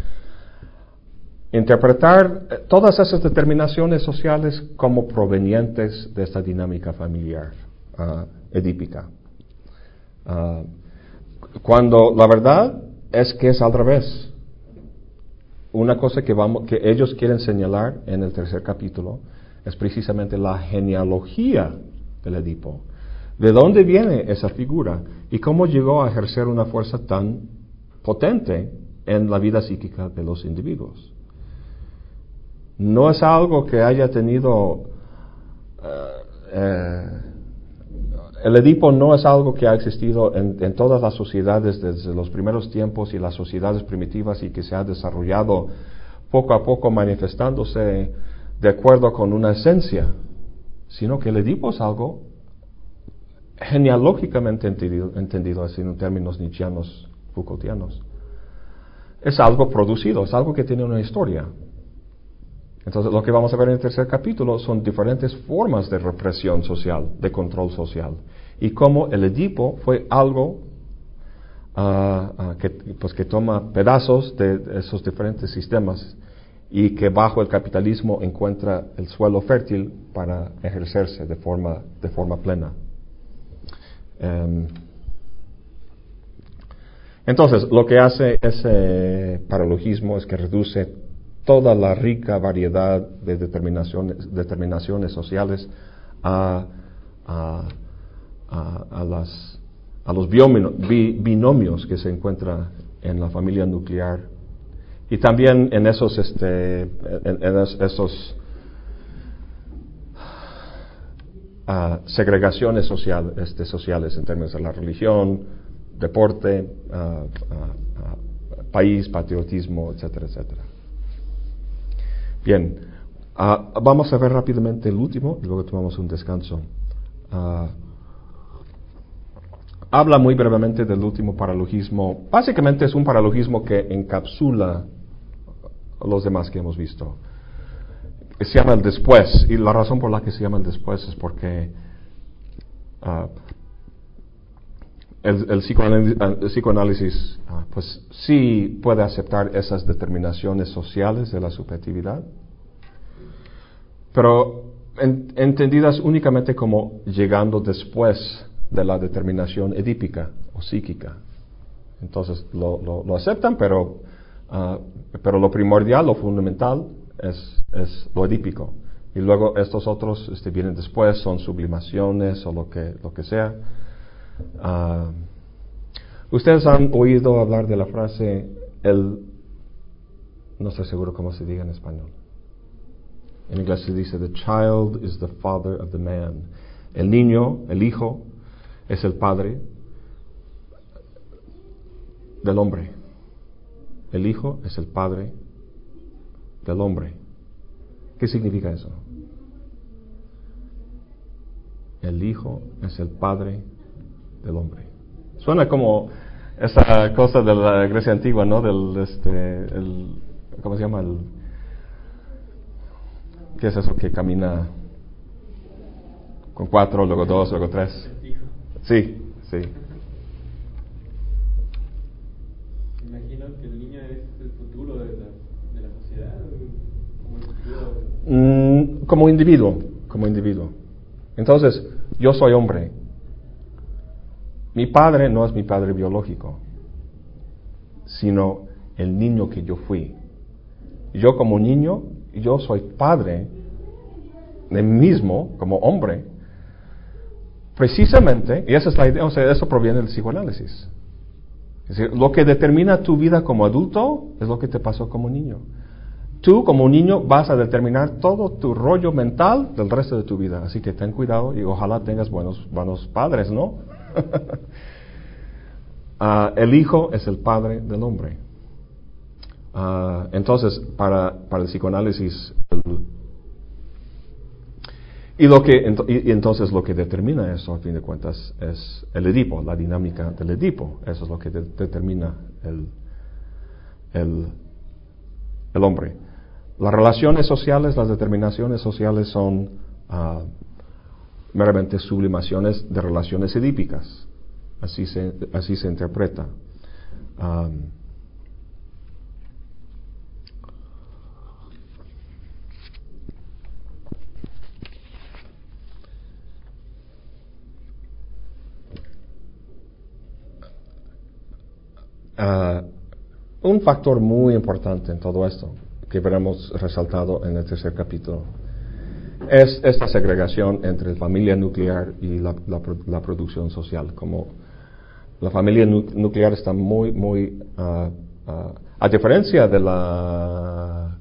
interpretar 1.51 2.43
eh, 2.49 2.59
todas 2.67 2.97
esas 2.99 3.21
determinaciones 3.21 4.03
sociales 4.03 4.63
como 4.75 5.07
provenientes 5.07 6.13
de 6.13 6.23
esta 6.23 6.41
dinámica 6.41 6.93
familiar 6.93 7.51
uh, 7.97 8.25
edípica. 8.51 9.09
Ah, 10.25 10.63
cuando 11.61 12.13
la 12.15 12.27
verdad 12.27 12.81
es 13.11 13.33
que 13.33 13.49
es 13.49 13.61
al 13.61 13.73
revés. 13.73 14.29
Una 15.73 15.97
cosa 15.97 16.21
que, 16.21 16.33
vamos, 16.33 16.65
que 16.65 16.79
ellos 16.83 17.15
quieren 17.15 17.39
señalar 17.39 18.01
en 18.05 18.23
el 18.23 18.33
tercer 18.33 18.61
capítulo 18.61 19.19
es 19.65 19.75
precisamente 19.75 20.37
la 20.37 20.57
genealogía 20.57 21.73
del 22.23 22.35
Edipo. 22.35 22.81
¿De 23.41 23.51
dónde 23.51 23.83
viene 23.83 24.31
esa 24.31 24.49
figura? 24.49 25.03
¿Y 25.31 25.39
cómo 25.39 25.65
llegó 25.65 26.03
a 26.03 26.09
ejercer 26.09 26.47
una 26.47 26.65
fuerza 26.65 27.05
tan 27.05 27.49
potente 28.03 28.71
en 29.05 29.29
la 29.29 29.39
vida 29.39 29.61
psíquica 29.61 30.09
de 30.09 30.23
los 30.23 30.45
individuos? 30.45 31.11
no 32.81 33.11
es 33.11 33.21
algo 33.21 33.65
que 33.65 33.81
haya 33.81 34.09
tenido... 34.09 34.83
Eh, 35.83 36.21
eh, 36.53 37.05
el 38.43 38.55
Edipo 38.55 38.91
no 38.91 39.13
es 39.13 39.23
algo 39.23 39.53
que 39.53 39.67
ha 39.67 39.75
existido 39.75 40.35
en, 40.35 40.73
todas 40.73 40.99
las 40.99 41.13
sociedades 41.13 41.79
desde 41.79 42.11
los 42.11 42.31
primeros 42.31 42.71
tiempos 42.71 43.13
y 43.13 43.19
las 43.19 43.35
sociedades 43.35 43.83
primitivas 43.83 44.41
y 44.41 44.49
que 44.49 44.63
se 44.63 44.73
ha 44.73 44.83
desarrollado 44.83 45.67
poco 46.31 46.55
a 46.55 46.63
poco 46.63 46.89
manifestándose 46.89 48.15
de 48.59 48.69
acuerdo 48.69 49.13
con 49.13 49.31
una 49.31 49.51
esencia, 49.51 50.07
sino 50.87 51.19
que 51.19 51.29
el 51.29 51.37
Edipo 51.37 51.69
es 51.69 51.79
algo 51.79 52.30
genealógicamente 53.61 54.67
entendido, 54.67 55.11
entendido 55.15 55.63
así 55.63 55.81
en 55.81 55.97
términos 55.97 56.39
nietzscheanos, 56.39 57.09
Foucaultianos. 57.33 58.01
Es 59.21 59.39
algo 59.39 59.69
producido, 59.69 60.23
es 60.23 60.33
algo 60.33 60.53
que 60.53 60.63
tiene 60.63 60.83
una 60.83 60.99
historia. 60.99 61.45
Entonces, 62.85 63.13
lo 63.13 63.21
que 63.21 63.29
vamos 63.29 63.53
a 63.53 63.57
ver 63.57 63.69
en 63.69 63.75
el 63.75 63.79
tercer 63.79 64.07
capítulo 64.07 64.57
son 64.57 64.81
diferentes 64.83 65.35
formas 65.45 65.89
de 65.89 65.99
represión 65.99 66.63
social, 66.63 67.11
de 67.19 67.31
control 67.31 67.71
social, 67.71 68.15
y 68.59 68.71
cómo 68.71 69.07
el 69.07 69.23
Edipo 69.23 69.77
fue 69.83 70.07
algo 70.09 70.61
ah, 71.75 72.55
que, 72.59 72.71
pues, 72.71 73.13
que 73.13 73.25
toma 73.25 73.71
pedazos 73.71 74.35
de 74.35 74.79
esos 74.79 75.03
diferentes 75.03 75.51
sistemas 75.51 76.17
y 76.71 76.95
que 76.95 77.09
bajo 77.09 77.41
el 77.41 77.47
capitalismo 77.47 78.19
encuentra 78.23 78.87
el 78.97 79.07
suelo 79.07 79.41
fértil 79.41 79.93
para 80.13 80.51
ejercerse 80.63 81.27
de 81.27 81.35
forma, 81.35 81.81
de 82.01 82.09
forma 82.09 82.37
plena. 82.37 82.71
Em, 84.21 84.67
entonces, 87.25 87.67
lo 87.71 87.85
que 87.85 87.97
hace 87.97 88.37
ese 88.41 89.41
paralogismo 89.49 90.17
es 90.17 90.25
que 90.25 90.37
reduce 90.37 90.93
toda 91.43 91.73
la 91.73 91.95
rica 91.95 92.37
variedad 92.37 93.01
de 93.01 93.37
determinaciones, 93.37 95.11
sociales 95.11 95.67
a, 96.21 96.65
a, 97.25 97.67
a, 98.49 98.85
a 100.05 100.13
los 100.13 100.29
binomios 100.29 101.85
que 101.87 101.97
se 101.97 102.09
encuentran 102.09 102.69
en 103.01 103.19
la 103.19 103.29
familia 103.29 103.65
nuclear. 103.65 104.19
Y 105.09 105.17
también 105.17 105.69
en 105.71 105.87
esos, 105.87 106.17
este, 106.17 106.81
en, 106.81 107.57
esos 107.81 108.35
segregaciones 112.05 112.85
social, 112.85 113.33
este, 113.37 113.65
sociales 113.65 114.17
en 114.17 114.25
términos 114.25 114.53
de 114.53 114.59
la 114.59 114.71
religión, 114.71 115.41
deporte, 115.97 116.67
país, 118.71 119.07
patriotismo, 119.09 119.91
etcétera, 119.91 120.25
etcétera. 120.25 120.63
Bien, 122.43 122.79
ah, 123.35 123.71
vamos 123.81 124.11
a 124.11 124.17
ver 124.17 124.31
rápidamente 124.31 124.89
el 124.89 124.95
último 124.95 125.39
y 125.43 125.45
luego 125.45 125.63
tomamos 125.63 125.97
un 125.99 126.07
descanso. 126.07 126.61
Ah, 127.31 127.67
habla 129.91 130.17
muy 130.17 130.33
brevemente 130.33 130.85
del 130.85 131.03
último 131.03 131.35
paralogismo. 131.35 132.27
Básicamente 132.31 132.85
es 132.85 132.95
un 132.95 133.03
paralogismo 133.03 133.63
que 133.63 133.87
encapsula 133.89 134.85
los 136.03 136.23
demás 136.23 136.49
que 136.49 136.59
hemos 136.59 136.77
visto. 136.77 137.17
Se 138.43 138.57
llama 138.57 138.73
el 138.73 138.81
después, 138.81 139.45
y 139.49 139.57
la 139.57 139.71
razón 139.71 139.99
por 139.99 140.09
la 140.09 140.21
que 140.21 140.31
se 140.31 140.41
llama 140.41 140.57
el 140.57 140.63
después 140.63 141.07
es 141.07 141.15
porque 141.15 141.69
uh, 143.03 143.27
el, 145.21 145.59
psicoanálisis, 145.59 147.39
uh, 147.49 147.71
pues 147.71 148.03
sí 148.09 148.79
puede 148.81 149.03
aceptar 149.03 149.55
esas 149.55 149.85
determinaciones 149.85 150.69
sociales 150.69 151.31
de 151.31 151.39
la 151.39 151.51
subjetividad, 151.51 152.23
pero 154.11 154.71
entendidas 154.97 155.99
únicamente 155.99 156.55
como 156.55 157.01
llegando 157.05 157.59
después 157.59 158.45
de 158.71 158.83
la 158.83 158.97
determinación 158.97 159.73
edípica 159.73 160.31
o 160.53 160.61
psíquica. 160.61 161.17
Entonces 162.01 162.45
lo, 162.53 163.03
lo, 163.05 163.15
aceptan, 163.15 163.55
pero, 163.55 163.99
uh, 164.51 164.77
pero 165.21 165.37
lo 165.37 165.51
primordial, 165.51 166.07
lo 166.07 166.15
fundamental 166.15 166.87
es, 167.21 167.63
es, 167.73 168.09
lo 168.13 168.25
edípico. 168.25 168.73
Y 169.13 169.19
luego 169.19 169.57
estos 169.57 169.87
otros 169.87 170.29
este, 170.31 170.51
vienen 170.51 170.75
después, 170.75 171.19
son 171.19 171.39
sublimaciones 171.39 172.45
o 172.45 172.51
lo 172.51 172.69
que, 172.69 172.95
lo 173.03 173.13
que 173.13 173.23
sea. 173.23 173.53
Uh, 174.55 175.11
Ustedes 176.31 176.65
han 176.65 176.91
oído 176.93 177.39
hablar 177.41 177.67
de 177.67 177.75
la 177.75 177.85
frase 177.87 178.47
el... 178.83 179.19
No 180.59 180.69
estoy 180.69 180.85
seguro 180.85 181.13
cómo 181.13 181.33
se 181.33 181.45
diga 181.45 181.63
en 181.63 181.69
español. 181.69 182.09
En 183.49 183.59
inglés 183.59 183.81
se 183.81 183.93
dice, 183.93 184.17
the 184.17 184.31
child 184.31 185.03
is 185.03 185.19
the 185.19 185.27
father 185.27 185.81
of 185.81 185.91
the 185.91 185.97
man. 185.97 186.43
El 186.93 187.09
niño, 187.09 187.59
el 187.67 187.83
hijo, 187.83 188.21
es 188.87 189.03
el 189.03 189.15
padre 189.15 189.59
del 192.43 192.57
hombre. 192.57 192.91
El 194.13 194.25
hijo 194.25 194.59
es 194.63 194.77
el 194.77 194.85
padre 194.85 195.33
del 196.65 196.81
hombre. 196.81 197.13
¿Qué 198.19 198.27
significa 198.27 198.71
eso? 198.71 198.89
El 202.01 202.23
hijo 202.23 202.61
es 202.81 202.99
el 202.99 203.09
padre 203.09 203.63
del 204.43 204.55
hombre. 204.55 204.85
Suena 205.37 205.67
como 205.67 206.09
esa 206.59 207.13
cosa 207.15 207.41
de 207.41 207.55
la 207.55 207.87
Grecia 207.87 208.11
antigua, 208.11 208.45
¿no? 208.45 208.61
Del, 208.61 209.01
este, 209.01 209.65
el, 209.75 210.21
¿cómo 210.61 210.75
se 210.75 210.81
llama? 210.81 210.99
El, 210.99 211.17
¿Qué 213.59 213.67
es 213.67 213.77
eso 213.77 213.95
que 213.95 214.11
camina 214.11 214.67
con 216.53 216.67
cuatro, 216.67 217.05
luego 217.05 217.25
dos, 217.25 217.51
luego 217.51 217.69
tres? 217.69 218.09
Sí, 218.83 219.17
sí. 219.49 219.57
Imagino 223.05 223.45
que 223.59 223.67
el 223.67 223.79
niño 223.79 223.99
es 224.01 224.41
el 224.41 224.51
futuro 224.51 224.97
de 224.99 225.05
la, 225.05 225.25
de 225.75 225.87
la 225.87 225.93
sociedad, 226.01 226.39
como, 227.23 227.37
mm, 228.25 229.05
como 229.05 229.29
individuo, 229.29 229.79
como 230.07 230.27
individuo. 230.27 230.69
Entonces, 231.37 231.85
yo 232.19 232.33
soy 232.33 232.53
hombre. 232.53 232.91
Mi 234.73 234.87
padre 234.87 235.29
no 235.29 235.45
es 235.45 235.53
mi 235.53 235.63
padre 235.63 235.93
biológico, 235.93 236.59
sino 238.05 238.67
el 238.97 239.17
niño 239.17 239.49
que 239.49 239.63
yo 239.63 239.75
fui. 239.75 240.15
Yo 241.13 241.35
como 241.35 241.59
niño, 241.59 242.03
yo 242.33 242.59
soy 242.59 242.81
padre 242.97 243.47
de 244.69 244.81
mí 244.81 244.99
mismo, 245.07 245.55
como 245.57 245.77
hombre, 245.77 246.23
Precisamente, 247.81 248.65
y 248.67 248.75
esa 248.75 248.89
es 248.89 248.97
la 248.97 249.07
idea, 249.07 249.25
o 249.25 249.31
sea, 249.31 249.49
eso 249.51 249.67
proviene 249.67 249.97
del 249.97 250.07
psicoanálisis. 250.07 250.87
Es 251.89 251.97
decir, 251.97 252.15
lo 252.15 252.31
que 252.31 252.45
determina 252.45 253.01
tu 253.01 253.17
vida 253.17 253.43
como 253.43 253.65
adulto 253.65 254.27
es 254.39 254.47
lo 254.47 254.59
que 254.59 254.67
te 254.67 254.79
pasó 254.79 255.09
como 255.09 255.31
niño. 255.31 255.61
Tú 256.41 256.63
como 256.63 256.89
niño 256.89 257.21
vas 257.21 257.49
a 257.49 257.55
determinar 257.55 258.19
todo 258.19 258.51
tu 258.53 258.73
rollo 258.73 259.11
mental 259.11 259.75
del 259.75 259.89
resto 259.89 260.17
de 260.17 260.23
tu 260.23 260.37
vida. 260.37 260.63
Así 260.63 260.81
que 260.81 260.93
ten 260.93 261.11
cuidado 261.11 261.55
y 261.55 261.63
ojalá 261.63 261.99
tengas 261.99 262.29
buenos, 262.29 262.67
buenos 262.71 263.07
padres, 263.07 263.51
¿no? 263.51 263.75
Ah, 266.23 266.53
el 266.55 266.75
hijo 266.75 267.09
es 267.13 267.25
el 267.25 267.39
padre 267.39 267.81
del 267.81 268.03
hombre. 268.03 268.37
Ah, 269.73 270.27
entonces, 270.33 270.79
para, 270.95 271.35
para 271.49 271.63
el 271.63 271.67
psicoanálisis, 271.67 272.53
y, 275.41 275.47
lo 275.47 275.63
que, 275.63 275.83
entonces 276.07 276.71
lo 276.71 276.83
que 276.83 276.93
determina 276.93 277.51
eso, 277.51 277.73
a 277.73 277.79
fin 277.79 277.95
de 277.95 278.01
cuentas, 278.01 278.53
es 278.59 279.07
el 279.15 279.25
Edipo, 279.25 279.63
la 279.63 279.75
dinámica 279.75 280.29
del 280.29 280.51
Edipo. 280.51 280.99
Eso 281.07 281.23
es 281.23 281.29
lo 281.31 281.39
que 281.39 281.49
determina 281.49 282.35
el, 282.63 282.87
el, 284.13 284.47
el, 285.73 285.83
hombre. 285.83 286.15
Las 286.81 286.93
relaciones 286.93 287.45
sociales, 287.45 287.95
las 287.95 288.09
determinaciones 288.09 288.81
sociales 288.81 289.29
son 289.29 289.69
uh, 290.09 290.41
meramente 291.53 291.99
sublimaciones 291.99 292.91
de 292.91 292.99
relaciones 292.99 293.55
edípicas. 293.55 294.27
Así 294.81 295.05
se, 295.05 295.31
así 295.53 295.75
se 295.75 295.87
interpreta. 295.87 296.47
Um, 297.39 298.01
Ah, 312.43 312.81
un 313.61 313.81
factor 313.81 314.19
muy 314.19 314.55
importante 314.55 315.11
en 315.11 315.19
todo 315.19 315.45
esto, 315.45 315.75
que 316.11 316.19
veremos 316.19 316.71
resaltado 316.79 317.45
en 317.45 317.55
el 317.55 317.65
tercer 317.65 317.93
capítulo, 317.93 318.43
es 319.49 319.79
esta 319.83 320.07
segregación 320.07 320.81
entre 320.83 321.13
la 321.13 321.15
familia 321.15 321.55
nuclear 321.55 322.13
y 322.21 322.37
la, 322.37 323.21
producción 323.21 323.69
social. 323.69 324.13
Como 324.13 324.47
la 325.39 325.49
familia 325.49 325.85
nuclear 325.85 326.53
está 326.53 326.73
muy, 326.73 327.11
muy, 327.11 327.63
ah, 327.77 328.09
ah, 328.45 328.73
a 328.99 329.09
diferencia 329.09 329.67
de 329.67 329.79
la, 329.79 331.17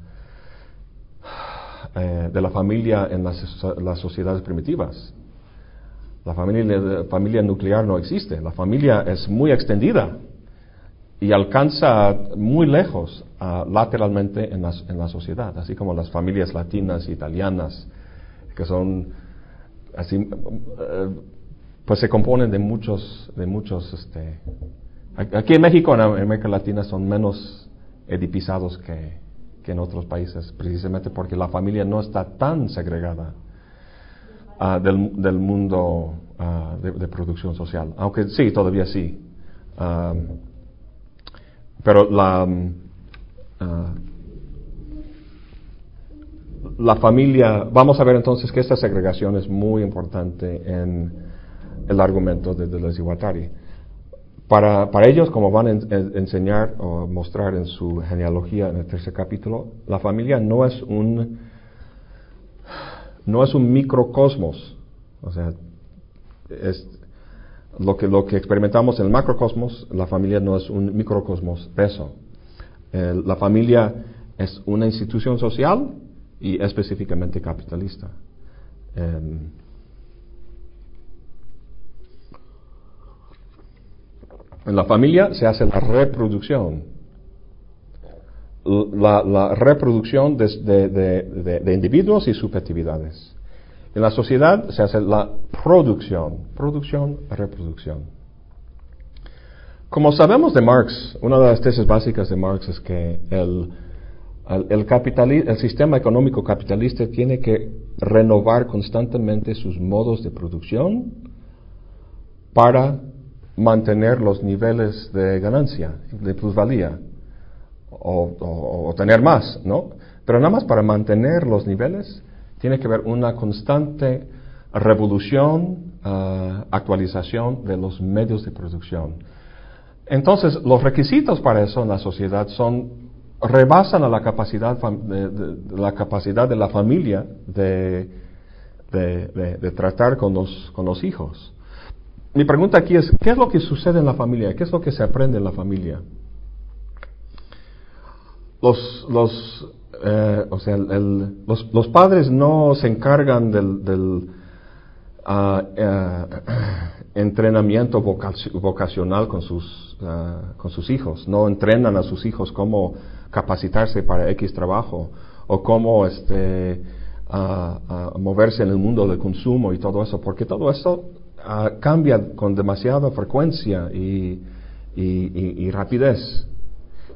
eh, 1.94 2.30
de 2.32 2.40
la 2.40 2.50
familia 2.50 3.08
en 3.10 3.24
las, 3.24 3.64
las 3.80 3.98
sociedades 4.00 4.42
primitivas, 4.42 5.14
la 6.24 6.34
familia, 6.34 7.04
familia 7.08 7.42
nuclear 7.42 7.86
no 7.86 7.96
existe, 7.96 8.40
la 8.40 8.52
familia 8.52 9.02
es 9.06 9.28
muy 9.28 9.52
extendida 9.52 10.18
y 11.20 11.32
alcanza 11.32 12.16
muy 12.34 12.66
lejos 12.66 13.24
uh, 13.40 13.70
lateralmente 13.70 14.52
en 14.52 14.62
la, 14.62 14.72
en 14.88 14.98
la, 14.98 15.06
sociedad, 15.06 15.56
así 15.58 15.74
como 15.74 15.92
las 15.92 16.10
familias 16.10 16.54
latinas, 16.54 17.08
italianas, 17.08 17.86
que 18.56 18.64
son 18.64 19.08
así, 19.94 20.16
uh, 20.16 21.22
pues 21.84 22.00
se 22.00 22.08
componen 22.08 22.50
de 22.50 22.58
muchos, 22.58 23.30
de 23.36 23.44
muchos, 23.44 23.92
este, 23.92 24.40
aquí 25.14 25.54
en 25.54 25.60
México, 25.60 25.94
en 25.94 26.00
América 26.00 26.48
Latina, 26.48 26.84
son 26.84 27.06
menos 27.06 27.68
edipizados 28.08 28.78
que, 28.78 29.18
que 29.62 29.72
en 29.72 29.78
otros 29.78 30.06
países, 30.06 30.52
precisamente 30.52 31.10
porque 31.10 31.36
la 31.36 31.48
familia 31.48 31.84
no 31.84 32.00
está 32.00 32.24
tan 32.24 32.70
segregada 32.70 33.34
uh, 34.58 34.80
del, 34.80 35.20
del, 35.20 35.38
mundo 35.38 36.14
de, 36.82 36.92
de, 36.92 37.08
producción 37.08 37.54
social, 37.54 37.92
aunque 37.98 38.26
sí, 38.28 38.50
todavía 38.52 38.86
sí. 38.86 39.20
Pero 41.82 42.10
la, 42.10 42.46
mm, 42.46 42.74
ah, 43.60 43.94
la 46.78 46.96
familia, 46.96 47.64
vamos 47.70 48.00
a 48.00 48.04
ver 48.04 48.16
entonces 48.16 48.50
que 48.52 48.60
esta 48.60 48.76
segregación 48.76 49.36
es 49.36 49.48
muy 49.48 49.82
importante 49.82 50.62
en 50.66 51.12
el 51.88 52.00
argumento 52.00 52.54
de 52.54 52.66
Deleuze 52.66 53.02
y 53.02 53.50
Para, 54.48 54.90
para, 54.90 55.08
ellos, 55.08 55.30
como 55.30 55.50
van 55.50 55.66
a 55.66 55.70
enseñar 55.70 56.74
o 56.78 57.06
mostrar 57.06 57.54
en 57.54 57.66
su 57.66 57.98
genealogía 57.98 58.68
en 58.68 58.76
el 58.76 58.86
tercer 58.86 59.12
capítulo, 59.12 59.68
la 59.86 59.98
familia 59.98 60.38
no 60.40 60.64
es 60.64 60.82
un, 60.82 61.38
no 63.26 63.44
es 63.44 63.54
un 63.54 63.72
microcosmos. 63.72 64.76
O 65.22 65.32
sea, 65.32 65.52
es, 66.48 66.88
lo 67.78 67.96
que, 67.96 68.08
lo 68.08 68.26
que 68.26 68.36
experimentamos 68.36 68.98
en 68.98 69.06
el 69.06 69.12
macrocosmos, 69.12 69.86
la 69.90 70.06
familia 70.06 70.40
no 70.40 70.56
es 70.56 70.68
un 70.68 70.96
microcosmos 70.96 71.70
de 71.74 71.84
eso. 71.84 72.12
la 72.92 73.36
familia 73.36 73.94
es 74.36 74.60
una 74.66 74.86
institución 74.86 75.38
social 75.38 75.94
y 76.40 76.60
específicamente 76.62 77.40
capitalista. 77.40 78.10
Em, 78.96 79.50
en 84.66 84.76
la 84.76 84.84
familia 84.84 85.32
se 85.34 85.46
hace 85.46 85.64
la 85.66 85.78
reproducción 85.78 86.82
la, 88.64 89.54
reproducción 89.54 90.36
de, 90.36 91.72
individuos 91.74 92.28
y 92.28 92.34
subjetividades. 92.34 93.29
En 93.94 94.02
la 94.02 94.10
sociedad 94.10 94.70
se 94.70 94.82
hace 94.82 95.00
la 95.00 95.30
producción, 95.62 96.48
producción, 96.54 97.20
reproducción. 97.30 98.04
Como 99.88 100.12
sabemos 100.12 100.54
de 100.54 100.62
Marx, 100.62 101.18
una 101.20 101.38
de 101.38 101.46
las 101.46 101.60
tesis 101.60 101.84
básicas 101.84 102.28
de 102.28 102.36
Marx 102.36 102.68
es 102.68 102.78
que 102.80 103.18
el, 103.30 103.72
el 104.48 105.56
sistema 105.58 105.96
económico 105.96 106.44
capitalista 106.44 107.08
tiene 107.08 107.40
que 107.40 107.72
renovar 107.98 108.66
constantemente 108.66 109.54
sus 109.54 109.80
modos 109.80 110.22
de 110.22 110.30
producción 110.30 111.12
para 112.52 113.00
mantener 113.56 114.20
los 114.20 114.42
niveles 114.42 115.12
de 115.12 115.40
ganancia, 115.40 115.94
de 116.12 116.34
plusvalía, 116.34 116.98
o, 117.90 118.94
tener 118.96 119.20
más, 119.20 119.60
¿no? 119.64 119.90
Pero 120.24 120.38
nada 120.38 120.50
más 120.50 120.64
para 120.64 120.82
mantener 120.82 121.46
los 121.46 121.66
niveles 121.66 122.22
tiene 122.60 122.78
que 122.78 122.86
haber 122.86 123.00
una 123.00 123.34
constante 123.34 124.28
revolución, 124.72 125.94
ah, 126.04 126.64
actualización 126.70 127.64
de 127.64 127.76
los 127.76 128.00
medios 128.00 128.44
de 128.44 128.52
producción. 128.52 129.16
Entonces, 130.06 130.54
los 130.64 130.82
requisitos 130.82 131.40
para 131.40 131.62
eso 131.62 131.82
en 131.82 131.88
la 131.88 131.98
sociedad 131.98 132.48
son 132.48 133.10
rebasan 133.42 134.04
a 134.04 134.08
la 134.08 134.20
capacidad 134.20 134.76
de, 134.76 135.76
la 135.76 135.92
capacidad 135.92 136.46
de 136.46 136.56
la 136.56 136.68
familia 136.68 137.24
de, 137.46 138.10
de 138.92 139.72
tratar 139.74 140.18
con 140.18 140.34
los, 140.34 140.70
con 140.74 140.84
los 140.84 141.02
hijos. 141.02 141.54
Mi 142.32 142.44
pregunta 142.44 142.78
aquí 142.78 142.94
es, 142.94 143.10
¿qué 143.20 143.30
es 143.30 143.36
lo 143.36 143.48
que 143.48 143.58
sucede 143.58 143.98
en 143.98 144.06
la 144.06 144.14
familia? 144.14 144.54
¿Qué 144.54 144.62
es 144.62 144.70
lo 144.70 144.80
que 144.80 144.92
se 144.92 145.02
aprende 145.02 145.38
en 145.38 145.44
la 145.44 145.52
familia? 145.52 146.00
Los, 148.62 149.06
los, 149.08 149.68
eh, 150.02 150.46
o 150.48 150.58
sea, 150.58 150.76
los, 150.76 151.88
padres 151.88 152.30
no 152.30 152.74
se 152.74 152.86
encargan 152.86 153.50
del, 153.50 154.30
eh, 155.76 156.26
entrenamiento 157.14 158.00
vocacional 158.00 159.28
con 159.28 159.42
sus, 159.42 159.98
ah, 160.02 160.54
con 160.56 160.70
sus 160.70 160.88
hijos, 160.90 161.28
no 161.28 161.46
entrenan 161.48 161.96
a 161.96 162.02
sus 162.02 162.24
hijos 162.24 162.50
cómo 162.52 162.94
capacitarse 163.30 164.02
para 164.02 164.30
X 164.30 164.54
trabajo 164.54 165.10
o 165.46 165.62
cómo 165.62 166.06
este, 166.06 166.82
ah, 167.28 168.12
moverse 168.18 168.62
en 168.62 168.70
el 168.70 168.78
mundo 168.78 169.06
del 169.06 169.18
consumo 169.18 169.72
y 169.72 169.78
todo 169.78 170.02
eso, 170.02 170.20
porque 170.20 170.46
todo 170.46 170.70
eso 170.70 171.04
cambia 171.80 172.34
con 172.36 172.54
demasiada 172.54 173.10
frecuencia 173.10 173.90
y, 173.92 174.42
y, 174.94 175.70
rapidez. 175.70 176.46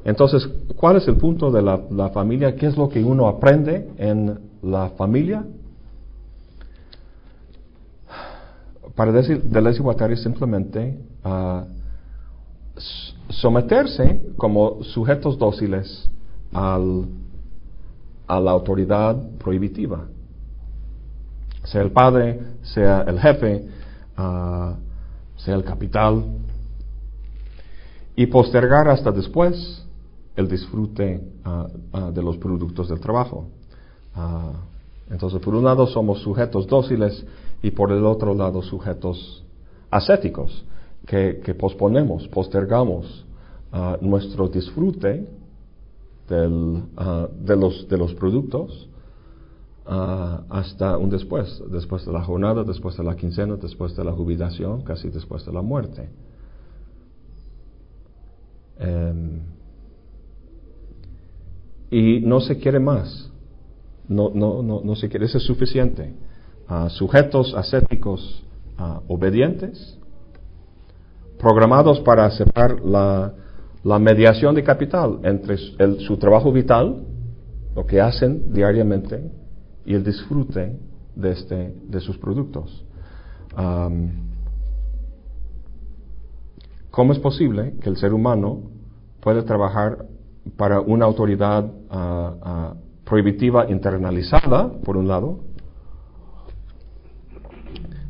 Entonces, 0.05 0.47
¿cuál 0.75 0.97
es 0.97 1.07
el 1.07 1.17
punto 1.17 1.49
de 1.49 1.63
la, 1.63 2.09
familia? 2.13 2.55
¿Qué 2.55 2.67
es 2.67 2.77
lo 2.77 2.87
que 2.87 3.03
uno 3.03 3.27
aprende 3.27 3.89
en 3.97 4.39
la 4.61 4.89
familia? 4.91 5.43
Para 8.95 9.11
decir 9.11 9.41
de 9.41 9.61
les 9.61 9.79
es 9.79 10.21
simplemente 10.21 10.99
uh, 11.25 11.61
someterse 13.29 14.27
como 14.37 14.83
sujetos 14.83 15.39
dóciles 15.39 16.09
a 16.53 16.79
la 18.39 18.51
autoridad 18.51 19.17
prohibitiva. 19.39 20.05
Sea 21.63 21.81
el 21.81 21.91
padre, 21.91 22.41
sea 22.61 23.01
el 23.07 23.19
jefe, 23.19 23.65
sea 24.15 25.55
el 25.55 25.63
capital, 25.63 26.23
y 28.15 28.27
postergar 28.27 28.87
hasta 28.87 29.11
después 29.11 29.84
el 30.35 30.47
disfrute 30.47 31.21
ah, 31.43 31.67
ah, 31.93 32.11
de 32.11 32.21
los 32.21 32.37
productos 32.37 32.89
del 32.89 32.99
trabajo. 32.99 33.47
Ah, 34.13 34.53
entonces, 35.09 35.39
por 35.41 35.55
un 35.55 35.63
lado 35.63 35.87
somos 35.87 36.21
sujetos 36.21 36.67
dóciles 36.67 37.25
y 37.61 37.71
por 37.71 37.91
el 37.91 38.05
otro 38.05 38.33
lado 38.33 38.61
sujetos 38.61 39.43
ascéticos, 39.89 40.65
que, 41.05 41.55
posponemos, 41.57 42.27
postergamos 42.29 43.25
nuestro 44.01 44.47
disfrute 44.47 45.27
de, 46.27 47.55
los, 47.55 48.13
productos 48.15 48.89
hasta 49.85 50.97
un 50.97 51.09
después, 51.11 51.61
después 51.69 52.05
de 52.05 52.11
la 52.11 52.23
jornada, 52.23 52.63
después 52.63 52.97
de 52.97 53.03
la 53.03 53.15
quincena, 53.15 53.55
después 53.57 53.95
de 53.95 54.03
la 54.03 54.11
jubilación, 54.11 54.81
casi 54.81 55.09
después 55.09 55.45
de 55.45 55.53
la 55.53 55.61
muerte. 55.61 56.09
Em, 58.79 59.41
y 61.95 62.19
no 62.19 62.41
se 62.41 62.57
quiere 62.57 62.77
más, 62.77 63.31
no, 64.09 64.29
no, 64.33 64.61
no, 64.61 64.81
no 64.83 64.95
se 64.97 65.07
quiere, 65.07 65.27
eso 65.27 65.37
es 65.37 65.45
suficiente. 65.45 66.13
Sujetos 66.89 67.53
ascéticos 67.55 68.43
obedientes, 69.07 69.97
programados 71.39 72.01
para 72.01 72.25
aceptar 72.25 72.81
la, 72.81 73.33
la 73.85 73.97
mediación 73.97 74.55
de 74.55 74.63
capital 74.65 75.19
entre 75.23 75.55
su 75.99 76.17
trabajo 76.17 76.51
vital, 76.51 77.01
lo 77.73 77.85
que 77.85 78.01
hacen 78.01 78.51
diariamente, 78.51 79.31
y 79.85 79.93
el 79.93 80.03
disfrute 80.03 80.77
de, 81.15 81.31
este, 81.31 81.75
de 81.87 81.99
sus 82.01 82.17
productos. 82.17 82.83
¿Cómo 86.91 87.13
es 87.13 87.19
posible 87.19 87.75
que 87.79 87.87
el 87.87 87.95
ser 87.95 88.13
humano 88.13 88.63
pueda 89.21 89.45
trabajar 89.45 90.05
para 90.57 90.79
una 90.79 91.05
autoridad 91.05 91.71
ah, 91.89 92.35
ah, 92.41 92.73
prohibitiva 93.03 93.69
internalizada, 93.69 94.71
por 94.83 94.97
un 94.97 95.07
lado, 95.07 95.39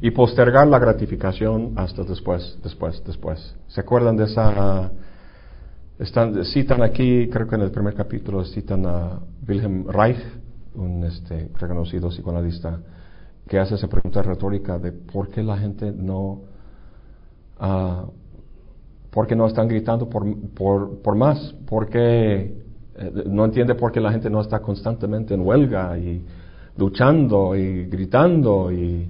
y 0.02 0.12
postergar 0.12 0.68
la 0.68 0.80
gratificación 0.80 1.74
hasta 1.76 2.04
después, 2.04 2.60
después, 2.64 3.02
después? 3.06 3.56
¿Se 3.68 3.82
acuerdan 3.82 4.16
de 4.18 4.26
esa... 4.26 4.92
Están, 5.98 6.44
citan 6.46 6.84
aquí, 6.84 7.30
creo 7.30 7.48
que 7.48 7.56
en 7.56 7.62
el 7.62 7.72
primer 7.72 7.94
capítulo 7.94 8.44
citan 8.44 8.86
a 8.86 9.20
Wilhelm 9.48 9.88
Reich, 9.88 10.20
un 10.76 11.06
este, 11.06 11.50
reconocido 11.58 12.10
psicoanalista, 12.10 12.80
que 13.48 13.58
hace 13.60 13.76
esa 13.76 13.88
pregunta 13.88 14.22
retórica 14.22 14.78
de 14.78 14.92
por 14.92 15.30
qué 15.30 15.42
la 15.42 15.58
gente 15.58 15.92
no, 15.92 16.42
uh, 17.62 18.12
por 19.16 19.28
qué 19.28 19.36
no 19.36 19.48
están 19.48 19.70
gritando 19.70 20.10
por, 20.10 20.26
por, 20.50 21.02
por 21.02 21.16
más, 21.16 21.56
por 21.66 21.88
qué 21.88 22.54
eh, 22.98 23.24
no 23.28 23.46
entiende 23.46 23.74
por 23.74 23.94
qué 23.94 24.02
la 24.02 24.12
gente 24.12 24.30
no 24.30 24.42
está 24.42 24.60
constantemente 24.60 25.34
en 25.34 25.40
huelga 25.40 25.98
y 25.98 26.22
luchando 26.76 27.56
y 27.56 27.86
gritando 27.86 28.74
y 28.74 29.08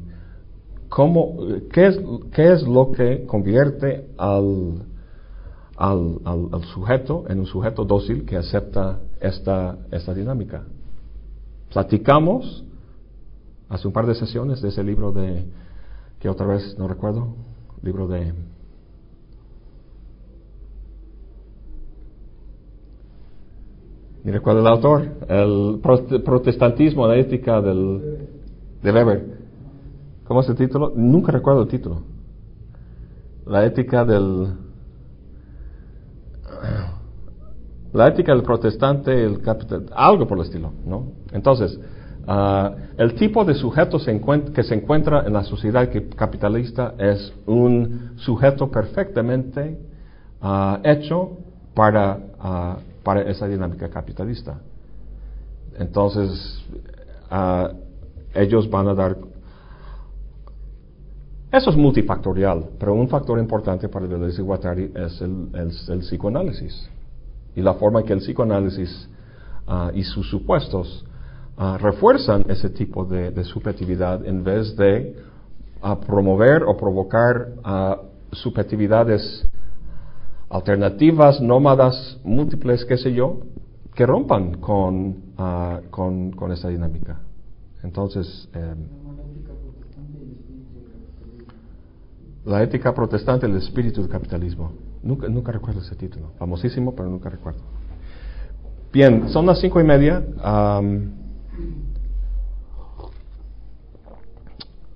cómo, 0.90 1.36
qué 1.74 1.88
es, 1.88 2.00
qué 2.32 2.54
es 2.54 2.62
lo 2.68 2.92
que 2.92 3.26
convierte 3.26 4.06
al, 4.20 4.84
al, 5.76 6.20
al, 6.24 6.64
sujeto 6.66 7.24
en 7.28 7.40
un 7.40 7.48
sujeto 7.48 7.84
dócil 7.84 8.26
que 8.26 8.38
acepta 8.38 9.00
esta, 9.20 9.76
esta 9.90 10.14
dinámica. 10.14 10.66
Platicamos 11.74 12.64
hace 13.70 13.88
un 13.88 13.94
par 13.94 14.06
de 14.06 14.14
sesiones 14.14 14.62
de 14.62 14.70
ese 14.70 14.84
libro 14.84 15.12
de, 15.12 15.46
que 16.20 16.30
otra 16.30 16.46
vez 16.46 16.78
no 16.78 16.88
recuerdo, 16.88 17.30
libro 17.82 18.08
de... 18.08 18.55
Ni 24.26 24.32
recuerdo 24.32 24.62
el 24.62 24.68
autor, 24.68 25.04
el 25.30 25.80
protestantismo, 26.24 27.06
la 27.08 27.16
ética 27.16 27.62
del, 27.62 28.28
del 28.82 28.96
Weber. 28.96 29.24
¿Cómo 30.24 30.42
es 30.42 30.50
el 30.50 30.56
título? 30.56 30.94
Nunca 30.96 31.32
recuerdo 31.32 31.62
el 31.62 31.68
título. 31.68 32.02
La 33.46 33.64
ética 33.64 34.04
del 34.04 34.48
la 37.94 38.08
ética 38.08 38.34
del 38.34 38.42
protestante, 38.42 39.24
el 39.24 39.42
capital, 39.42 39.86
algo 39.96 40.26
por 40.26 40.40
el 40.40 40.46
estilo, 40.46 40.72
¿no? 40.88 41.12
Entonces, 41.32 41.80
ah, 42.26 42.74
el 42.98 43.14
tipo 43.14 43.46
de 43.46 43.54
sujeto 43.54 44.00
que 44.00 44.64
se 44.64 44.74
encuentra 44.74 45.24
en 45.28 45.34
la 45.34 45.44
sociedad 45.44 45.88
capitalista 46.16 46.96
es 46.98 47.32
un 47.46 48.14
sujeto 48.16 48.72
perfectamente 48.72 49.78
ah, 50.42 50.80
hecho 50.84 51.38
para, 51.76 52.20
ah, 52.40 52.78
para 53.06 53.22
esa 53.22 53.48
dinámica 53.48 53.88
capitalista. 53.88 54.60
Entonces, 55.78 56.66
ellos 58.34 58.70
van 58.70 58.88
a 58.90 58.94
dar... 58.94 59.18
Eso 61.52 61.70
es 61.70 61.78
multifactorial, 61.78 62.72
pero 62.80 62.96
un 62.96 63.08
factor 63.08 63.40
importante 63.40 63.88
para 63.88 64.06
el 64.06 64.20
desigualdad 64.20 64.78
es 64.78 65.22
el 65.22 66.00
psicoanálisis 66.00 66.90
y 67.56 67.62
la 67.62 67.74
forma 67.76 68.04
que 68.04 68.14
el 68.14 68.20
psicoanálisis 68.20 69.10
ah, 69.68 69.92
y 69.94 70.04
sus 70.04 70.30
supuestos 70.30 71.06
ah, 71.58 71.78
refuerzan 71.80 72.46
ese 72.50 72.70
tipo 72.70 73.06
de, 73.06 73.44
subjetividad 73.46 74.26
en 74.26 74.44
vez 74.44 74.76
de 74.76 75.16
ah, 75.82 76.00
promover 76.00 76.64
o 76.64 76.76
provocar 76.76 77.48
subjetividades 78.32 79.48
alternativas, 80.50 81.42
nómadas, 81.42 82.20
múltiples, 82.24 82.86
qué 82.86 82.98
sé 82.98 83.14
yo, 83.14 83.40
que 83.94 84.06
rompan 84.06 84.60
con, 84.60 85.18
ah, 85.38 85.82
con, 85.90 86.32
con, 86.32 86.52
esa 86.52 86.70
dinámica. 86.70 87.20
Entonces, 87.84 88.50
em, 88.54 88.78
la 92.46 92.62
ética 92.62 92.94
protestante, 92.94 93.46
el 93.46 93.56
espíritu 93.56 94.02
del 94.02 94.10
capitalismo. 94.10 94.72
Nunca, 95.02 95.28
nunca 95.28 95.52
recuerdo 95.52 95.82
ese 95.82 95.96
título. 95.96 96.32
Famosísimo, 96.38 96.96
pero 96.96 97.10
nunca 97.10 97.30
recuerdo. 97.30 97.62
Bien, 98.92 99.30
son 99.30 99.46
las 99.46 99.60
cinco 99.60 99.80
y 99.80 99.84
media. 99.84 100.24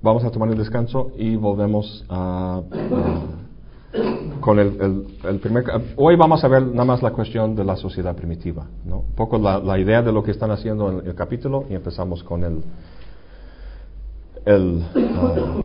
vamos 0.02 0.24
a 0.24 0.32
tomar 0.32 0.50
el 0.50 0.58
descanso 0.58 1.12
y 1.18 1.36
volvemos 1.36 2.06
a, 2.10 2.62
con 4.40 4.60
el, 4.60 5.08
el, 5.24 5.40
primer. 5.40 5.66
Hoy 5.96 6.16
vamos 6.16 6.44
a 6.44 6.48
ver 6.48 6.64
nada 6.64 6.86
más 6.86 7.02
la 7.02 7.12
cuestión 7.12 7.56
de 7.56 7.64
la 7.64 7.76
sociedad 7.76 8.16
primitiva, 8.16 8.68
¿no? 8.86 9.00
Un 9.00 9.16
poco 9.16 9.38
la, 9.38 9.60
la 9.60 9.80
idea 9.80 10.02
de 10.02 10.12
lo 10.12 10.24
que 10.24 10.32
están 10.32 10.52
haciendo 10.52 10.92
en 10.92 11.08
el 11.08 11.16
capítulo 11.16 11.66
y 11.70 11.76
empezamos 11.76 12.24
con 12.24 12.44
el. 12.44 12.64
el 14.46 14.84
ah, 14.96 15.64